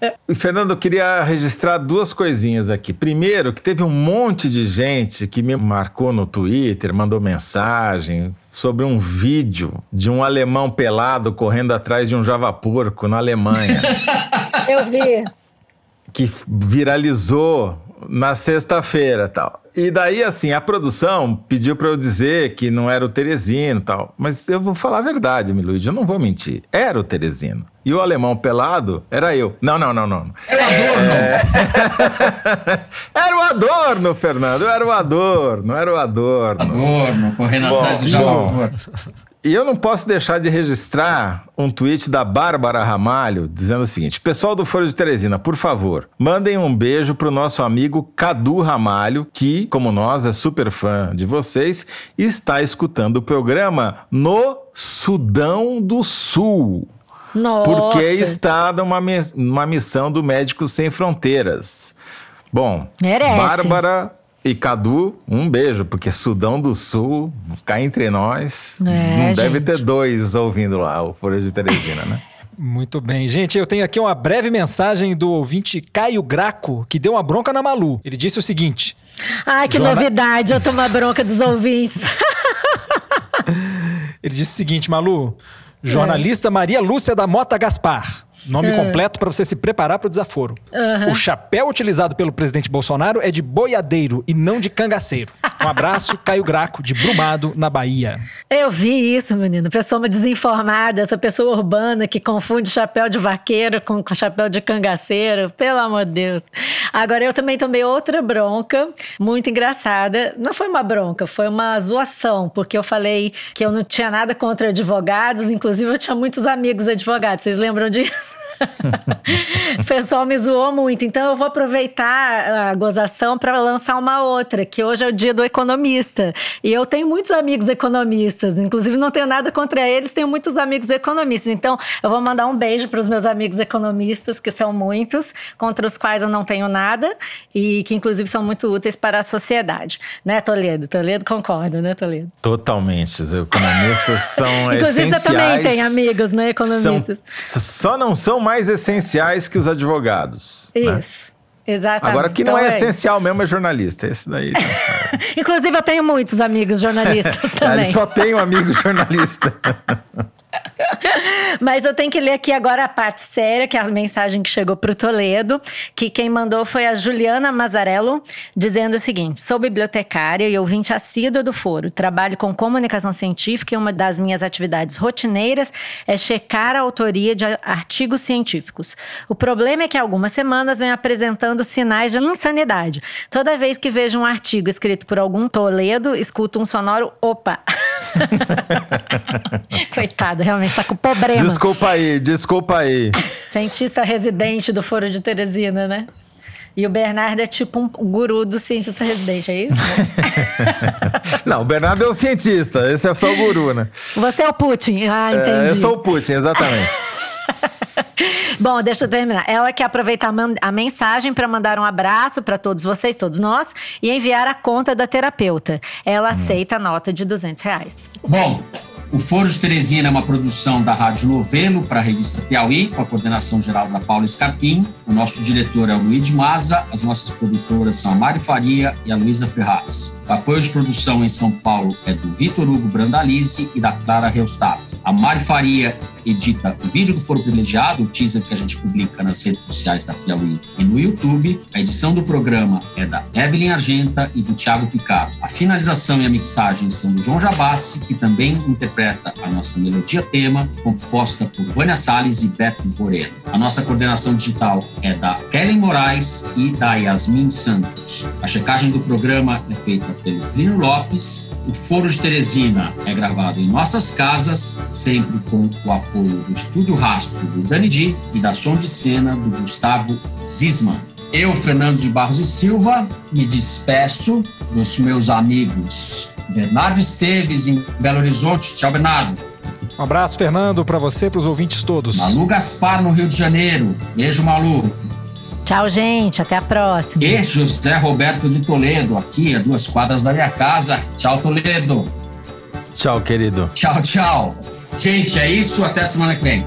É... 0.00 0.34
Fernando, 0.34 0.70
eu 0.70 0.76
queria 0.76 1.22
registrar 1.22 1.78
duas 1.78 2.12
coisinhas 2.12 2.70
aqui. 2.70 2.92
Primeiro, 2.92 3.52
que 3.52 3.62
teve 3.62 3.82
um 3.82 3.90
monte 3.90 4.48
de 4.48 4.66
gente 4.66 5.26
que 5.26 5.42
me 5.42 5.56
marcou 5.56 6.12
no 6.12 6.26
Twitter, 6.26 6.92
mandou 6.92 7.20
mensagem 7.20 8.34
sobre 8.50 8.84
um 8.84 8.98
vídeo 8.98 9.82
de 9.92 10.10
um 10.10 10.24
alemão 10.24 10.70
pelado 10.70 11.32
correndo 11.32 11.72
atrás 11.72 12.08
de 12.08 12.16
um 12.16 12.24
javaporco 12.24 13.06
na 13.08 13.18
Alemanha. 13.18 13.82
eu 14.68 14.84
vi. 14.86 15.24
Que 16.12 16.30
viralizou 16.46 17.78
na 18.08 18.34
sexta-feira 18.34 19.28
tal. 19.28 19.61
E 19.74 19.90
daí, 19.90 20.22
assim, 20.22 20.52
a 20.52 20.60
produção 20.60 21.34
pediu 21.34 21.74
para 21.74 21.88
eu 21.88 21.96
dizer 21.96 22.54
que 22.54 22.70
não 22.70 22.90
era 22.90 23.04
o 23.04 23.08
Teresino 23.08 23.80
tal. 23.80 24.14
Mas 24.18 24.46
eu 24.48 24.60
vou 24.60 24.74
falar 24.74 24.98
a 24.98 25.02
verdade, 25.02 25.52
Miluíde, 25.52 25.86
eu 25.86 25.92
não 25.92 26.04
vou 26.04 26.18
mentir. 26.18 26.62
Era 26.70 27.00
o 27.00 27.04
Teresino. 27.04 27.64
E 27.84 27.92
o 27.92 28.00
alemão 28.00 28.36
pelado 28.36 29.02
era 29.10 29.34
eu. 29.34 29.56
Não, 29.60 29.78
não, 29.78 29.92
não, 29.92 30.06
não. 30.06 30.32
Era 30.46 30.62
o 30.62 30.66
Adorno. 30.66 31.10
É... 31.10 31.42
era 33.18 33.36
o 33.36 33.40
Adorno, 33.40 34.14
Fernando. 34.14 34.68
Era 34.68 34.86
o 34.86 34.92
Adorno, 34.92 35.74
era 35.74 35.92
o 35.92 35.96
Adorno. 35.96 36.62
Adorno, 36.62 37.32
correndo 37.36 37.68
bom, 37.68 37.80
atrás 37.80 38.00
do 38.00 38.08
Java. 38.08 38.70
E 39.44 39.52
eu 39.52 39.64
não 39.64 39.74
posso 39.74 40.06
deixar 40.06 40.38
de 40.38 40.48
registrar 40.48 41.48
um 41.58 41.68
tweet 41.68 42.08
da 42.08 42.24
Bárbara 42.24 42.84
Ramalho 42.84 43.48
dizendo 43.48 43.82
o 43.82 43.86
seguinte: 43.86 44.20
Pessoal 44.20 44.54
do 44.54 44.64
Foro 44.64 44.86
de 44.86 44.94
Teresina, 44.94 45.36
por 45.36 45.56
favor, 45.56 46.08
mandem 46.16 46.56
um 46.56 46.72
beijo 46.72 47.12
pro 47.12 47.28
nosso 47.28 47.60
amigo 47.62 48.04
Cadu 48.14 48.60
Ramalho, 48.60 49.26
que, 49.32 49.66
como 49.66 49.90
nós, 49.90 50.26
é 50.26 50.32
super 50.32 50.70
fã 50.70 51.10
de 51.14 51.26
vocês 51.26 51.84
está 52.16 52.62
escutando 52.62 53.16
o 53.16 53.22
programa 53.22 54.06
no 54.10 54.58
Sudão 54.72 55.80
do 55.80 56.04
Sul. 56.04 56.88
Nossa. 57.34 57.64
Porque 57.68 58.04
está 58.04 58.72
numa, 58.72 59.00
numa 59.34 59.66
missão 59.66 60.12
do 60.12 60.22
Médicos 60.22 60.70
Sem 60.70 60.88
Fronteiras. 60.90 61.94
Bom, 62.52 62.86
Merece. 63.00 63.36
Bárbara 63.36 64.12
e 64.44 64.54
Cadu, 64.54 65.14
um 65.28 65.48
beijo, 65.48 65.84
porque 65.84 66.10
Sudão 66.10 66.60
do 66.60 66.74
Sul, 66.74 67.32
cá 67.64 67.80
entre 67.80 68.10
nós, 68.10 68.80
é, 68.80 69.16
não 69.16 69.26
gente. 69.28 69.36
deve 69.36 69.60
ter 69.60 69.78
dois 69.78 70.34
ouvindo 70.34 70.78
lá 70.78 71.02
o 71.02 71.14
Folha 71.14 71.40
de 71.40 71.52
Teresina, 71.52 72.04
né? 72.04 72.20
Muito 72.58 73.00
bem. 73.00 73.26
Gente, 73.28 73.56
eu 73.56 73.66
tenho 73.66 73.84
aqui 73.84 73.98
uma 73.98 74.14
breve 74.14 74.50
mensagem 74.50 75.16
do 75.16 75.30
ouvinte 75.30 75.80
Caio 75.80 76.22
Graco, 76.22 76.84
que 76.88 76.98
deu 76.98 77.12
uma 77.12 77.22
bronca 77.22 77.52
na 77.52 77.62
Malu. 77.62 78.00
Ele 78.04 78.16
disse 78.16 78.38
o 78.38 78.42
seguinte: 78.42 78.96
Ai, 79.46 79.68
que 79.68 79.78
novidade, 79.78 80.52
eu 80.52 80.60
tomo 80.60 80.80
a 80.80 80.88
bronca 80.88 81.24
dos 81.24 81.40
ouvintes. 81.40 82.02
Ele 84.22 84.34
disse 84.34 84.52
o 84.52 84.54
seguinte, 84.54 84.90
Malu: 84.90 85.36
jornalista 85.82 86.48
é. 86.48 86.50
Maria 86.50 86.80
Lúcia 86.80 87.14
da 87.14 87.26
Mota 87.26 87.56
Gaspar. 87.56 88.21
Nome 88.48 88.68
é. 88.68 88.76
completo 88.76 89.18
para 89.18 89.30
você 89.30 89.44
se 89.44 89.56
preparar 89.56 89.98
para 89.98 90.06
o 90.06 90.10
desaforo. 90.10 90.54
Uhum. 90.72 91.10
O 91.10 91.14
chapéu 91.14 91.68
utilizado 91.68 92.16
pelo 92.16 92.32
presidente 92.32 92.70
Bolsonaro 92.70 93.20
é 93.22 93.30
de 93.30 93.42
boiadeiro 93.42 94.24
e 94.26 94.34
não 94.34 94.60
de 94.60 94.68
cangaceiro. 94.68 95.32
Um 95.62 95.68
abraço, 95.68 96.16
Caio 96.24 96.42
Graco, 96.42 96.82
de 96.82 96.94
Brumado, 96.94 97.52
na 97.56 97.70
Bahia. 97.70 98.20
Eu 98.50 98.70
vi 98.70 99.16
isso, 99.16 99.36
menino. 99.36 99.70
Pessoa 99.70 100.08
desinformada, 100.08 101.02
essa 101.02 101.16
pessoa 101.16 101.56
urbana 101.56 102.06
que 102.06 102.20
confunde 102.20 102.68
chapéu 102.68 103.08
de 103.08 103.18
vaqueiro 103.18 103.80
com 103.80 104.02
chapéu 104.14 104.48
de 104.48 104.60
cangaceiro. 104.60 105.50
Pelo 105.50 105.78
amor 105.78 106.04
de 106.04 106.12
Deus. 106.12 106.42
Agora, 106.92 107.24
eu 107.24 107.32
também 107.32 107.56
tomei 107.56 107.84
outra 107.84 108.20
bronca, 108.20 108.88
muito 109.18 109.48
engraçada. 109.48 110.34
Não 110.36 110.52
foi 110.52 110.68
uma 110.68 110.82
bronca, 110.82 111.26
foi 111.26 111.48
uma 111.48 111.78
zoação, 111.80 112.48
porque 112.48 112.76
eu 112.76 112.82
falei 112.82 113.32
que 113.54 113.64
eu 113.64 113.72
não 113.72 113.82
tinha 113.82 114.10
nada 114.10 114.34
contra 114.34 114.68
advogados, 114.68 115.44
inclusive 115.44 115.90
eu 115.90 115.98
tinha 115.98 116.14
muitos 116.14 116.46
amigos 116.46 116.88
advogados. 116.88 117.44
Vocês 117.44 117.56
lembram 117.56 117.88
disso? 117.88 118.41
O 119.78 119.84
pessoal 119.84 120.24
me 120.24 120.36
zoou 120.38 120.72
muito. 120.72 121.04
Então 121.04 121.30
eu 121.30 121.36
vou 121.36 121.46
aproveitar 121.46 122.70
a 122.70 122.74
gozação 122.74 123.38
para 123.38 123.60
lançar 123.60 123.96
uma 123.96 124.22
outra, 124.22 124.64
que 124.64 124.82
hoje 124.82 125.04
é 125.04 125.08
o 125.08 125.12
dia 125.12 125.34
do 125.34 125.44
economista. 125.44 126.32
E 126.62 126.72
eu 126.72 126.84
tenho 126.86 127.06
muitos 127.06 127.30
amigos 127.30 127.68
economistas, 127.68 128.58
inclusive 128.58 128.96
não 128.96 129.10
tenho 129.10 129.26
nada 129.26 129.50
contra 129.50 129.88
eles, 129.88 130.10
tenho 130.10 130.28
muitos 130.28 130.56
amigos 130.56 130.88
economistas. 130.90 131.52
Então 131.52 131.78
eu 132.02 132.10
vou 132.10 132.20
mandar 132.20 132.46
um 132.46 132.56
beijo 132.56 132.88
para 132.88 133.00
os 133.00 133.08
meus 133.08 133.26
amigos 133.26 133.60
economistas, 133.60 134.38
que 134.40 134.50
são 134.50 134.72
muitos, 134.72 135.34
contra 135.56 135.86
os 135.86 135.96
quais 135.96 136.22
eu 136.22 136.28
não 136.28 136.44
tenho 136.44 136.68
nada 136.68 137.16
e 137.54 137.82
que 137.84 137.94
inclusive 137.94 138.28
são 138.28 138.42
muito 138.42 138.72
úteis 138.72 138.96
para 138.96 139.18
a 139.18 139.22
sociedade. 139.22 139.98
Né, 140.24 140.40
Toledo? 140.40 140.88
Toledo 140.88 141.24
concorda, 141.24 141.80
né, 141.80 141.94
Toledo? 141.94 142.30
Totalmente. 142.40 143.22
Os 143.22 143.32
economistas 143.32 144.20
são 144.20 144.46
inclusive, 144.74 144.76
essenciais. 144.76 144.82
Inclusive 144.82 145.20
você 145.20 145.28
também 145.28 145.62
tem 145.62 145.82
amigos, 145.82 146.32
né, 146.32 146.48
economistas. 146.50 147.22
São, 147.34 147.60
só 147.60 147.98
não 147.98 148.14
são 148.14 148.40
mais 148.42 148.68
essenciais 148.68 149.48
que 149.48 149.58
os 149.58 149.66
advogados. 149.68 150.70
Né? 150.74 150.98
Isso. 150.98 151.32
Né? 151.66 151.74
Exatamente. 151.74 152.10
Agora, 152.10 152.28
que 152.28 152.42
então, 152.42 152.54
não 152.54 152.60
é, 152.60 152.66
é 152.66 152.76
essencial 152.76 153.20
mesmo 153.20 153.42
é 153.42 153.46
jornalista. 153.46 154.06
Esse 154.06 154.28
daí. 154.28 154.52
Tá 154.52 154.58
Inclusive, 155.38 155.76
eu 155.76 155.82
tenho 155.82 156.02
muitos 156.02 156.40
amigos 156.40 156.80
jornalistas 156.80 157.38
também. 157.58 157.92
só 157.92 158.04
tenho 158.04 158.38
amigo 158.38 158.72
jornalista. 158.72 159.54
Mas 161.60 161.84
eu 161.84 161.94
tenho 161.94 162.10
que 162.10 162.20
ler 162.20 162.32
aqui 162.32 162.52
agora 162.52 162.84
a 162.84 162.88
parte 162.88 163.20
séria, 163.20 163.68
que 163.68 163.76
é 163.76 163.80
a 163.80 163.84
mensagem 163.84 164.42
que 164.42 164.50
chegou 164.50 164.76
para 164.76 164.92
o 164.92 164.94
Toledo, 164.94 165.60
que 165.94 166.10
quem 166.10 166.28
mandou 166.28 166.64
foi 166.64 166.86
a 166.86 166.94
Juliana 166.94 167.52
Mazarello, 167.52 168.22
dizendo 168.56 168.94
o 168.94 168.98
seguinte: 168.98 169.40
sou 169.40 169.58
bibliotecária 169.58 170.48
e 170.48 170.58
ouvinte 170.58 170.92
assídua 170.92 171.42
do 171.42 171.52
foro. 171.52 171.90
Trabalho 171.90 172.36
com 172.36 172.54
comunicação 172.54 173.12
científica 173.12 173.74
e 173.74 173.78
uma 173.78 173.92
das 173.92 174.18
minhas 174.18 174.42
atividades 174.42 174.96
rotineiras 174.96 175.72
é 176.06 176.16
checar 176.16 176.76
a 176.76 176.80
autoria 176.80 177.34
de 177.34 177.44
artigos 177.62 178.20
científicos. 178.20 178.96
O 179.28 179.34
problema 179.34 179.84
é 179.84 179.88
que 179.88 179.98
algumas 179.98 180.32
semanas 180.32 180.78
vem 180.78 180.90
apresentando 180.90 181.64
sinais 181.64 182.12
de 182.12 182.18
insanidade. 182.18 183.02
Toda 183.30 183.56
vez 183.56 183.78
que 183.78 183.90
vejo 183.90 184.18
um 184.18 184.24
artigo 184.24 184.68
escrito 184.68 185.06
por 185.06 185.18
algum 185.18 185.48
Toledo, 185.48 186.14
escuto 186.14 186.60
um 186.60 186.64
sonoro 186.64 187.12
opa. 187.20 187.58
Coitado, 189.94 190.42
realmente 190.42 190.74
tá 190.74 190.84
com 190.84 190.96
problema. 190.96 191.42
Desculpa 191.42 191.90
aí, 191.90 192.20
desculpa 192.20 192.78
aí. 192.78 193.10
Cientista 193.50 194.02
residente 194.02 194.72
do 194.72 194.82
Foro 194.82 195.10
de 195.10 195.20
Teresina, 195.20 195.86
né? 195.86 196.06
E 196.74 196.86
o 196.86 196.90
Bernardo 196.90 197.40
é 197.40 197.46
tipo 197.46 197.78
um 197.78 197.88
guru 197.88 198.46
do 198.46 198.58
cientista 198.58 199.04
residente, 199.04 199.50
é 199.50 199.64
isso? 199.64 199.74
Não, 201.44 201.60
o 201.60 201.64
Bernardo 201.64 202.02
é 202.04 202.08
o 202.08 202.14
cientista, 202.14 202.90
esse 202.90 203.06
é 203.06 203.14
só 203.14 203.30
o 203.30 203.36
guru, 203.36 203.74
né? 203.74 203.88
Você 204.16 204.42
é 204.42 204.48
o 204.48 204.54
Putin. 204.54 205.04
Ah, 205.04 205.32
entendi. 205.34 205.50
É, 205.50 205.70
eu 205.70 205.76
sou 205.76 205.94
o 205.94 205.98
Putin, 205.98 206.32
exatamente. 206.32 206.90
Bom, 208.60 208.82
deixa 208.82 209.04
eu 209.04 209.08
terminar. 209.08 209.44
Ela 209.46 209.72
quer 209.72 209.84
aproveitar 209.84 210.32
a 210.60 210.72
mensagem 210.72 211.32
para 211.32 211.46
mandar 211.48 211.78
um 211.78 211.84
abraço 211.84 212.42
para 212.42 212.58
todos 212.58 212.84
vocês, 212.84 213.16
todos 213.16 213.38
nós, 213.38 213.74
e 214.02 214.10
enviar 214.10 214.46
a 214.46 214.54
conta 214.54 214.94
da 214.94 215.06
terapeuta. 215.06 215.80
Ela 216.04 216.28
hum. 216.28 216.30
aceita 216.30 216.76
a 216.76 216.78
nota 216.78 217.12
de 217.12 217.24
200 217.24 217.62
reais. 217.62 218.10
Bom, 218.26 218.62
o 219.12 219.18
Foro 219.18 219.46
de 219.46 219.60
Teresina 219.60 220.08
é 220.08 220.10
uma 220.10 220.22
produção 220.22 220.80
da 220.82 220.94
Rádio 220.94 221.28
Novelo 221.28 221.82
para 221.84 222.00
a 222.00 222.02
revista 222.02 222.40
Piauí, 222.40 222.86
com 222.86 223.02
a 223.02 223.04
coordenação 223.04 223.60
geral 223.60 223.86
da 223.88 224.00
Paula 224.00 224.26
Scarpim. 224.26 224.86
O 225.06 225.12
nosso 225.12 225.42
diretor 225.42 225.90
é 225.90 225.94
o 225.94 225.98
Luiz 225.98 226.30
Maza, 226.30 226.86
as 226.90 227.02
nossas 227.02 227.28
produtoras 227.28 227.96
são 227.96 228.12
a 228.12 228.14
Mari 228.14 228.38
Faria 228.38 228.96
e 229.04 229.12
a 229.12 229.16
Luísa 229.16 229.46
Ferraz. 229.46 230.16
O 230.26 230.32
apoio 230.32 230.62
de 230.62 230.70
produção 230.70 231.22
em 231.22 231.28
São 231.28 231.50
Paulo 231.50 231.94
é 232.06 232.14
do 232.14 232.32
Vitor 232.32 232.66
Hugo 232.66 232.88
Brandalize 232.88 233.68
e 233.74 233.80
da 233.80 233.92
Clara 233.92 234.28
Reustato. 234.28 234.80
A 235.04 235.12
Mari 235.12 235.44
Faria 235.44 235.94
edita 236.24 236.76
o 236.84 236.88
vídeo 236.88 237.14
do 237.14 237.20
Foro 237.20 237.42
Privilegiado, 237.42 238.02
o 238.02 238.06
teaser 238.06 238.42
que 238.42 238.54
a 238.54 238.56
gente 238.56 238.76
publica 238.76 239.22
nas 239.22 239.42
redes 239.42 239.60
sociais 239.60 240.04
da 240.04 240.14
Piauí 240.14 240.58
e 240.78 240.84
no 240.84 240.98
YouTube. 240.98 241.60
A 241.74 241.80
edição 241.80 242.14
do 242.14 242.22
programa 242.22 242.80
é 242.96 243.06
da 243.06 243.24
Evelyn 243.34 243.70
Argenta 243.70 244.30
e 244.34 244.42
do 244.42 244.54
Thiago 244.54 244.86
Picard. 244.86 245.36
A 245.40 245.48
finalização 245.48 246.20
e 246.22 246.26
a 246.26 246.28
mixagem 246.28 246.90
são 246.90 247.12
do 247.12 247.22
João 247.22 247.40
Jabassi, 247.40 248.00
que 248.00 248.14
também 248.14 248.54
interpreta 248.68 249.34
a 249.42 249.48
nossa 249.48 249.78
melodia 249.78 250.22
tema, 250.22 250.68
composta 250.82 251.44
por 251.44 251.64
Vânia 251.66 251.96
Salles 251.96 252.42
e 252.42 252.48
Beto 252.48 252.82
Moreno. 252.98 253.32
A 253.52 253.58
nossa 253.58 253.82
coordenação 253.82 254.34
digital 254.34 254.86
é 255.02 255.14
da 255.14 255.34
Kellen 255.50 255.78
Moraes 255.78 256.46
e 256.56 256.70
da 256.70 256.94
Yasmin 256.94 257.50
Santos. 257.50 258.24
A 258.40 258.46
checagem 258.46 258.90
do 258.90 259.00
programa 259.00 259.62
é 259.70 259.74
feita 259.74 260.06
pelo 260.24 260.40
Plínio 260.52 260.78
Lopes. 260.78 261.52
O 261.66 261.74
Foro 261.74 262.08
de 262.08 262.20
Teresina 262.20 262.92
é 263.06 263.14
gravado 263.14 263.60
em 263.60 263.68
nossas 263.68 264.14
casas, 264.14 264.82
sempre 264.92 265.38
com 265.50 265.68
o 265.84 265.92
apoio 265.92 266.11
apoio 266.12 266.28
do 266.28 266.52
Estúdio 266.54 266.94
Rastro 266.94 267.38
do 267.46 267.62
Dani 267.62 267.88
Di 267.88 268.14
e 268.34 268.40
da 268.40 268.54
Som 268.54 268.76
de 268.76 268.86
Cena 268.86 269.34
do 269.34 269.62
Gustavo 269.62 270.18
Zisman. 270.42 271.00
Eu, 271.32 271.56
Fernando 271.56 271.98
de 271.98 272.10
Barros 272.10 272.38
e 272.38 272.44
Silva, 272.44 273.08
me 273.32 273.46
despeço 273.46 274.42
dos 274.72 274.98
meus 274.98 275.30
amigos 275.30 276.28
Bernardo 276.50 277.00
Esteves, 277.00 277.66
em 277.66 277.82
Belo 277.98 278.18
Horizonte. 278.18 278.74
Tchau, 278.74 278.92
Bernardo. 278.92 279.38
Um 279.98 280.02
abraço, 280.02 280.36
Fernando, 280.36 280.84
para 280.84 280.98
você 280.98 281.26
e 281.26 281.30
para 281.30 281.38
os 281.38 281.46
ouvintes 281.46 281.82
todos. 281.82 282.16
Malu 282.16 282.46
Gaspar, 282.46 283.02
no 283.02 283.12
Rio 283.12 283.28
de 283.28 283.36
Janeiro. 283.36 283.96
Beijo, 284.14 284.42
Malu. 284.42 284.90
Tchau, 285.64 285.88
gente. 285.88 286.42
Até 286.42 286.56
a 286.56 286.62
próxima. 286.62 287.24
E 287.24 287.42
José 287.44 287.96
Roberto 287.96 288.48
de 288.48 288.60
Toledo, 288.60 289.16
aqui 289.16 289.54
a 289.54 289.60
duas 289.60 289.86
quadras 289.86 290.22
da 290.22 290.32
minha 290.32 290.50
casa. 290.50 291.00
Tchau, 291.16 291.38
Toledo. 291.38 292.06
Tchau, 292.94 293.20
querido. 293.22 293.70
Tchau, 293.74 294.02
tchau. 294.02 294.54
Gente, 295.02 295.36
é 295.36 295.50
isso. 295.50 295.84
Até 295.84 296.02
a 296.02 296.06
semana 296.06 296.36
que 296.36 296.44
vem. 296.44 296.64